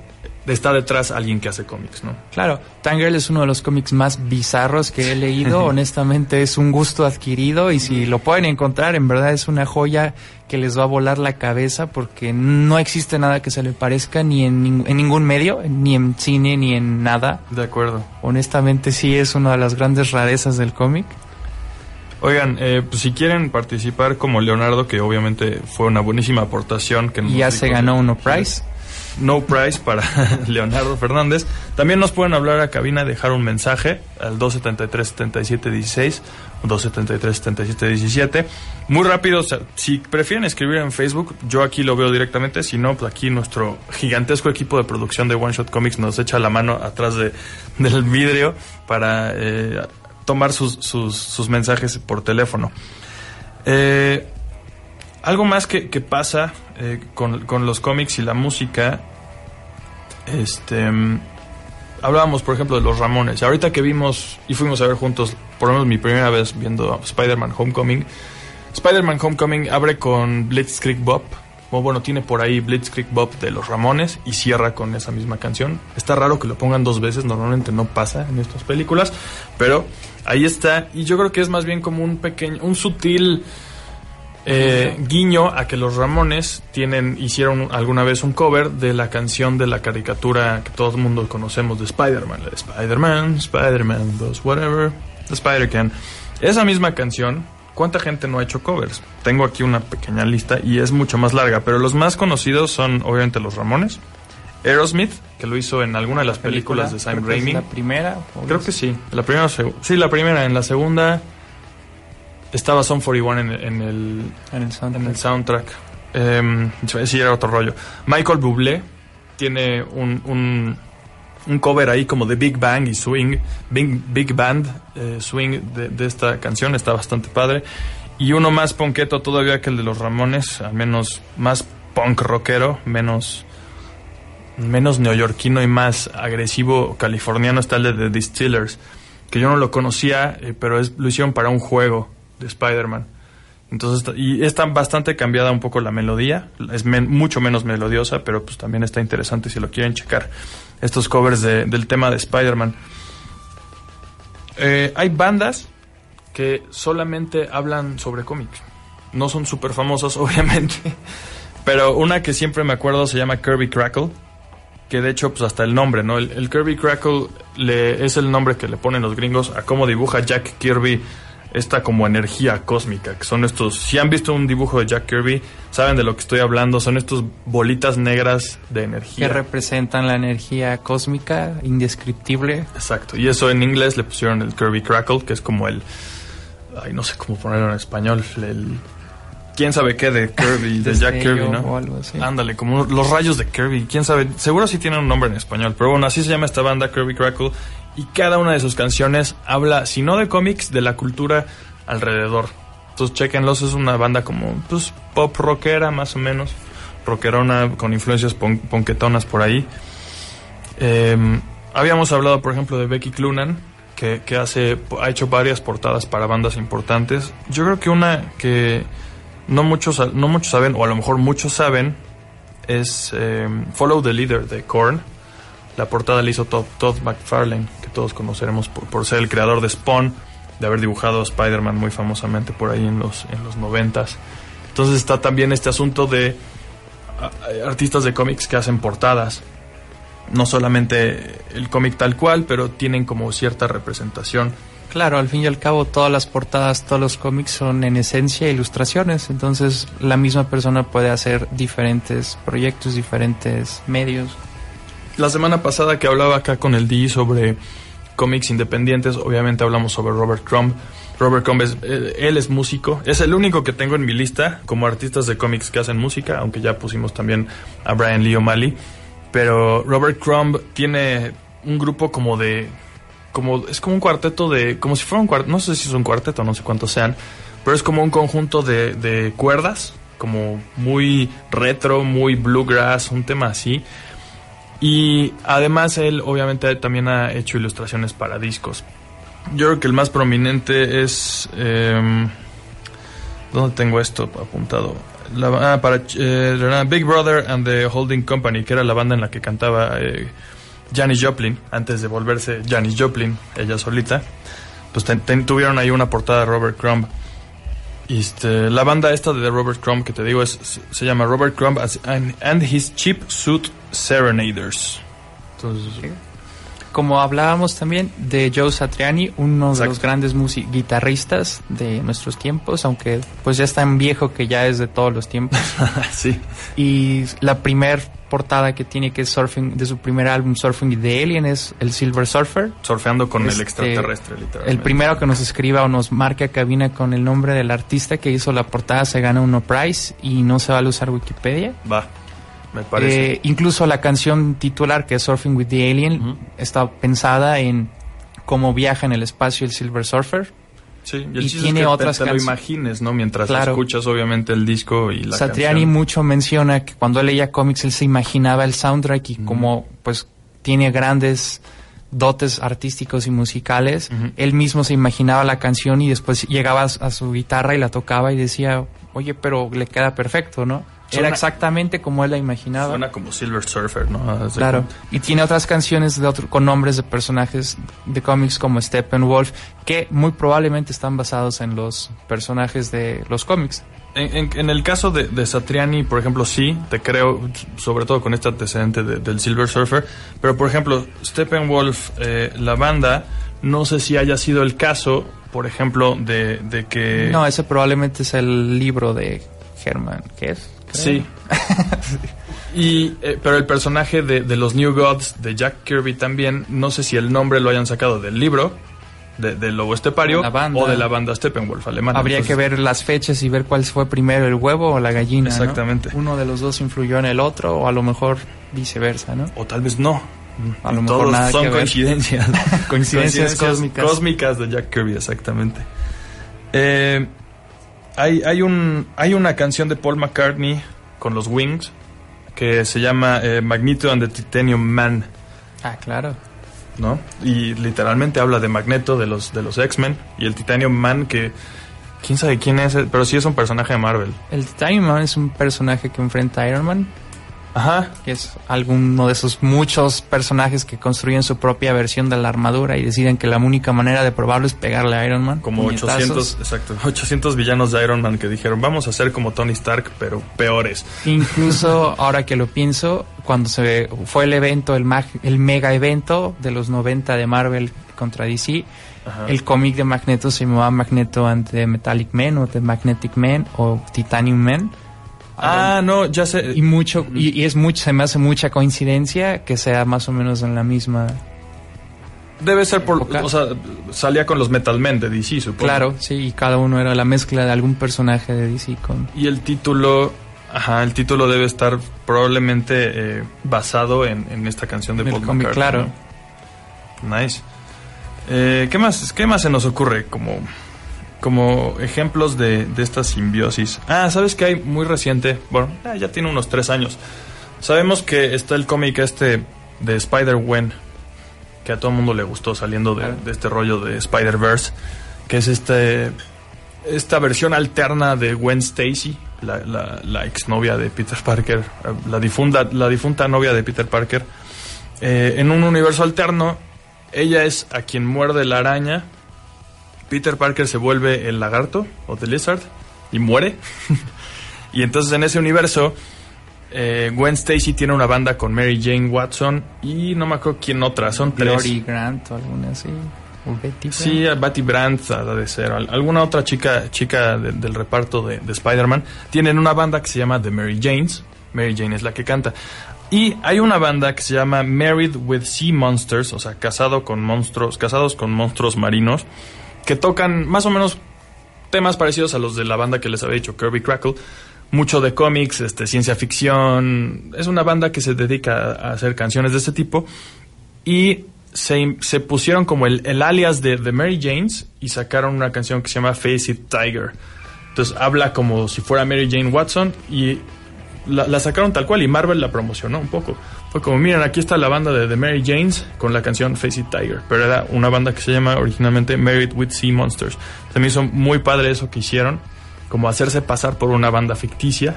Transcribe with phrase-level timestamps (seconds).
[0.52, 4.28] está detrás alguien que hace cómics no Claro, Tangirl es uno de los cómics más
[4.28, 5.64] bizarros que he leído.
[5.66, 10.14] Honestamente, es un gusto adquirido y si lo pueden encontrar, en verdad es una joya
[10.48, 14.22] que les va a volar la cabeza porque no existe nada que se le parezca
[14.22, 17.40] ni en, ning- en ningún medio, ni en cine, ni en nada.
[17.50, 21.04] de acuerdo Honestamente, sí es una de las grandes rarezas del cómic.
[22.20, 27.10] Oigan, eh, pues si quieren participar como Leonardo, que obviamente fue una buenísima aportación.
[27.10, 28.62] que nos ya se ganó uno prize.
[29.20, 30.02] No prize para
[30.46, 31.46] Leonardo Fernández.
[31.76, 36.20] También nos pueden hablar a cabina, dejar un mensaje al 273-7716
[36.62, 38.46] o 273-7717.
[38.88, 39.42] Muy rápido,
[39.74, 42.62] si prefieren escribir en Facebook, yo aquí lo veo directamente.
[42.62, 46.38] Si no, pues aquí nuestro gigantesco equipo de producción de One Shot Comics nos echa
[46.38, 47.32] la mano atrás de,
[47.78, 48.54] del vidrio
[48.86, 49.82] para eh,
[50.24, 52.70] tomar sus, sus, sus mensajes por teléfono.
[53.64, 54.26] Eh,
[55.28, 59.00] algo más que, pasa eh, con, los cómics y la música,
[60.26, 61.20] este, mm,
[62.00, 63.42] hablábamos por ejemplo de los Ramones.
[63.42, 66.98] Ahorita que vimos y fuimos a ver juntos, por lo menos mi primera vez viendo
[67.04, 68.06] Spider-Man Homecoming,
[68.72, 71.24] Spider-Man Homecoming abre con Blitzkrieg Bob,
[71.70, 75.36] o bueno, tiene por ahí Blitzkrieg Bob de los Ramones y cierra con esa misma
[75.36, 75.78] canción.
[75.94, 79.12] Está raro que lo pongan dos veces, normalmente no pasa en estas películas,
[79.58, 79.84] pero
[80.24, 83.44] ahí está y yo creo que es más bien como un pequeño, un sutil
[84.50, 89.58] eh, guiño a que los Ramones tienen hicieron alguna vez un cover de la canción
[89.58, 94.90] de la caricatura que todo el mundo conocemos de Spider-Man, Spider-Man, Spider-Man does whatever,
[95.28, 95.92] the Spider-Can.
[96.40, 99.02] Esa misma canción, ¿cuánta gente no ha hecho covers?
[99.22, 103.02] Tengo aquí una pequeña lista y es mucho más larga, pero los más conocidos son
[103.04, 104.00] obviamente los Ramones,
[104.64, 107.52] Aerosmith, que lo hizo en alguna de las películas de Sam Raimi.
[107.52, 108.16] La primera.
[108.46, 108.96] Creo que sí.
[109.12, 110.44] La primera, sí, la primera.
[110.44, 111.20] En la segunda
[112.52, 115.02] estaba Son 41 en, en el En el soundtrack.
[115.02, 115.66] en el soundtrack.
[116.14, 116.70] Eh,
[117.04, 117.74] sí, era otro rollo.
[118.06, 118.82] Michael Bublé
[119.36, 120.76] tiene un, un,
[121.46, 123.36] un cover ahí como de Big Bang y Swing,
[123.70, 127.62] Big, Big Band eh, Swing de, de esta canción, está bastante padre.
[128.18, 132.80] Y uno más ponqueto todavía que el de los Ramones, al menos más punk rockero,
[132.84, 133.44] menos
[134.56, 138.80] menos neoyorquino y más agresivo californiano está el de The Distillers,
[139.30, 143.06] que yo no lo conocía, eh, pero es, lo hicieron para un juego de Spider-Man.
[143.70, 148.56] Entonces, y está bastante cambiada un poco la melodía, es mucho menos melodiosa, pero pues
[148.56, 150.30] también está interesante si lo quieren checar,
[150.80, 152.74] estos covers de- del tema de Spider-Man.
[154.56, 155.68] Eh, hay bandas
[156.32, 158.60] que solamente hablan sobre cómics.
[159.12, 160.76] No son súper famosas, obviamente,
[161.64, 164.08] pero una que siempre me acuerdo se llama Kirby Crackle,
[164.88, 166.16] que de hecho, pues hasta el nombre, ¿no?
[166.16, 169.86] El, el Kirby Crackle le, es el nombre que le ponen los gringos a cómo
[169.86, 171.02] dibuja Jack Kirby
[171.52, 175.42] esta como energía cósmica, que son estos, si han visto un dibujo de Jack Kirby,
[175.70, 179.28] saben de lo que estoy hablando, son estos bolitas negras de que energía.
[179.28, 182.64] representan la energía cósmica indescriptible.
[182.74, 185.82] Exacto, y eso en inglés le pusieron el Kirby Crackle, que es como el,
[186.82, 188.78] ay, no sé cómo ponerlo en español, el,
[189.56, 191.60] quién sabe qué de Kirby, de Jack Kirby, ¿no?
[191.60, 192.20] o algo así.
[192.20, 195.74] Ándale, como los rayos de Kirby, quién sabe, seguro sí tienen un nombre en español,
[195.76, 197.50] pero bueno, así se llama esta banda Kirby Crackle
[197.98, 201.46] y cada una de sus canciones habla, si no de cómics, de la cultura
[201.86, 202.46] alrededor.
[202.90, 206.52] Entonces, chequenlos, es una banda como, pues, pop rockera más o menos,
[207.04, 209.66] rockerona con influencias pon- ponquetonas por ahí.
[210.78, 211.40] Eh,
[211.74, 213.58] habíamos hablado, por ejemplo, de Becky Clunan,
[213.96, 217.32] que, hace, ha hecho varias portadas para bandas importantes.
[217.48, 218.84] Yo creo que una que
[219.48, 221.96] no muchos, no muchos saben, o a lo mejor muchos saben,
[222.68, 225.00] es eh, Follow the Leader de Korn.
[225.76, 229.68] La portada la hizo Todd McFarlane, que todos conoceremos por, por ser el creador de
[229.68, 230.12] Spawn,
[230.60, 234.16] de haber dibujado a Spider-Man muy famosamente por ahí en los, en los noventas.
[234.68, 236.36] Entonces está también este asunto de
[237.20, 239.42] a- artistas de cómics que hacen portadas.
[240.32, 244.52] no solamente el cómic tal cual, pero tienen como cierta representación.
[244.92, 248.48] Claro, al fin y al cabo todas las portadas, todos los cómics son en esencia
[248.50, 254.30] ilustraciones, entonces la misma persona puede hacer diferentes proyectos, diferentes medios.
[255.18, 257.56] La semana pasada que hablaba acá con el D sobre
[258.14, 260.72] cómics independientes, obviamente hablamos sobre Robert Crumb.
[261.18, 264.60] Robert Crumb es, eh, él es músico, es el único que tengo en mi lista
[264.64, 267.48] como artistas de cómics que hacen música, aunque ya pusimos también
[267.84, 268.76] a Brian Lee O'Malley.
[269.32, 271.32] Pero Robert Crumb tiene
[271.64, 272.68] un grupo como de
[273.32, 275.94] como es como un cuarteto de como si fuera un cuarteto, no sé si es
[275.94, 277.16] un cuarteto, no sé cuántos sean,
[277.64, 283.46] pero es como un conjunto de, de cuerdas, como muy retro, muy bluegrass, un tema
[283.46, 283.82] así.
[284.80, 288.84] Y además él obviamente también ha hecho ilustraciones para discos.
[289.54, 291.48] Yo creo que el más prominente es...
[291.56, 292.28] Eh,
[293.52, 294.94] ¿Dónde tengo esto apuntado?
[295.34, 299.20] La, ah, para eh, Big Brother and the Holding Company, que era la banda en
[299.20, 300.28] la que cantaba eh,
[300.94, 304.22] Janis Joplin, antes de volverse Janis Joplin, ella solita.
[304.92, 305.04] Pues
[305.46, 307.06] tuvieron ahí una portada de Robert Crumb.
[308.08, 310.58] Y este, la banda esta de Robert Crumb que te digo es,
[310.90, 315.00] se llama Robert Crumb and, and His Cheap Suit Serenaders.
[315.56, 316.10] Entonces,
[316.92, 319.82] como hablábamos también de Joe Satriani, uno Exacto.
[319.82, 320.34] de los grandes
[320.72, 325.12] guitarristas de nuestros tiempos, aunque pues ya es tan viejo que ya es de todos
[325.12, 325.58] los tiempos.
[326.12, 326.40] sí.
[326.76, 331.22] Y la primer portada que tiene que es Surfing de su primer álbum Surfing the
[331.22, 332.72] Alien es el Silver Surfer.
[332.82, 334.70] Surfeando con este, el extraterrestre, literalmente.
[334.70, 338.18] El primero que nos escriba o nos marque a cabina con el nombre del artista
[338.18, 341.74] que hizo la portada se gana uno prize y no se va a usar Wikipedia.
[341.90, 342.06] Va.
[342.72, 343.32] Me parece.
[343.32, 346.36] Eh, incluso la canción titular, que es Surfing with the Alien, uh -huh.
[346.58, 347.88] está pensada en
[348.44, 350.52] cómo viaja en el espacio el Silver Surfer.
[351.08, 353.14] Sí, y, y tiene es que otras te, te lo imagines, ¿no?
[353.14, 353.72] Mientras claro.
[353.72, 355.92] escuchas, obviamente, el disco y la Satriani canción.
[355.92, 360.28] mucho menciona que cuando él leía cómics, él se imaginaba el soundtrack y como, pues,
[360.60, 361.62] tiene grandes
[362.10, 364.32] dotes artísticos y musicales, uh -huh.
[364.36, 368.30] él mismo se imaginaba la canción y después llegaba a su guitarra y la tocaba
[368.32, 370.84] y decía, oye, pero le queda perfecto, ¿no?
[371.10, 372.88] Suena, Era exactamente como él la imaginaba.
[372.88, 374.50] Suena como Silver Surfer, ¿no?
[374.50, 374.84] Claro.
[375.10, 379.52] Y tiene otras canciones de otro, con nombres de personajes de cómics como Steppenwolf,
[379.86, 383.84] que muy probablemente están basados en los personajes de los cómics.
[384.14, 388.20] En, en, en, el caso de, de, Satriani, por ejemplo, sí, te creo, sobre todo
[388.20, 390.06] con este antecedente de, del Silver Surfer,
[390.40, 393.24] pero por ejemplo, Steppenwolf, eh, la banda,
[393.62, 397.28] no sé si haya sido el caso, por ejemplo, de, de que...
[397.30, 399.42] No, ese probablemente es el libro de
[399.84, 400.77] Herman, ¿qué es?
[400.92, 401.24] Sí.
[402.74, 406.90] y, eh, pero el personaje de, de, los New Gods de Jack Kirby también, no
[406.90, 408.72] sé si el nombre lo hayan sacado del libro,
[409.38, 412.18] de, del Lobo Estepario, o de la banda Steppenwolf alemana.
[412.18, 415.12] Habría Entonces, que ver las fechas y ver cuál fue primero, el huevo o la
[415.12, 415.48] gallina.
[415.48, 416.10] Exactamente.
[416.12, 416.18] ¿no?
[416.18, 418.38] Uno de los dos influyó en el otro, o a lo mejor
[418.72, 419.46] viceversa, ¿no?
[419.56, 420.20] O tal vez no.
[420.82, 421.78] A lo mejor Todos nada son que ver.
[421.78, 422.46] coincidencias.
[422.88, 424.04] coincidencias, coincidencias cósmicas.
[424.04, 425.80] cósmicas de Jack Kirby, exactamente.
[426.72, 427.26] Eh,
[428.18, 430.82] hay, hay, un, hay una canción de Paul McCartney
[431.18, 431.92] con los Wings
[432.54, 435.24] que se llama eh, Magneto and the Titanium Man.
[435.84, 436.34] Ah, claro.
[436.98, 437.20] ¿No?
[437.44, 441.52] Y literalmente habla de Magneto, de los, de los X-Men, y el Titanium Man que...
[442.26, 442.96] ¿Quién sabe quién es?
[443.12, 444.34] Pero sí es un personaje de Marvel.
[444.50, 447.06] El Titanium Man es un personaje que enfrenta a Iron Man.
[447.74, 448.10] Ajá.
[448.24, 452.96] Que es alguno de esos muchos personajes que construyen su propia versión de la armadura
[452.96, 455.60] y deciden que la única manera de probarlo es pegarle a Iron Man.
[455.60, 459.72] Como 800, exacto, 800 villanos de Iron Man que dijeron, vamos a ser como Tony
[459.72, 461.04] Stark, pero peores.
[461.24, 466.54] Incluso, ahora que lo pienso, cuando se fue el evento, el, mag, el mega evento
[466.60, 468.84] de los 90 de Marvel contra DC,
[469.26, 469.46] Ajá.
[469.48, 474.00] el cómic de Magneto se llamaba Magneto ante Metallic Man o The Magnetic Man o
[474.12, 474.90] Titanium Man.
[475.60, 476.72] Ah, no, ya sé.
[476.74, 480.32] Y mucho, y, y, es mucho, se me hace mucha coincidencia que sea más o
[480.32, 481.26] menos en la misma.
[482.60, 483.44] Debe ser por, época.
[483.44, 483.66] o sea,
[484.10, 485.84] salía con los Metal Men de DC, supongo.
[485.84, 489.28] Claro, sí, y cada uno era la mezcla de algún personaje de DC con.
[489.34, 490.32] Y el título,
[490.72, 495.72] ajá, el título debe estar probablemente eh, basado en, en, esta canción de Paul McCartney.
[495.72, 496.08] Claro.
[497.22, 497.38] ¿no?
[497.38, 497.62] Nice.
[498.48, 499.32] Eh, ¿Qué más?
[499.32, 500.58] ¿Qué más se nos ocurre como
[501.40, 504.00] como ejemplos de, de, esta simbiosis.
[504.08, 505.58] Ah, ¿sabes que hay muy reciente?
[505.70, 507.18] Bueno, ya tiene unos tres años.
[507.80, 509.62] Sabemos que está el cómic este
[510.00, 510.92] de Spider-Gwen,
[511.84, 514.92] que a todo el mundo le gustó saliendo de, de este rollo de Spider-Verse,
[515.46, 516.32] que es este
[517.06, 521.82] esta versión alterna de Gwen Stacy, la, la, la exnovia de Peter Parker,
[522.28, 524.44] la difunta, la difunta novia de Peter Parker.
[525.20, 526.76] Eh, en un universo alterno,
[527.32, 529.24] ella es a quien muerde la araña
[530.28, 532.80] Peter Parker se vuelve el lagarto o The Lizard
[533.32, 533.76] y muere.
[534.92, 536.14] y entonces en ese universo
[536.90, 541.02] Eh, Gwen Stacy tiene una banda con Mary Jane Watson y no me acuerdo quién
[541.02, 541.68] otra, son tres.
[541.68, 543.10] Glory Grant o alguna así.
[543.66, 544.46] O Betty Sí.
[544.58, 545.92] Betty Brandt ha de ser.
[545.92, 549.22] Al- Alguna otra chica chica de- del reparto de, de Spider-Man.
[549.50, 551.44] Tienen una banda que se llama The Mary Janes.
[551.74, 552.72] Mary Jane es la que canta.
[553.30, 557.42] Y hay una banda que se llama Married with Sea Monsters, o sea, casado con
[557.42, 559.44] monstruos, casados con monstruos marinos,
[560.08, 561.18] que tocan más o menos
[561.90, 564.36] temas parecidos a los de la banda que les había dicho, Kirby Crackle.
[564.90, 567.52] Mucho de cómics, este, ciencia ficción.
[567.58, 570.24] Es una banda que se dedica a hacer canciones de este tipo.
[571.04, 571.44] Y
[571.74, 576.08] se, se pusieron como el, alias de, de Mary Janes y sacaron una canción que
[576.08, 577.32] se llama Face It Tiger.
[577.90, 580.58] Entonces habla como si fuera Mary Jane Watson y
[581.26, 583.58] la, la sacaron tal cual y Marvel la promocionó un poco.
[583.90, 587.00] Fue como, miren, aquí está la banda de, de Mary Janes con la canción Face
[587.00, 587.40] It Tiger.
[587.48, 590.58] Pero era una banda que se llama originalmente Married with Sea Monsters.
[590.92, 592.60] Se me hizo muy padre eso que hicieron,
[593.08, 595.16] como hacerse pasar por una banda ficticia.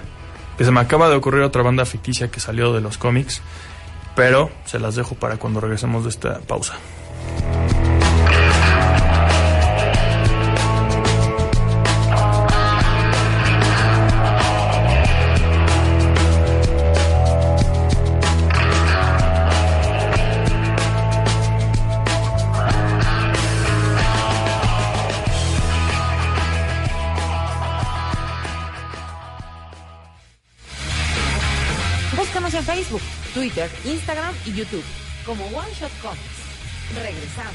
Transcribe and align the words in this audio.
Que 0.58 0.64
se 0.64 0.72
me 0.72 0.80
acaba 0.80 1.10
de 1.10 1.16
ocurrir 1.16 1.42
otra 1.42 1.64
banda 1.64 1.86
ficticia 1.86 2.30
que 2.30 2.40
salió 2.40 2.72
de 2.72 2.82
los 2.82 2.98
cómics. 2.98 3.42
Pero 4.16 4.52
se 4.66 4.80
las 4.80 4.96
dejo 4.96 5.16
para 5.16 5.38
cuando 5.38 5.60
regresemos 5.60 6.04
de 6.04 6.10
esta 6.10 6.40
pausa. 6.40 6.76
Twitter, 33.34 33.70
Instagram 33.86 34.34
y 34.46 34.54
YouTube 34.54 34.84
como 35.26 35.46
One 35.46 35.70
Shot 35.80 35.92
Comics. 36.02 36.22
Regresamos. 36.96 37.54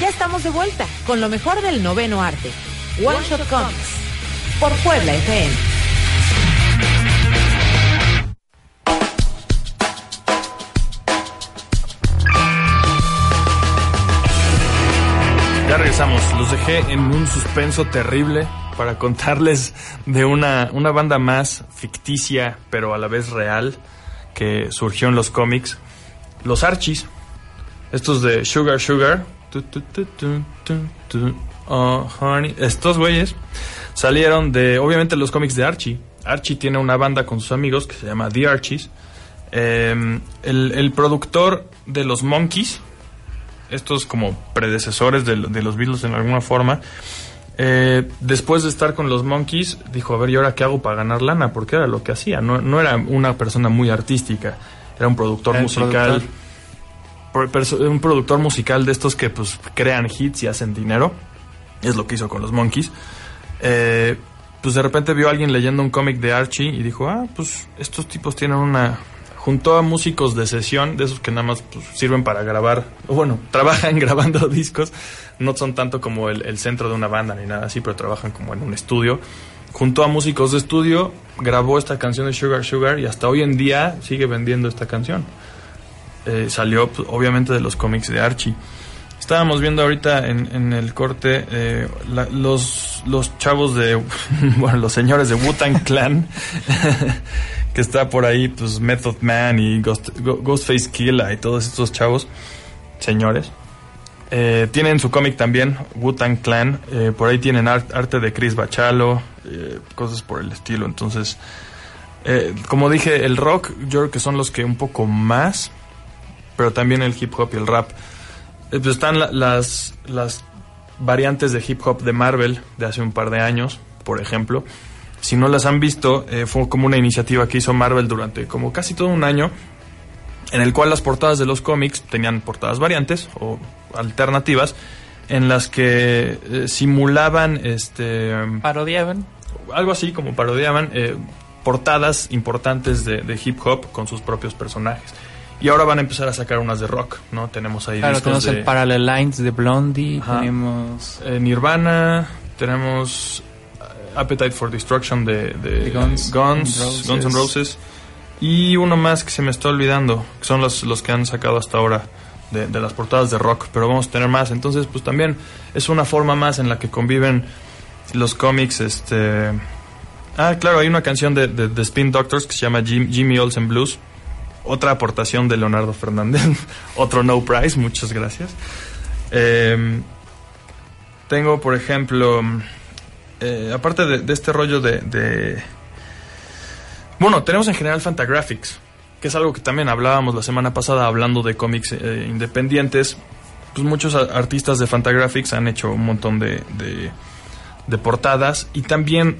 Ya 0.00 0.08
estamos 0.08 0.42
de 0.42 0.50
vuelta 0.50 0.86
con 1.06 1.20
lo 1.20 1.28
mejor 1.28 1.60
del 1.62 1.82
noveno 1.82 2.22
arte. 2.22 2.50
One, 3.04 3.18
Shot, 3.28 3.48
Comics. 3.48 4.00
Por 4.58 4.72
Puebla 4.78 5.14
FM. 5.14 5.50
Ya 15.68 15.76
regresamos. 15.76 16.20
Los 16.36 16.50
dejé 16.50 16.78
en 16.92 17.00
un 17.00 17.26
suspenso 17.28 17.84
terrible 17.86 18.46
para 18.80 18.98
contarles 18.98 19.74
de 20.06 20.24
una, 20.24 20.70
una 20.72 20.90
banda 20.90 21.18
más 21.18 21.66
ficticia, 21.70 22.56
pero 22.70 22.94
a 22.94 22.98
la 22.98 23.08
vez 23.08 23.28
real, 23.28 23.76
que 24.32 24.68
surgió 24.72 25.08
en 25.08 25.14
los 25.14 25.28
cómics. 25.28 25.76
Los 26.44 26.64
Archies. 26.64 27.04
Estos 27.92 28.22
de 28.22 28.46
Sugar 28.46 28.80
Sugar. 28.80 29.26
Oh. 31.68 32.08
Estos 32.56 32.96
güeyes 32.96 33.34
salieron 33.92 34.50
de, 34.50 34.78
obviamente, 34.78 35.14
los 35.14 35.30
cómics 35.30 35.56
de 35.56 35.64
Archie. 35.64 36.00
Archie 36.24 36.56
tiene 36.56 36.78
una 36.78 36.96
banda 36.96 37.26
con 37.26 37.38
sus 37.38 37.52
amigos 37.52 37.86
que 37.86 37.96
se 37.96 38.06
llama 38.06 38.30
The 38.30 38.46
Archies. 38.46 38.88
Eh, 39.52 40.20
el, 40.42 40.72
el 40.72 40.92
productor 40.92 41.68
de 41.84 42.04
los 42.04 42.22
Monkeys, 42.22 42.80
estos 43.70 44.06
como 44.06 44.42
predecesores 44.54 45.26
de, 45.26 45.36
de 45.36 45.62
los 45.62 45.76
Beatles 45.76 46.02
en 46.04 46.14
alguna 46.14 46.40
forma, 46.40 46.80
eh, 47.62 48.08
después 48.20 48.62
de 48.62 48.70
estar 48.70 48.94
con 48.94 49.10
los 49.10 49.22
Monkeys, 49.22 49.76
dijo, 49.92 50.14
a 50.14 50.16
ver, 50.16 50.30
¿y 50.30 50.36
ahora 50.36 50.54
qué 50.54 50.64
hago 50.64 50.80
para 50.80 50.96
ganar 50.96 51.20
lana? 51.20 51.52
Porque 51.52 51.76
era 51.76 51.86
lo 51.86 52.02
que 52.02 52.10
hacía, 52.10 52.40
no, 52.40 52.62
no 52.62 52.80
era 52.80 52.96
una 52.96 53.36
persona 53.36 53.68
muy 53.68 53.90
artística, 53.90 54.56
era 54.96 55.06
un 55.06 55.14
productor 55.14 55.56
el 55.56 55.62
musical, 55.64 56.22
un 57.34 58.00
productor 58.00 58.38
musical 58.38 58.86
de 58.86 58.92
estos 58.92 59.14
que 59.14 59.28
pues 59.28 59.60
crean 59.74 60.06
hits 60.06 60.44
y 60.44 60.46
hacen 60.46 60.72
dinero, 60.72 61.12
es 61.82 61.96
lo 61.96 62.06
que 62.06 62.14
hizo 62.14 62.30
con 62.30 62.40
los 62.40 62.50
Monkeys. 62.50 62.90
Eh, 63.60 64.16
pues 64.62 64.74
de 64.74 64.80
repente 64.80 65.12
vio 65.12 65.28
a 65.28 65.32
alguien 65.32 65.52
leyendo 65.52 65.82
un 65.82 65.90
cómic 65.90 66.18
de 66.18 66.32
Archie 66.32 66.70
y 66.70 66.82
dijo, 66.82 67.10
ah, 67.10 67.26
pues 67.36 67.68
estos 67.76 68.06
tipos 68.06 68.36
tienen 68.36 68.56
una... 68.56 69.00
Juntó 69.40 69.78
a 69.78 69.82
músicos 69.82 70.34
de 70.34 70.46
sesión, 70.46 70.98
de 70.98 71.04
esos 71.04 71.18
que 71.18 71.30
nada 71.30 71.42
más 71.42 71.62
pues, 71.62 71.82
sirven 71.94 72.24
para 72.24 72.42
grabar, 72.42 72.84
bueno, 73.08 73.38
trabajan 73.50 73.98
grabando 73.98 74.48
discos, 74.50 74.92
no 75.38 75.56
son 75.56 75.74
tanto 75.74 75.98
como 75.98 76.28
el, 76.28 76.58
centro 76.58 76.90
de 76.90 76.94
una 76.94 77.08
banda 77.08 77.34
ni 77.34 77.46
nada 77.46 77.64
así, 77.64 77.80
pero 77.80 77.96
trabajan 77.96 78.32
como 78.32 78.52
en 78.52 78.60
un 78.60 78.74
estudio. 78.74 79.18
Juntó 79.72 80.04
a 80.04 80.08
músicos 80.08 80.52
de 80.52 80.58
estudio, 80.58 81.14
grabó 81.38 81.78
esta 81.78 81.98
canción 81.98 82.26
de 82.26 82.34
Sugar 82.34 82.66
Sugar 82.66 82.98
y 82.98 83.06
hasta 83.06 83.28
hoy 83.28 83.40
en 83.40 83.56
día 83.56 83.96
sigue 84.02 84.26
vendiendo 84.26 84.68
esta 84.68 84.84
canción. 84.86 85.24
Eh, 86.26 86.48
salió 86.50 86.88
pues, 86.88 87.08
obviamente 87.10 87.54
de 87.54 87.60
los 87.60 87.76
cómics 87.76 88.08
de 88.08 88.20
Archie. 88.20 88.54
Estábamos 89.18 89.62
viendo 89.62 89.80
ahorita 89.80 90.26
en, 90.26 90.54
en 90.54 90.72
el 90.74 90.92
corte 90.92 91.46
eh, 91.50 91.88
los, 92.32 93.02
los 93.06 93.38
chavos 93.38 93.74
de, 93.74 93.94
bueno, 94.56 94.78
los 94.78 94.92
señores 94.92 95.30
de 95.30 95.36
Wu-Tang 95.36 95.82
Clan, 95.82 96.26
que 97.74 97.80
está 97.80 98.08
por 98.10 98.24
ahí, 98.24 98.48
pues 98.48 98.80
Method 98.80 99.16
Man 99.20 99.58
y 99.58 99.80
Ghost- 99.80 100.10
Ghostface 100.20 100.90
Killa 100.90 101.32
y 101.32 101.36
todos 101.36 101.66
estos 101.66 101.92
chavos, 101.92 102.26
señores. 102.98 103.50
Eh, 104.32 104.68
tienen 104.70 105.00
su 105.00 105.10
cómic 105.10 105.36
también, 105.36 105.76
Wu-Tang 105.96 106.38
Clan, 106.40 106.80
eh, 106.92 107.12
por 107.16 107.28
ahí 107.28 107.38
tienen 107.38 107.66
ar- 107.68 107.86
arte 107.94 108.20
de 108.20 108.32
Chris 108.32 108.54
Bachalo, 108.54 109.20
eh, 109.44 109.78
cosas 109.94 110.22
por 110.22 110.40
el 110.40 110.52
estilo, 110.52 110.86
entonces... 110.86 111.36
como 112.68 112.90
dije, 112.90 113.24
el 113.24 113.36
rock, 113.38 113.70
yo 113.88 114.00
creo 114.00 114.10
que 114.10 114.20
son 114.20 114.36
los 114.36 114.50
que 114.50 114.62
un 114.62 114.76
poco 114.76 115.06
más, 115.06 115.70
pero 116.56 116.70
también 116.70 117.00
el 117.02 117.14
hip 117.18 117.32
hop 117.38 117.48
y 117.54 117.56
el 117.56 117.66
rap. 117.66 117.90
Pues 118.68 118.86
están 118.86 119.18
la- 119.18 119.32
las, 119.32 119.94
las 120.06 120.44
variantes 120.98 121.52
de 121.52 121.64
hip 121.66 121.80
hop 121.86 122.02
de 122.02 122.12
Marvel 122.12 122.60
de 122.76 122.84
hace 122.86 123.00
un 123.00 123.12
par 123.12 123.30
de 123.30 123.40
años, 123.40 123.80
por 124.04 124.20
ejemplo. 124.20 124.64
Si 125.20 125.36
no 125.36 125.48
las 125.48 125.66
han 125.66 125.80
visto, 125.80 126.26
eh, 126.30 126.46
fue 126.46 126.68
como 126.68 126.86
una 126.86 126.96
iniciativa 126.96 127.46
que 127.46 127.58
hizo 127.58 127.72
Marvel 127.72 128.08
durante 128.08 128.46
como 128.46 128.72
casi 128.72 128.94
todo 128.94 129.08
un 129.08 129.22
año, 129.24 129.50
en 130.52 130.60
el 130.62 130.72
cual 130.72 130.90
las 130.90 131.00
portadas 131.00 131.38
de 131.38 131.46
los 131.46 131.60
cómics 131.60 132.02
tenían 132.02 132.40
portadas 132.40 132.78
variantes 132.78 133.28
o 133.38 133.58
alternativas, 133.94 134.74
en 135.28 135.48
las 135.48 135.68
que 135.68 136.38
eh, 136.50 136.64
simulaban 136.68 137.60
este 137.64 138.34
Parodiaban. 138.62 139.24
algo 139.72 139.92
así 139.92 140.12
como 140.12 140.34
parodiaban 140.34 140.90
eh, 140.92 141.14
portadas 141.62 142.28
importantes 142.32 143.04
de, 143.04 143.18
de 143.18 143.40
hip 143.44 143.58
hop 143.64 143.92
con 143.92 144.08
sus 144.08 144.20
propios 144.22 144.54
personajes. 144.54 145.12
Y 145.60 145.68
ahora 145.68 145.84
van 145.84 145.98
a 145.98 146.00
empezar 146.00 146.26
a 146.26 146.32
sacar 146.32 146.58
unas 146.58 146.80
de 146.80 146.86
rock, 146.86 147.18
¿no? 147.32 147.48
Tenemos 147.48 147.86
ahí 147.88 147.98
Claro, 148.00 148.20
tenemos 148.22 148.44
de 148.44 148.50
el 148.50 148.64
Parallel 148.64 149.04
Lines 149.04 149.36
de 149.36 149.50
Blondie, 149.50 150.18
Ajá. 150.20 150.40
tenemos 150.40 151.20
eh, 151.24 151.38
Nirvana, 151.38 152.26
tenemos 152.58 153.42
Appetite 154.16 154.50
for 154.52 154.70
Destruction 154.70 155.24
de, 155.24 155.90
Guns 155.94 156.30
Guns, 156.32 156.78
N' 156.78 156.84
Roses. 156.84 157.06
Guns 157.06 157.24
N' 157.24 157.32
Roses. 157.34 157.78
Y 158.40 158.76
uno 158.76 158.96
más 158.96 159.22
que 159.24 159.30
se 159.30 159.42
me 159.42 159.50
está 159.50 159.68
olvidando, 159.68 160.24
que 160.40 160.46
son 160.46 160.60
los, 160.60 160.82
los 160.84 161.02
que 161.02 161.12
han 161.12 161.26
sacado 161.26 161.58
hasta 161.58 161.76
ahora 161.78 162.04
de, 162.50 162.66
de 162.66 162.80
las 162.80 162.92
portadas 162.94 163.30
de 163.30 163.38
rock, 163.38 163.66
pero 163.72 163.86
vamos 163.86 164.06
a 164.08 164.10
tener 164.10 164.28
más. 164.28 164.50
Entonces, 164.50 164.86
pues 164.86 165.04
también 165.04 165.36
es 165.74 165.88
una 165.88 166.04
forma 166.04 166.34
más 166.34 166.58
en 166.58 166.68
la 166.68 166.78
que 166.78 166.88
conviven 166.90 167.44
los 168.14 168.34
cómics, 168.34 168.80
este... 168.80 169.50
Ah, 170.38 170.56
claro, 170.58 170.78
hay 170.78 170.88
una 170.88 171.02
canción 171.02 171.34
de, 171.34 171.48
de, 171.48 171.68
de 171.68 171.82
Spin 171.82 172.10
Doctors 172.12 172.46
que 172.46 172.54
se 172.54 172.60
llama 172.60 172.80
Jim- 172.82 173.10
Jimmy 173.12 173.38
Olsen 173.38 173.68
Blues. 173.68 173.98
Otra 174.64 174.92
aportación 174.92 175.48
de 175.48 175.56
Leonardo 175.58 175.92
Fernández. 175.92 176.42
Otro 176.96 177.22
no 177.22 177.44
prize, 177.44 177.78
muchas 177.78 178.12
gracias. 178.12 178.50
Em, 179.30 180.02
tengo, 181.28 181.60
por 181.60 181.74
ejemplo, 181.74 182.40
eh, 183.40 183.72
aparte 183.74 184.06
de, 184.06 184.18
de 184.20 184.32
este 184.32 184.52
rollo 184.52 184.80
de, 184.80 184.98
de- 184.98 185.62
Bueno, 187.18 187.42
tenemos 187.42 187.68
en 187.68 187.74
general 187.74 188.00
Fantagraphics, 188.00 188.78
que 189.20 189.28
es 189.28 189.34
algo 189.34 189.52
que 189.52 189.60
también 189.60 189.88
hablábamos 189.88 190.34
la 190.34 190.42
semana 190.42 190.72
pasada 190.72 191.06
hablando 191.06 191.42
de 191.42 191.54
cómics 191.56 191.92
eh, 191.92 192.26
independientes. 192.28 193.16
Pues 193.74 193.86
muchos 193.86 194.14
artistas 194.14 194.78
de 194.78 194.86
Fantagraphics 194.86 195.52
han 195.52 195.68
hecho 195.68 195.92
un 195.92 196.04
montón 196.04 196.38
de, 196.38 196.62
de, 196.78 197.10
de 197.86 197.98
portadas 197.98 198.68
y 198.72 198.82
también 198.82 199.36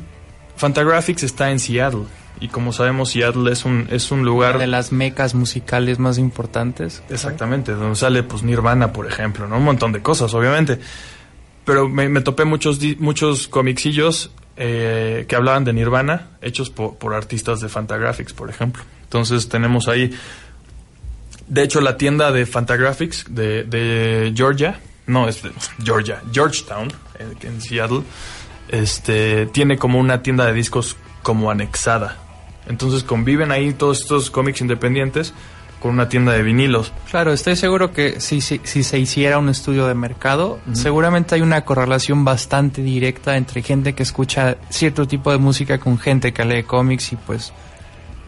Fantagraphics 0.57 1.22
está 1.24 1.51
en 1.51 1.59
Seattle. 1.59 2.05
Y 2.38 2.48
como 2.48 2.72
sabemos, 2.72 3.11
Seattle 3.11 3.51
es 3.53 3.64
un, 3.64 3.88
es 3.90 4.11
un 4.12 4.24
lugar... 4.24 4.59
de 4.59 4.66
las 4.66 4.92
mecas 4.92 5.34
musicales 5.34 5.98
más 5.98 6.16
importantes. 6.16 7.03
Exactamente, 7.11 7.72
donde 7.72 7.96
sale 7.96 8.22
pues 8.22 8.42
Nirvana, 8.42 8.92
por 8.92 9.07
ejemplo, 9.07 9.46
¿no? 9.48 9.57
Un 9.59 9.64
montón 9.64 9.92
de 9.92 10.01
cosas, 10.01 10.32
obviamente. 10.32 10.78
Pero 11.71 11.89
me, 11.89 12.21
topé 12.21 12.45
muchos, 12.45 12.81
muchos 12.99 13.47
comicillos 13.47 14.33
eh, 14.57 15.25
que 15.29 15.37
hablaban 15.37 15.62
de 15.62 15.73
Nirvana, 15.73 16.31
hechos 16.43 16.68
por, 16.68 17.14
artistas 17.14 17.61
de 17.61 17.68
Fantagraphics, 17.68 18.33
por 18.33 18.51
ejemplo. 18.51 18.83
Entonces 19.05 19.49
tenemos 19.49 19.87
ahí... 19.87 20.11
De 21.47 21.62
hecho, 21.62 21.81
la 21.81 21.97
tienda 21.97 22.33
de 22.33 22.45
Fantagraphics 22.45 23.27
de, 23.29 23.62
de 23.62 24.33
Georgia, 24.35 24.81
no, 25.07 25.29
es 25.29 25.45
de 25.45 25.53
Georgia, 25.85 26.21
Georgetown, 26.33 26.89
eh, 27.21 27.35
en 27.43 27.61
Seattle, 27.61 28.03
este, 28.66 29.47
tiene 29.47 29.79
como 29.79 30.01
una 30.01 30.25
tienda 30.25 30.47
de 30.47 30.53
discos 30.53 30.97
como 31.23 31.53
anexada. 31.53 32.16
Entonces 32.66 33.05
conviven 33.05 33.53
ahí 33.53 33.73
todos 33.75 34.01
estos 34.01 34.29
cómics 34.33 34.61
independientes 34.61 35.35
con 35.81 35.91
una 35.93 36.09
tienda 36.09 36.33
de 36.33 36.43
vinilos. 36.43 36.93
Claro, 37.11 37.33
estoy 37.33 37.57
seguro 37.57 37.91
que 37.93 38.20
si, 38.20 38.41
si, 38.41 38.61
si 38.62 38.83
se 38.85 38.99
hiciera 38.99 39.39
un 39.39 39.49
estudio 39.49 39.87
de 39.87 39.95
mercado, 39.95 40.61
seguramente 40.74 41.35
hay 41.35 41.41
una 41.41 41.64
correlación 41.64 42.24
bastante 42.24 42.83
directa 42.83 43.37
entre 43.37 43.62
gente 43.62 43.95
que 43.95 44.03
escucha 44.05 44.57
cierto 44.68 45.09
tipo 45.09 45.33
de 45.33 45.39
música 45.39 45.78
con 45.78 45.99
gente 45.99 46.33
que 46.33 46.45
lee 46.45 46.62
cómics 46.64 47.12
y 47.12 47.16
pues 47.16 47.53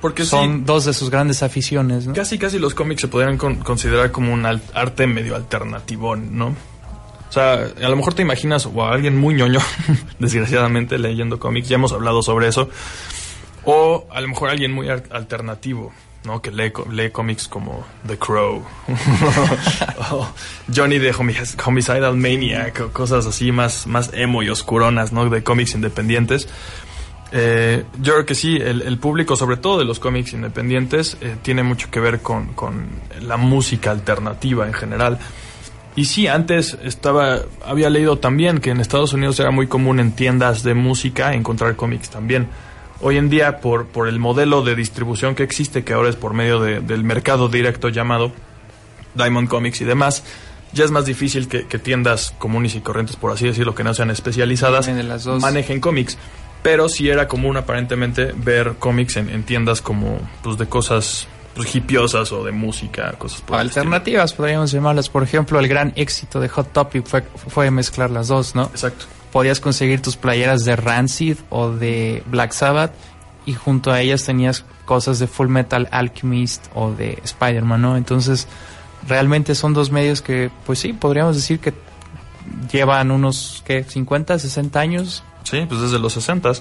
Porque 0.00 0.24
son 0.24 0.58
sí, 0.60 0.62
dos 0.64 0.86
de 0.86 0.94
sus 0.94 1.10
grandes 1.10 1.42
aficiones, 1.42 2.06
¿no? 2.06 2.14
casi 2.14 2.38
casi 2.38 2.58
los 2.58 2.74
cómics 2.74 3.02
se 3.02 3.08
podrían 3.08 3.36
con- 3.36 3.56
considerar 3.56 4.10
como 4.10 4.32
un 4.32 4.44
al- 4.46 4.62
arte 4.74 5.06
medio 5.06 5.36
alternativón, 5.36 6.36
¿no? 6.36 6.46
O 7.28 7.32
sea, 7.32 7.52
a 7.82 7.88
lo 7.88 7.96
mejor 7.96 8.12
te 8.14 8.20
imaginas 8.22 8.66
o 8.66 8.82
a 8.84 8.92
alguien 8.92 9.16
muy 9.16 9.34
ñoño, 9.34 9.60
desgraciadamente, 10.18 10.98
leyendo 10.98 11.38
cómics, 11.38 11.68
ya 11.68 11.76
hemos 11.76 11.92
hablado 11.92 12.22
sobre 12.22 12.48
eso, 12.48 12.68
o 13.64 14.06
a 14.10 14.20
lo 14.20 14.28
mejor 14.28 14.50
alguien 14.50 14.72
muy 14.72 14.88
alternativo, 14.88 15.92
¿no? 16.24 16.40
Que 16.42 16.50
lee, 16.50 16.72
lee 16.90 17.10
cómics 17.10 17.48
como 17.48 17.84
The 18.06 18.18
Crow, 18.18 18.62
o 20.12 20.28
Johnny 20.74 20.98
Homi- 20.98 21.66
Homicidal 21.66 22.16
Maniac, 22.16 22.80
o 22.80 22.88
cosas 22.92 23.26
así 23.26 23.52
más, 23.52 23.86
más 23.86 24.10
emo 24.14 24.42
y 24.42 24.48
oscuronas, 24.48 25.12
¿no? 25.12 25.28
De 25.28 25.42
cómics 25.42 25.74
independientes. 25.74 26.48
Eh, 27.34 27.84
yo 28.00 28.12
creo 28.12 28.26
que 28.26 28.34
sí, 28.34 28.56
el, 28.56 28.82
el 28.82 28.98
público, 28.98 29.36
sobre 29.36 29.56
todo 29.56 29.78
de 29.78 29.84
los 29.86 29.98
cómics 29.98 30.32
independientes, 30.34 31.16
eh, 31.22 31.36
tiene 31.42 31.62
mucho 31.62 31.90
que 31.90 31.98
ver 31.98 32.20
con, 32.20 32.48
con 32.52 32.86
la 33.22 33.36
música 33.38 33.90
alternativa 33.90 34.66
en 34.66 34.74
general. 34.74 35.18
Y 35.96 36.04
sí, 36.06 36.26
antes 36.26 36.76
estaba, 36.82 37.40
había 37.64 37.90
leído 37.90 38.18
también 38.18 38.58
que 38.58 38.70
en 38.70 38.80
Estados 38.80 39.12
Unidos 39.12 39.38
era 39.40 39.50
muy 39.50 39.66
común 39.66 39.98
en 40.00 40.12
tiendas 40.12 40.62
de 40.62 40.74
música 40.74 41.32
encontrar 41.34 41.76
cómics 41.76 42.10
también. 42.10 42.48
Hoy 43.02 43.16
en 43.18 43.28
día, 43.28 43.58
por, 43.60 43.86
por 43.88 44.08
el 44.08 44.18
modelo 44.18 44.62
de 44.62 44.74
distribución 44.76 45.34
que 45.34 45.42
existe, 45.42 45.82
que 45.84 45.92
ahora 45.92 46.08
es 46.08 46.16
por 46.16 46.32
medio 46.34 46.60
de- 46.60 46.80
del 46.80 47.02
mercado 47.04 47.48
directo 47.48 47.88
llamado 47.88 48.32
Diamond 49.14 49.48
Comics 49.48 49.80
y 49.80 49.84
demás, 49.84 50.22
ya 50.72 50.84
es 50.84 50.90
más 50.90 51.04
difícil 51.04 51.48
que, 51.48 51.66
que 51.66 51.78
tiendas 51.78 52.32
comunes 52.38 52.74
y 52.76 52.80
corrientes, 52.80 53.16
por 53.16 53.30
así 53.32 53.46
decirlo, 53.46 53.74
que 53.74 53.84
no 53.84 53.92
sean 53.92 54.10
especializadas, 54.10 54.86
las 54.88 55.24
dos. 55.24 55.42
manejen 55.42 55.80
cómics. 55.80 56.16
Pero 56.62 56.88
sí 56.88 57.10
era 57.10 57.26
común 57.26 57.56
aparentemente 57.56 58.32
ver 58.36 58.74
cómics 58.78 59.16
en, 59.16 59.28
en 59.30 59.42
tiendas 59.42 59.82
como 59.82 60.20
pues 60.44 60.56
de 60.58 60.66
cosas 60.68 61.26
pues, 61.56 61.74
hipiosas 61.74 62.30
o 62.30 62.44
de 62.44 62.52
música, 62.52 63.10
cosas 63.18 63.40
por. 63.42 63.58
Alternativas 63.58 64.32
podríamos 64.32 64.70
llamarlas. 64.70 65.08
Por 65.08 65.24
ejemplo, 65.24 65.58
el 65.58 65.66
gran 65.66 65.92
éxito 65.96 66.38
de 66.38 66.48
Hot 66.48 66.72
Topic 66.72 67.04
fue, 67.04 67.22
fue 67.48 67.68
mezclar 67.72 68.10
las 68.10 68.28
dos, 68.28 68.54
¿no? 68.54 68.66
Exacto. 68.66 69.06
Podías 69.32 69.60
conseguir 69.60 70.00
tus 70.02 70.16
playeras 70.16 70.64
de 70.64 70.76
Rancid 70.76 71.38
o 71.50 71.70
de 71.70 72.22
Black 72.26 72.52
Sabbath 72.52 72.92
y 73.46 73.54
junto 73.54 73.90
a 73.90 74.00
ellas 74.00 74.24
tenías 74.24 74.64
cosas 74.84 75.18
de 75.18 75.26
Full 75.26 75.48
Metal 75.48 75.88
Alchemist 75.90 76.66
o 76.74 76.92
de 76.92 77.18
Spider-Man, 77.24 77.80
¿no? 77.80 77.96
Entonces, 77.96 78.46
realmente 79.08 79.54
son 79.54 79.72
dos 79.72 79.90
medios 79.90 80.20
que, 80.22 80.50
pues 80.66 80.78
sí, 80.80 80.92
podríamos 80.92 81.34
decir 81.36 81.58
que 81.60 81.72
llevan 82.70 83.10
unos, 83.10 83.62
¿qué? 83.66 83.84
50, 83.84 84.38
60 84.38 84.78
años. 84.80 85.24
Sí, 85.44 85.64
pues 85.68 85.80
desde 85.80 85.98
los 85.98 86.12
60 86.12 86.52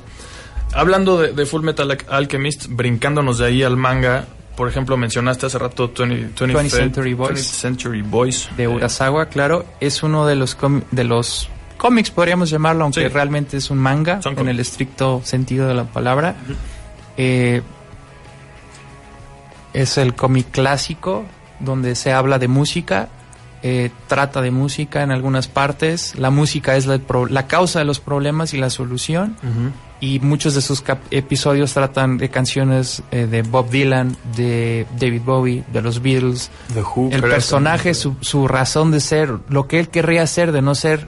Hablando 0.73 1.17
de, 1.19 1.33
de 1.33 1.45
Full 1.45 1.63
Metal 1.63 1.91
Al- 1.91 2.05
Alchemist, 2.09 2.67
brincándonos 2.69 3.37
de 3.39 3.45
ahí 3.47 3.63
al 3.63 3.75
manga, 3.75 4.25
por 4.55 4.69
ejemplo, 4.69 4.95
mencionaste 4.95 5.45
hace 5.47 5.59
rato 5.59 5.91
20, 5.97 6.33
20th 6.35 6.69
Century 6.69 7.13
Boys. 7.13 7.31
20th 7.39 7.59
Century 7.59 8.01
Boys. 8.01 8.49
de 8.55 8.67
Urasawa, 8.69 9.25
claro, 9.27 9.65
es 9.81 10.01
uno 10.03 10.25
de 10.25 10.35
los 10.35 10.55
com- 10.55 10.81
de 10.91 11.03
los 11.03 11.49
cómics, 11.81 12.11
podríamos 12.11 12.51
llamarlo, 12.51 12.83
aunque 12.83 13.01
Sí. 13.01 13.07
realmente 13.07 13.57
es 13.57 13.71
un 13.71 13.79
manga 13.79 14.21
Son 14.21 14.37
en 14.37 14.47
el 14.49 14.59
estricto 14.59 15.21
sentido 15.23 15.67
de 15.67 15.73
la 15.73 15.85
palabra. 15.85 16.35
Eh, 17.17 17.63
es 19.73 19.97
el 19.97 20.13
cómic 20.13 20.51
clásico 20.51 21.25
donde 21.59 21.95
se 21.95 22.13
habla 22.13 22.37
de 22.37 22.47
música, 22.47 23.09
eh, 23.63 23.89
trata 24.07 24.41
de 24.41 24.51
música 24.51 25.01
en 25.03 25.11
algunas 25.11 25.47
partes, 25.47 26.15
la 26.17 26.29
música 26.29 26.75
es 26.75 26.85
la, 26.85 26.99
la 27.29 27.47
causa 27.47 27.79
de 27.79 27.85
los 27.85 27.99
problemas 27.99 28.53
y 28.53 28.57
la 28.57 28.69
solución. 28.69 29.35
Y 29.99 30.19
muchos 30.19 30.55
de 30.55 30.61
sus 30.61 30.83
episodios 31.11 31.73
tratan 31.73 32.17
de 32.17 32.29
canciones 32.29 33.03
eh, 33.11 33.27
de 33.29 33.43
Bob 33.43 33.69
Dylan, 33.69 34.17
de 34.35 34.87
David 34.99 35.21
Bowie, 35.23 35.63
de 35.71 35.81
los 35.83 36.01
Beatles, 36.01 36.49
The 36.73 36.81
Who, 36.81 37.09
el 37.11 37.21
personaje, 37.21 37.93
su, 37.93 38.15
su 38.21 38.47
razón 38.47 38.89
de 38.91 38.99
ser, 38.99 39.31
lo 39.49 39.67
que 39.67 39.79
él 39.79 39.89
querría 39.89 40.25
ser, 40.25 40.51
de 40.51 40.63
no 40.63 40.73
ser, 40.73 41.07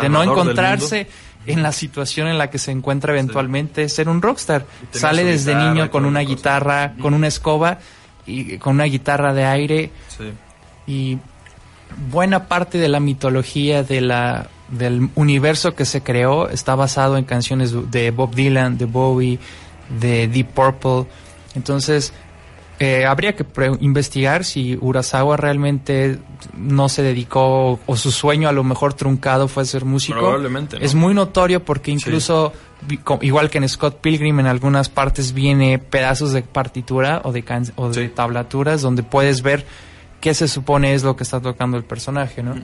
de 0.00 0.08
no 0.08 0.22
encontrarse 0.22 1.06
en 1.46 1.62
la 1.62 1.72
situación 1.72 2.28
en 2.28 2.38
la 2.38 2.50
que 2.50 2.58
se 2.58 2.70
encuentra 2.70 3.12
eventualmente, 3.12 3.88
ser 3.88 4.08
un 4.08 4.20
rockstar. 4.22 4.66
Sale 4.90 5.24
desde 5.24 5.52
guitarra, 5.52 5.72
niño 5.72 5.90
con 5.90 6.04
una 6.04 6.20
guitarra, 6.20 6.94
con 7.00 7.14
una 7.14 7.28
escoba 7.28 7.78
y 8.26 8.58
con 8.58 8.74
una 8.74 8.84
guitarra 8.84 9.32
de 9.32 9.44
aire 9.44 9.90
Sí. 10.08 10.32
y 10.86 11.18
buena 12.10 12.46
parte 12.46 12.78
de 12.78 12.88
la 12.88 13.00
mitología 13.00 13.82
de 13.82 14.00
la 14.00 14.48
del 14.68 15.08
universo 15.16 15.74
que 15.74 15.84
se 15.84 16.02
creó 16.02 16.48
está 16.48 16.76
basado 16.76 17.16
en 17.16 17.24
canciones 17.24 17.74
de 17.90 18.12
Bob 18.12 18.34
Dylan, 18.34 18.78
de 18.78 18.84
Bowie, 18.84 19.38
de 20.00 20.28
Deep 20.28 20.46
Purple. 20.48 21.06
Entonces, 21.56 22.12
eh, 22.82 23.04
habría 23.04 23.36
que 23.36 23.44
investigar 23.80 24.44
si 24.44 24.76
Urasawa 24.80 25.36
realmente 25.36 26.18
no 26.56 26.88
se 26.88 27.02
dedicó 27.02 27.78
o 27.86 27.96
su 27.96 28.10
sueño 28.10 28.48
a 28.48 28.52
lo 28.52 28.64
mejor 28.64 28.94
truncado 28.94 29.46
fue 29.48 29.66
ser 29.66 29.84
músico. 29.84 30.18
Probablemente, 30.18 30.78
¿no? 30.78 30.84
Es 30.84 30.94
muy 30.94 31.12
notorio 31.12 31.62
porque 31.62 31.90
incluso, 31.90 32.54
igual 33.20 33.50
que 33.50 33.58
en 33.58 33.68
Scott 33.68 34.00
Pilgrim, 34.00 34.40
en 34.40 34.46
algunas 34.46 34.88
partes 34.88 35.34
viene 35.34 35.78
pedazos 35.78 36.32
de 36.32 36.40
partitura 36.42 37.20
o 37.24 37.32
de, 37.32 37.42
can- 37.42 37.70
o 37.76 37.90
de 37.90 38.06
Sí. 38.06 38.12
tablaturas 38.14 38.80
donde 38.80 39.02
puedes 39.02 39.42
ver 39.42 39.66
qué 40.22 40.32
se 40.32 40.48
supone 40.48 40.94
es 40.94 41.02
lo 41.04 41.16
que 41.16 41.22
está 41.22 41.38
tocando 41.40 41.76
el 41.76 41.84
personaje, 41.84 42.42
¿no? 42.42 42.54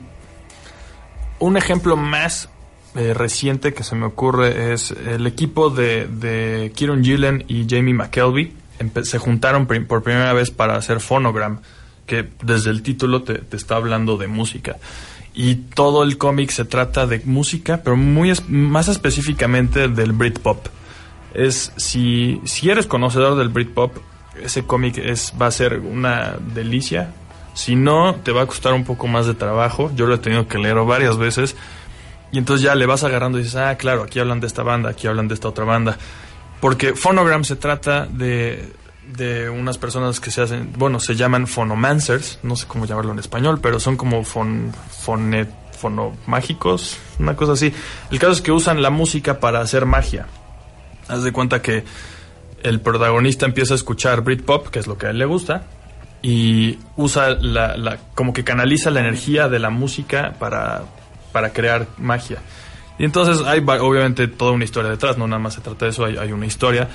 Un 1.39 1.57
ejemplo 1.57 1.95
más 1.95 2.49
eh, 2.95 3.13
reciente 3.13 3.73
que 3.75 3.83
se 3.83 3.93
me 3.95 4.07
ocurre 4.07 4.73
es 4.73 4.89
el 4.91 5.27
equipo 5.27 5.69
de, 5.69 6.07
de 6.07 6.71
Kieron 6.75 7.03
Gillen 7.03 7.45
y 7.47 7.67
Jamie 7.69 7.93
McKelvey 7.93 8.53
se 9.03 9.17
juntaron 9.17 9.65
por 9.65 10.03
primera 10.03 10.33
vez 10.33 10.51
para 10.51 10.75
hacer 10.75 10.99
Phonogram, 10.99 11.59
que 12.05 12.29
desde 12.41 12.71
el 12.71 12.81
título 12.81 13.23
te, 13.23 13.43
está 13.55 13.75
hablando 13.75 14.17
de 14.17 14.27
música. 14.27 14.77
Y 15.33 15.55
todo 15.55 16.03
el 16.03 16.17
cómic 16.17 16.49
se 16.49 16.65
trata 16.65 17.05
de 17.05 17.21
música, 17.25 17.81
pero 17.83 17.95
muy 17.95 18.33
más 18.47 18.87
específicamente 18.87 19.87
del 19.87 20.13
Britpop. 20.13 20.67
Es 21.33 21.73
si, 21.75 22.41
si 22.45 22.69
eres 22.69 22.87
conocedor 22.87 23.37
del 23.37 23.49
Britpop, 23.49 23.97
ese 24.41 24.63
cómic 24.63 24.97
es 24.97 25.33
va 25.39 25.47
a 25.47 25.51
ser 25.51 25.79
una 25.79 26.35
delicia. 26.53 27.11
Si 27.53 27.75
no, 27.75 28.15
te 28.15 28.31
va 28.31 28.43
a 28.43 28.45
costar 28.45 28.73
un 28.73 28.83
poco 28.83 29.07
más 29.07 29.25
de 29.27 29.33
trabajo. 29.33 29.91
Yo 29.95 30.07
lo 30.07 30.15
he 30.15 30.19
tenido 30.19 30.47
que 30.47 30.57
leer 30.57 30.77
varias 30.77 31.17
veces. 31.17 31.55
Y 32.31 32.37
entonces 32.37 32.63
ya 32.63 32.75
le 32.75 32.85
vas 32.85 33.03
agarrando 33.03 33.39
y 33.39 33.43
dices, 33.43 33.55
ah, 33.55 33.75
claro, 33.77 34.03
aquí 34.03 34.19
hablan 34.19 34.39
de 34.39 34.47
esta 34.47 34.63
banda, 34.63 34.89
aquí 34.89 35.07
hablan 35.07 35.27
de 35.27 35.33
esta 35.33 35.47
otra 35.47 35.65
banda. 35.65 35.97
Porque 36.59 36.93
Phonogram 36.93 37.43
se 37.43 37.55
trata 37.55 38.05
de, 38.07 38.73
de 39.15 39.49
unas 39.49 39.77
personas 39.77 40.19
que 40.19 40.31
se 40.31 40.41
hacen, 40.41 40.73
bueno, 40.77 40.99
se 40.99 41.15
llaman 41.15 41.47
phonomancers, 41.47 42.39
no 42.43 42.55
sé 42.55 42.65
cómo 42.67 42.85
llamarlo 42.85 43.11
en 43.11 43.19
español, 43.19 43.59
pero 43.61 43.79
son 43.79 43.95
como 43.95 44.23
fon, 44.23 44.73
fonet, 44.89 45.49
fonomágicos, 45.79 46.97
una 47.19 47.35
cosa 47.35 47.53
así. 47.53 47.73
El 48.11 48.19
caso 48.19 48.33
es 48.33 48.41
que 48.41 48.51
usan 48.51 48.81
la 48.81 48.89
música 48.89 49.39
para 49.39 49.59
hacer 49.61 49.85
magia. 49.85 50.25
Haz 51.07 51.23
de 51.23 51.31
cuenta 51.31 51.61
que 51.61 51.83
el 52.63 52.81
protagonista 52.81 53.45
empieza 53.45 53.73
a 53.73 53.77
escuchar 53.77 54.21
Britpop, 54.21 54.67
que 54.69 54.79
es 54.79 54.87
lo 54.87 54.97
que 54.97 55.05
a 55.05 55.09
él 55.11 55.19
le 55.19 55.25
gusta, 55.25 55.63
y 56.23 56.79
usa 56.95 57.29
la, 57.39 57.77
la- 57.77 57.97
como 58.15 58.33
que 58.33 58.43
canaliza 58.43 58.89
la 58.89 58.99
energía 59.01 59.47
de 59.47 59.59
la 59.59 59.69
música 59.69 60.33
para, 60.39 60.81
para 61.31 61.53
crear 61.53 61.85
magia. 61.99 62.39
Y 62.99 63.05
entonces 63.05 63.45
hay 63.45 63.59
obviamente 63.59 64.27
toda 64.27 64.51
una 64.51 64.63
historia 64.63 64.89
detrás, 64.89 65.17
no 65.17 65.27
nada 65.27 65.39
más 65.39 65.53
se 65.53 65.61
trata 65.61 65.85
de 65.85 65.91
eso, 65.91 66.05
hay, 66.05 66.17
hay 66.17 66.31
una 66.31 66.45
historia. 66.45 66.89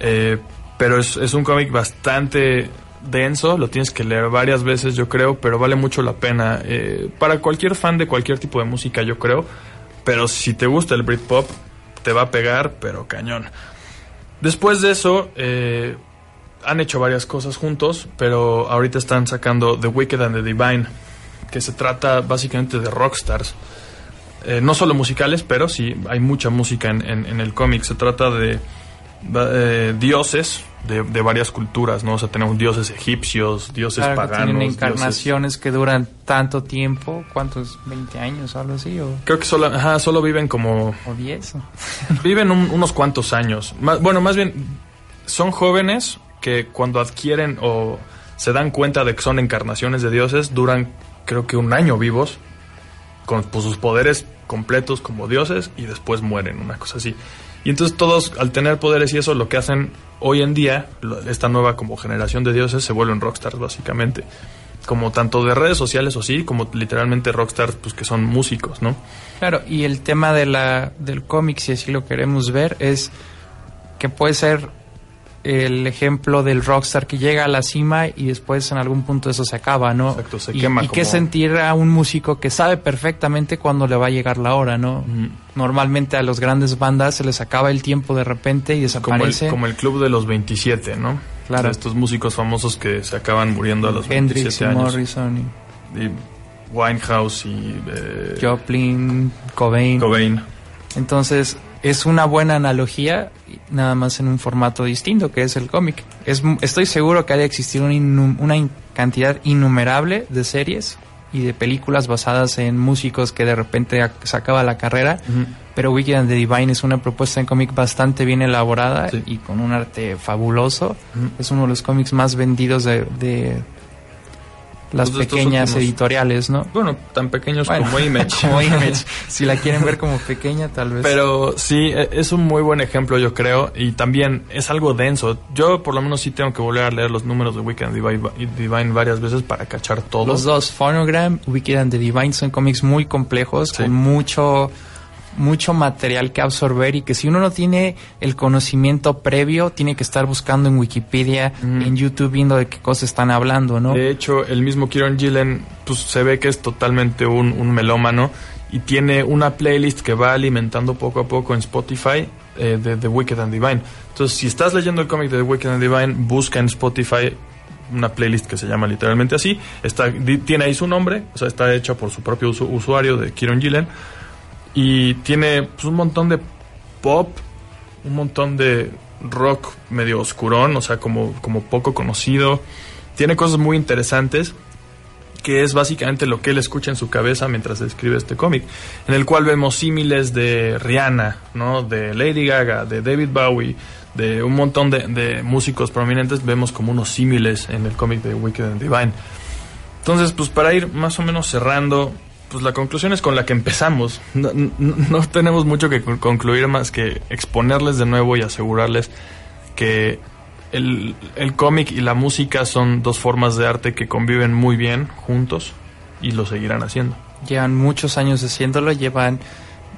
Eh, 0.00 0.38
pero 0.78 0.98
es, 0.98 1.16
es 1.16 1.34
un 1.34 1.44
cómic 1.44 1.70
bastante 1.70 2.70
denso, 3.08 3.56
lo 3.56 3.68
tienes 3.68 3.90
que 3.90 4.04
leer 4.04 4.28
varias 4.28 4.62
veces 4.62 4.94
yo 4.94 5.08
creo, 5.08 5.38
pero 5.40 5.58
vale 5.58 5.76
mucho 5.76 6.02
la 6.02 6.14
pena. 6.14 6.60
eh, 6.64 7.08
para 7.18 7.38
cualquier 7.38 7.74
fan 7.74 7.98
de 7.98 8.06
cualquier 8.06 8.38
tipo 8.38 8.58
de 8.58 8.64
música 8.64 9.02
yo 9.02 9.18
creo, 9.18 9.44
pero 10.04 10.28
si 10.28 10.54
te 10.54 10.66
gusta 10.66 10.94
el 10.94 11.02
Britpop, 11.02 11.48
te 12.02 12.12
va 12.12 12.22
a 12.22 12.30
pegar, 12.30 12.74
pero 12.80 13.06
cañón. 13.06 13.46
Después 14.40 14.80
de 14.80 14.90
eso, 14.90 15.30
eh, 15.36 15.96
han 16.64 16.80
hecho 16.80 16.98
varias 16.98 17.26
cosas 17.26 17.56
juntos, 17.56 18.08
pero 18.16 18.70
ahorita 18.70 18.98
están 18.98 19.26
sacando 19.26 19.78
The 19.78 19.88
Wicked 19.88 20.20
and 20.20 20.34
the 20.34 20.42
Divine, 20.42 20.86
que 21.50 21.60
se 21.60 21.72
trata 21.72 22.20
básicamente 22.20 22.78
de 22.78 22.90
rockstars. 22.90 23.54
Eh, 24.46 24.60
no 24.62 24.74
solo 24.74 24.94
musicales, 24.94 25.42
pero 25.42 25.68
sí 25.68 25.94
hay 26.08 26.20
mucha 26.20 26.48
música 26.50 26.88
en, 26.90 27.02
en- 27.08 27.26
en 27.26 27.40
el 27.40 27.52
cómic. 27.54 27.82
Se 27.82 27.94
trata 27.94 28.30
de 28.30 28.58
eh, 29.34 29.94
dioses 29.98 30.64
de, 30.88 31.02
de 31.02 31.20
varias 31.20 31.50
culturas, 31.50 32.04
¿no? 32.04 32.14
O 32.14 32.18
sea, 32.18 32.30
tenemos 32.30 32.56
dioses 32.56 32.88
egipcios, 32.88 33.72
dioses 33.74 34.02
Claro 34.04 34.12
que 34.22 34.28
paganos. 34.28 34.46
tienen 34.46 34.62
dioses- 34.70 34.76
encarnaciones 34.76 35.58
que 35.58 35.70
duran 35.70 36.08
tanto 36.24 36.62
tiempo, 36.62 37.22
¿cuántos? 37.34 37.78
¿20 37.86 38.18
años 38.18 38.56
o 38.56 38.60
algo 38.60 38.74
así? 38.74 38.98
¿O, 38.98 39.14
Creo 39.24 39.38
que 39.38 39.44
solo, 39.44 39.66
ajá, 39.66 39.98
solo 39.98 40.22
viven 40.22 40.48
como 40.48 40.94
o 41.06 41.14
10? 41.14 41.54
Viven 42.24 42.50
un- 42.50 42.70
unos 42.70 42.92
cuantos 42.94 43.34
años. 43.34 43.74
Bueno, 44.00 44.22
más 44.22 44.36
bien, 44.36 44.54
son 45.26 45.50
jóvenes 45.50 46.18
que 46.40 46.66
cuando 46.68 46.98
adquieren 46.98 47.58
o 47.60 47.98
se 48.36 48.54
dan 48.54 48.70
cuenta 48.70 49.04
de 49.04 49.14
que 49.14 49.20
son 49.20 49.38
encarnaciones 49.38 50.00
de 50.00 50.10
dioses, 50.10 50.54
duran 50.54 50.88
creo 51.26 51.46
que 51.46 51.58
un 51.58 51.74
año 51.74 51.98
vivos, 51.98 52.38
con 53.30 53.44
pues, 53.44 53.62
sus 53.62 53.76
poderes 53.76 54.26
completos 54.48 55.00
como 55.00 55.28
dioses, 55.28 55.70
y 55.76 55.86
después 55.86 56.20
mueren, 56.20 56.58
una 56.58 56.78
cosa 56.78 56.98
así. 56.98 57.14
Y 57.62 57.70
entonces 57.70 57.96
todos, 57.96 58.32
al 58.40 58.50
tener 58.50 58.80
poderes 58.80 59.14
y 59.14 59.18
eso, 59.18 59.34
lo 59.34 59.48
que 59.48 59.56
hacen 59.56 59.92
hoy 60.18 60.42
en 60.42 60.52
día, 60.52 60.88
esta 61.28 61.48
nueva 61.48 61.76
como 61.76 61.96
generación 61.96 62.42
de 62.42 62.52
dioses, 62.52 62.82
se 62.82 62.92
vuelven 62.92 63.20
rockstars 63.20 63.56
básicamente. 63.56 64.24
Como 64.84 65.12
tanto 65.12 65.44
de 65.44 65.54
redes 65.54 65.78
sociales 65.78 66.16
o 66.16 66.22
sí, 66.24 66.42
como 66.42 66.68
literalmente 66.72 67.30
rockstars, 67.30 67.76
pues 67.76 67.94
que 67.94 68.04
son 68.04 68.24
músicos, 68.24 68.82
¿no? 68.82 68.96
Claro, 69.38 69.62
y 69.68 69.84
el 69.84 70.00
tema 70.00 70.32
de 70.32 70.46
la, 70.46 70.90
del 70.98 71.22
cómic, 71.22 71.58
si 71.58 71.70
así 71.70 71.92
lo 71.92 72.04
queremos 72.04 72.50
ver, 72.50 72.76
es 72.80 73.12
que 74.00 74.08
puede 74.08 74.34
ser 74.34 74.70
el 75.42 75.86
ejemplo 75.86 76.42
del 76.42 76.62
rockstar 76.64 77.06
que 77.06 77.16
llega 77.18 77.44
a 77.44 77.48
la 77.48 77.62
cima 77.62 78.08
y 78.08 78.26
después 78.26 78.70
en 78.72 78.78
algún 78.78 79.02
punto 79.02 79.30
eso 79.30 79.44
se 79.44 79.56
acaba, 79.56 79.94
¿no? 79.94 80.10
Exacto, 80.10 80.38
se 80.38 80.56
y, 80.56 80.60
quema 80.60 80.84
y 80.84 80.88
qué 80.88 81.04
sentir 81.04 81.56
a 81.56 81.72
un 81.74 81.88
músico 81.88 82.38
que 82.40 82.50
sabe 82.50 82.76
perfectamente 82.76 83.56
cuándo 83.58 83.86
le 83.86 83.96
va 83.96 84.08
a 84.08 84.10
llegar 84.10 84.36
la 84.36 84.54
hora, 84.54 84.76
¿no? 84.76 85.04
Normalmente 85.54 86.16
a 86.16 86.22
los 86.22 86.40
grandes 86.40 86.78
bandas 86.78 87.14
se 87.14 87.24
les 87.24 87.40
acaba 87.40 87.70
el 87.70 87.82
tiempo 87.82 88.14
de 88.14 88.24
repente 88.24 88.74
y 88.74 88.86
Como 89.00 89.14
el, 89.16 89.20
desaparece. 89.30 89.48
como 89.48 89.66
el 89.66 89.74
club 89.74 90.02
de 90.02 90.10
los 90.10 90.26
27, 90.26 90.96
¿no? 90.96 91.18
Claro. 91.48 91.60
O 91.60 91.62
sea, 91.64 91.70
estos 91.70 91.94
músicos 91.94 92.34
famosos 92.34 92.76
que 92.76 93.02
se 93.02 93.16
acaban 93.16 93.54
muriendo 93.54 93.88
a 93.88 93.92
los 93.92 94.08
Hendrix 94.10 94.58
27 94.58 94.64
y 94.64 94.66
años. 94.68 94.92
Morrison 94.92 95.38
y 95.96 96.02
Y 96.04 96.10
Winehouse 96.72 97.46
y 97.46 97.74
eh, 97.88 98.38
Joplin, 98.40 99.32
Cobain. 99.54 99.98
Cobain. 99.98 100.40
Entonces, 100.96 101.56
es 101.82 102.06
una 102.06 102.24
buena 102.26 102.56
analogía, 102.56 103.30
nada 103.70 103.94
más 103.94 104.20
en 104.20 104.28
un 104.28 104.38
formato 104.38 104.84
distinto, 104.84 105.30
que 105.32 105.42
es 105.42 105.56
el 105.56 105.68
cómic. 105.68 106.02
Es, 106.26 106.42
estoy 106.60 106.86
seguro 106.86 107.26
que 107.26 107.32
ha 107.32 107.36
de 107.36 107.44
existir 107.44 107.82
una, 107.82 107.94
una 108.38 108.56
in- 108.56 108.70
cantidad 108.94 109.36
innumerable 109.44 110.26
de 110.28 110.44
series 110.44 110.98
y 111.32 111.40
de 111.42 111.54
películas 111.54 112.08
basadas 112.08 112.58
en 112.58 112.76
músicos 112.78 113.32
que 113.32 113.44
de 113.44 113.54
repente 113.54 114.00
se 114.24 114.36
acaba 114.36 114.62
la 114.64 114.76
carrera, 114.78 115.18
pero 115.76 115.92
Wicked 115.92 116.14
and 116.14 116.28
the 116.28 116.34
Divine 116.34 116.72
es 116.72 116.82
una 116.82 117.00
propuesta 117.00 117.38
en 117.38 117.46
cómic 117.46 117.72
bastante 117.72 118.24
bien 118.24 118.42
elaborada 118.42 119.08
Sí. 119.10 119.22
y 119.26 119.36
con 119.36 119.60
un 119.60 119.72
arte 119.72 120.16
fabuloso. 120.16 120.96
Es 121.38 121.50
uno 121.52 121.62
de 121.62 121.68
los 121.68 121.82
cómics 121.82 122.12
más 122.12 122.34
vendidos 122.34 122.82
de, 122.84 123.04
de 123.20 123.62
las 124.92 125.10
Pues 125.10 125.26
pequeñas 125.26 125.74
editoriales, 125.76 126.50
¿no? 126.50 126.66
Bueno, 126.74 126.96
tan 127.12 127.28
pequeños 127.28 127.68
Bueno, 127.68 127.84
como 127.90 127.98
Image. 128.00 128.36
como 128.40 128.60
Image. 128.62 129.04
Si 129.28 129.44
la 129.44 129.56
quieren 129.56 129.84
ver 129.84 129.98
como 129.98 130.18
pequeña, 130.18 130.68
tal 130.68 130.90
vez. 130.92 131.02
Pero 131.02 131.54
sí, 131.56 131.90
e- 131.94 132.08
es 132.12 132.32
un 132.32 132.42
muy 132.46 132.62
buen 132.62 132.80
ejemplo, 132.80 133.18
yo 133.18 133.32
creo, 133.34 133.72
y 133.74 133.92
también 133.92 134.44
es 134.50 134.70
algo 134.70 134.94
denso. 134.94 135.38
Yo, 135.54 135.82
por 135.82 135.94
lo 135.94 136.02
menos, 136.02 136.20
sí 136.20 136.30
tengo 136.32 136.52
que 136.52 136.60
volver 136.62 136.84
a 136.84 136.90
leer 136.90 137.10
los 137.10 137.24
números 137.24 137.54
de 137.54 137.60
Weekend 137.60 137.94
Divine, 137.94 138.20
Divine 138.56 138.92
varias 138.92 139.20
veces 139.20 139.42
para 139.42 139.66
cachar 139.66 140.02
todo. 140.02 140.26
Los 140.26 140.42
dos, 140.44 140.70
Phonogram, 140.72 141.38
Wicked 141.46 141.76
and 141.76 141.90
the 141.92 141.98
Divine, 141.98 142.32
son 142.32 142.50
cómics 142.50 142.82
muy 142.82 143.06
complejos, 143.06 143.70
Sí. 143.70 143.82
con 143.84 143.92
mucho, 143.92 144.70
mucho 145.36 145.72
material 145.74 146.32
que 146.32 146.40
absorber 146.40 146.96
y 146.96 147.02
que 147.02 147.14
si 147.14 147.28
uno 147.28 147.38
no 147.40 147.50
tiene 147.50 147.96
el 148.20 148.34
conocimiento 148.36 149.18
previo, 149.18 149.70
tiene 149.70 149.94
que 149.94 150.02
estar 150.02 150.26
buscando 150.26 150.68
en 150.68 150.76
Wikipedia, 150.78 151.52
en 151.62 151.96
YouTube, 151.96 152.30
viendo 152.32 152.56
de 152.56 152.66
qué 152.66 152.78
cosas 152.78 153.04
están 153.04 153.30
hablando, 153.30 153.80
¿no? 153.80 153.94
De 153.94 154.10
hecho, 154.10 154.44
el 154.44 154.62
mismo 154.62 154.88
Kieron 154.88 155.18
Gillen, 155.18 155.64
pues 155.84 156.00
se 156.00 156.22
ve 156.22 156.38
que 156.38 156.48
es 156.48 156.60
totalmente 156.60 157.26
un, 157.26 157.52
un 157.52 157.70
melómano 157.70 158.30
y 158.72 158.80
tiene 158.80 159.22
una 159.24 159.52
playlist 159.56 160.00
que 160.00 160.14
va 160.14 160.32
alimentando 160.32 160.94
poco 160.94 161.20
a 161.20 161.28
poco 161.28 161.54
en 161.54 161.60
Spotify 161.60 162.26
eh, 162.58 162.78
de 162.82 162.96
The 162.96 163.08
Wicked 163.08 163.38
and 163.38 163.52
Divine. 163.52 163.80
Entonces, 164.12 164.36
si 164.36 164.46
estás 164.46 164.74
leyendo 164.74 165.00
el 165.02 165.08
cómic 165.08 165.30
de 165.30 165.38
The 165.38 165.42
Wicked 165.42 165.70
and 165.70 165.82
Divine, 165.82 166.14
busca 166.18 166.58
en 166.58 166.66
Spotify 166.66 167.32
una 167.92 168.10
playlist 168.10 168.46
que 168.46 168.56
se 168.56 168.66
llama 168.68 168.86
literalmente 168.86 169.34
así. 169.34 169.58
Está, 169.82 170.12
tiene 170.44 170.64
ahí 170.66 170.74
su 170.74 170.86
nombre, 170.86 171.24
o 171.34 171.38
sea, 171.38 171.48
está 171.48 171.74
hecha 171.74 171.94
por 171.94 172.10
su 172.10 172.20
propio 172.22 172.50
usu- 172.50 172.68
usuario 172.70 173.16
de 173.16 173.32
Kieron 173.32 173.60
Gillen 173.60 173.88
y 174.74 175.14
tiene 175.14 175.64
pues, 175.64 175.84
un 175.84 175.94
montón 175.94 176.28
de 176.28 176.38
pop, 177.00 177.28
un 178.04 178.14
montón 178.14 178.56
de 178.56 178.90
rock 179.22 179.68
medio 179.90 180.20
oscurón, 180.20 180.76
o 180.76 180.80
sea, 180.80 180.98
como, 180.98 181.32
como 181.40 181.62
poco 181.62 181.94
conocido. 181.94 182.60
Tiene 183.16 183.36
cosas 183.36 183.58
muy 183.58 183.76
interesantes, 183.76 184.54
que 185.42 185.62
es 185.62 185.74
básicamente 185.74 186.26
lo 186.26 186.40
que 186.40 186.50
él 186.50 186.58
escucha 186.58 186.90
en 186.90 186.96
su 186.96 187.10
cabeza 187.10 187.48
mientras 187.48 187.80
escribe 187.80 188.16
este 188.16 188.36
cómic, 188.36 188.64
en 189.08 189.14
el 189.14 189.24
cual 189.26 189.44
vemos 189.44 189.74
símiles 189.74 190.32
de 190.32 190.78
Rihanna, 190.78 191.38
¿no? 191.54 191.82
de 191.82 192.14
Lady 192.14 192.46
Gaga, 192.46 192.84
de 192.84 193.02
David 193.02 193.28
Bowie, 193.32 193.76
de 194.14 194.42
un 194.42 194.54
montón 194.54 194.90
de, 194.90 195.06
de 195.06 195.42
músicos 195.42 195.90
prominentes, 195.90 196.44
vemos 196.44 196.72
como 196.72 196.92
unos 196.92 197.10
símiles 197.10 197.68
en 197.68 197.86
el 197.86 197.92
cómic 197.92 198.22
de 198.22 198.34
Wicked 198.34 198.64
and 198.64 198.80
Divine. 198.80 199.12
Entonces, 200.00 200.32
pues 200.32 200.48
para 200.48 200.72
ir 200.72 200.88
más 200.88 201.18
o 201.18 201.22
menos 201.22 201.46
cerrando, 201.46 202.12
pues 202.50 202.62
la 202.62 202.72
conclusión 202.72 203.12
es 203.12 203.22
con 203.22 203.34
la 203.36 203.46
que 203.46 203.52
empezamos. 203.52 204.20
No, 204.34 204.50
tenemos 205.30 205.64
mucho 205.64 205.88
que 205.88 206.02
con- 206.02 206.18
concluir 206.18 206.66
más 206.68 206.90
que 206.90 207.22
exponerles 207.30 207.96
de 207.98 208.06
nuevo 208.06 208.36
y 208.36 208.42
asegurarles 208.42 209.10
que 209.76 210.18
el, 210.72 211.14
el 211.36 211.54
cómic 211.54 211.90
y 211.92 212.00
la 212.00 212.14
música 212.14 212.64
son 212.66 213.02
dos 213.02 213.18
formas 213.18 213.56
de 213.56 213.66
arte 213.66 213.94
que 213.94 214.08
conviven 214.08 214.52
muy 214.52 214.76
bien 214.76 215.08
juntos 215.08 215.72
y 216.20 216.32
lo 216.32 216.44
seguirán 216.46 216.82
haciendo. 216.82 217.16
Llevan 217.48 217.74
muchos 217.74 218.18
años 218.18 218.42
haciéndolo, 218.44 218.92
llevan 218.92 219.40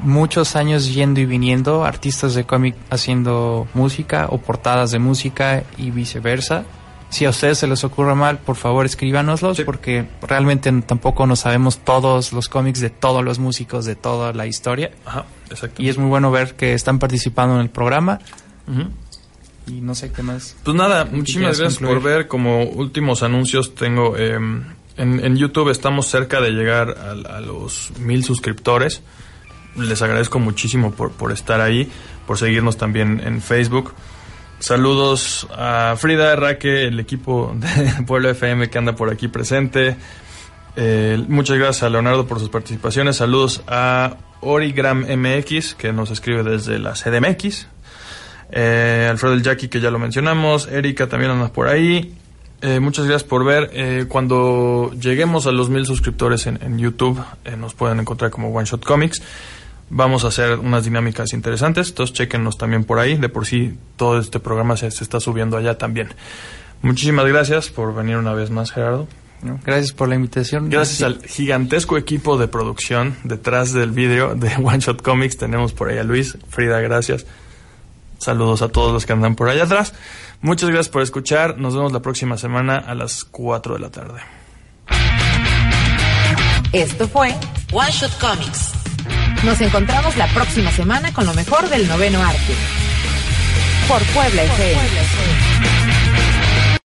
muchos 0.00 0.55
años 0.57 0.92
yendo 0.92 1.20
y 1.20 1.26
viniendo, 1.26 1.84
artistas 1.84 2.34
de 2.34 2.44
cómic 2.44 2.74
haciendo 2.90 3.66
música 3.74 4.26
o 4.30 4.38
portadas 4.38 4.90
de 4.92 4.98
música 4.98 5.64
y 5.76 5.90
viceversa. 5.90 6.64
Si 7.12 7.26
a 7.26 7.30
ustedes 7.30 7.58
se 7.58 7.66
les 7.66 7.84
ocurre 7.84 8.14
mal, 8.14 8.38
por 8.38 8.56
favor 8.56 8.86
escríbanoslos 8.86 9.58
Sí. 9.58 9.64
porque 9.64 10.06
realmente 10.22 10.72
tampoco 10.82 11.26
no 11.26 11.36
sabemos 11.36 11.78
todos 11.84 12.32
los 12.32 12.48
cómics 12.48 12.80
de 12.80 12.88
todos 12.90 13.22
los 13.22 13.38
músicos 13.38 13.84
de 13.84 13.94
toda 13.96 14.32
la 14.32 14.46
historia. 14.46 14.90
Ajá, 15.04 15.26
exacto. 15.50 15.82
Y 15.82 15.90
es 15.90 15.98
muy 15.98 16.08
bueno 16.08 16.30
ver 16.30 16.54
que 16.56 16.72
están 16.72 16.98
participando 16.98 17.56
en 17.56 17.60
el 17.60 17.68
programa 17.70 18.18
y 19.66 19.80
no 19.80 19.94
sé 19.94 20.10
qué 20.10 20.22
más. 20.22 20.56
Pues 20.64 20.74
nada, 20.76 21.04
¿Qué 21.08 21.16
muchísimas 21.16 21.58
gracias 21.58 21.78
por 21.82 22.02
ver. 22.02 22.26
Como 22.28 22.64
últimos 22.64 23.22
anuncios 23.22 23.74
tengo 23.74 24.16
eh, 24.16 24.34
en, 24.34 24.64
en 24.96 25.36
YouTube 25.36 25.68
estamos 25.70 26.06
cerca 26.06 26.40
de 26.40 26.50
llegar 26.50 26.96
a, 26.98 27.36
a 27.36 27.40
los 27.40 27.92
mil 27.98 28.24
suscriptores. 28.24 29.02
Les 29.76 30.02
agradezco 30.02 30.38
muchísimo 30.38 30.92
por, 30.92 31.12
por 31.12 31.30
estar 31.32 31.60
ahí, 31.60 31.90
por 32.26 32.38
seguirnos 32.38 32.76
también 32.76 33.20
en 33.24 33.40
Facebook. 33.40 33.92
Saludos 34.62 35.48
a 35.50 35.96
Frida, 35.98 36.36
Raque, 36.36 36.84
el 36.86 37.00
equipo 37.00 37.52
de 37.52 38.04
Pueblo 38.06 38.30
FM 38.30 38.70
que 38.70 38.78
anda 38.78 38.94
por 38.94 39.10
aquí 39.10 39.26
presente. 39.26 39.96
Eh, 40.76 41.20
muchas 41.26 41.58
gracias 41.58 41.82
a 41.82 41.88
Leonardo 41.88 42.28
por 42.28 42.38
sus 42.38 42.48
participaciones. 42.48 43.16
Saludos 43.16 43.64
a 43.66 44.18
Origram 44.40 45.00
MX 45.00 45.74
que 45.74 45.92
nos 45.92 46.12
escribe 46.12 46.44
desde 46.44 46.78
la 46.78 46.92
CDMX. 46.92 47.66
Eh, 48.52 49.08
Alfredo 49.10 49.34
el 49.34 49.42
Jackie, 49.42 49.66
que 49.66 49.80
ya 49.80 49.90
lo 49.90 49.98
mencionamos. 49.98 50.68
Erika 50.68 51.08
también 51.08 51.32
anda 51.32 51.48
por 51.48 51.66
ahí. 51.66 52.14
Eh, 52.60 52.78
muchas 52.78 53.06
gracias 53.06 53.28
por 53.28 53.44
ver. 53.44 53.68
Eh, 53.72 54.04
cuando 54.08 54.92
lleguemos 54.92 55.48
a 55.48 55.50
los 55.50 55.70
mil 55.70 55.86
suscriptores 55.86 56.46
en, 56.46 56.62
en 56.62 56.78
YouTube, 56.78 57.20
eh, 57.44 57.56
nos 57.56 57.74
pueden 57.74 57.98
encontrar 57.98 58.30
como 58.30 58.50
One 58.50 58.66
Shot 58.66 58.84
Comics. 58.84 59.22
Vamos 59.95 60.24
a 60.24 60.28
hacer 60.28 60.59
unas 60.59 60.84
dinámicas 60.84 61.34
interesantes. 61.34 61.90
Entonces, 61.90 62.16
chequennos 62.16 62.57
también 62.57 62.84
por 62.84 62.99
ahí. 62.99 63.16
De 63.16 63.28
por 63.28 63.47
sí, 63.47 63.76
todo 63.97 64.18
este 64.18 64.40
programa 64.40 64.76
se, 64.78 64.90
se 64.90 65.05
está 65.05 65.20
subiendo 65.20 65.59
allá 65.59 65.76
también. 65.76 66.09
Muchísimas 66.80 67.26
gracias 67.26 67.68
por 67.68 67.95
venir 67.95 68.16
una 68.16 68.32
vez 68.32 68.51
más, 68.51 68.72
Gerardo. 68.72 69.07
Gracias 69.64 69.93
por 69.93 70.09
la 70.09 70.14
invitación. 70.14 70.70
Gracias 70.70 71.03
al 71.03 71.20
gigantesco 71.22 71.99
equipo 71.99 72.38
de 72.38 72.49
producción 72.49 73.16
detrás 73.24 73.72
del 73.72 73.90
vídeo 73.90 74.34
de 74.34 74.55
One 74.62 74.78
Shot 74.78 75.03
Comics. 75.03 75.36
Tenemos 75.36 75.72
por 75.72 75.90
ahí 75.90 75.99
a 75.99 76.05
Luis, 76.05 76.38
Frida, 76.49 76.80
gracias. 76.80 77.26
Saludos 78.18 78.62
a 78.62 78.68
todos 78.68 78.93
los 78.93 79.05
que 79.05 79.12
andan 79.12 79.34
por 79.34 79.49
allá 79.49 79.64
atrás. 79.64 79.95
Muchas 80.40 80.70
gracias 80.70 80.88
por 80.88 81.03
escuchar. 81.03 81.59
Nos 81.59 81.74
vemos 81.74 81.93
la 81.93 82.01
próxima 82.01 82.38
semana 82.38 82.78
a 82.78 82.95
las 82.95 83.24
4 83.24 83.74
de 83.74 83.80
la 83.80 83.90
tarde. 83.90 84.20
Esto 86.72 87.09
fue 87.09 87.34
One 87.72 87.90
Shot 87.90 88.18
Comics. 88.18 88.82
Nos 89.45 89.61
encontramos 89.61 90.16
la 90.16 90.28
próxima 90.28 90.70
semana 90.70 91.12
con 91.12 91.26
lo 91.26 91.34
mejor 91.34 91.68
del 91.68 91.88
noveno 91.88 92.22
arte. 92.22 92.55
Por 93.88 94.01
Puebla 94.14 94.45
FM. 94.45 95.82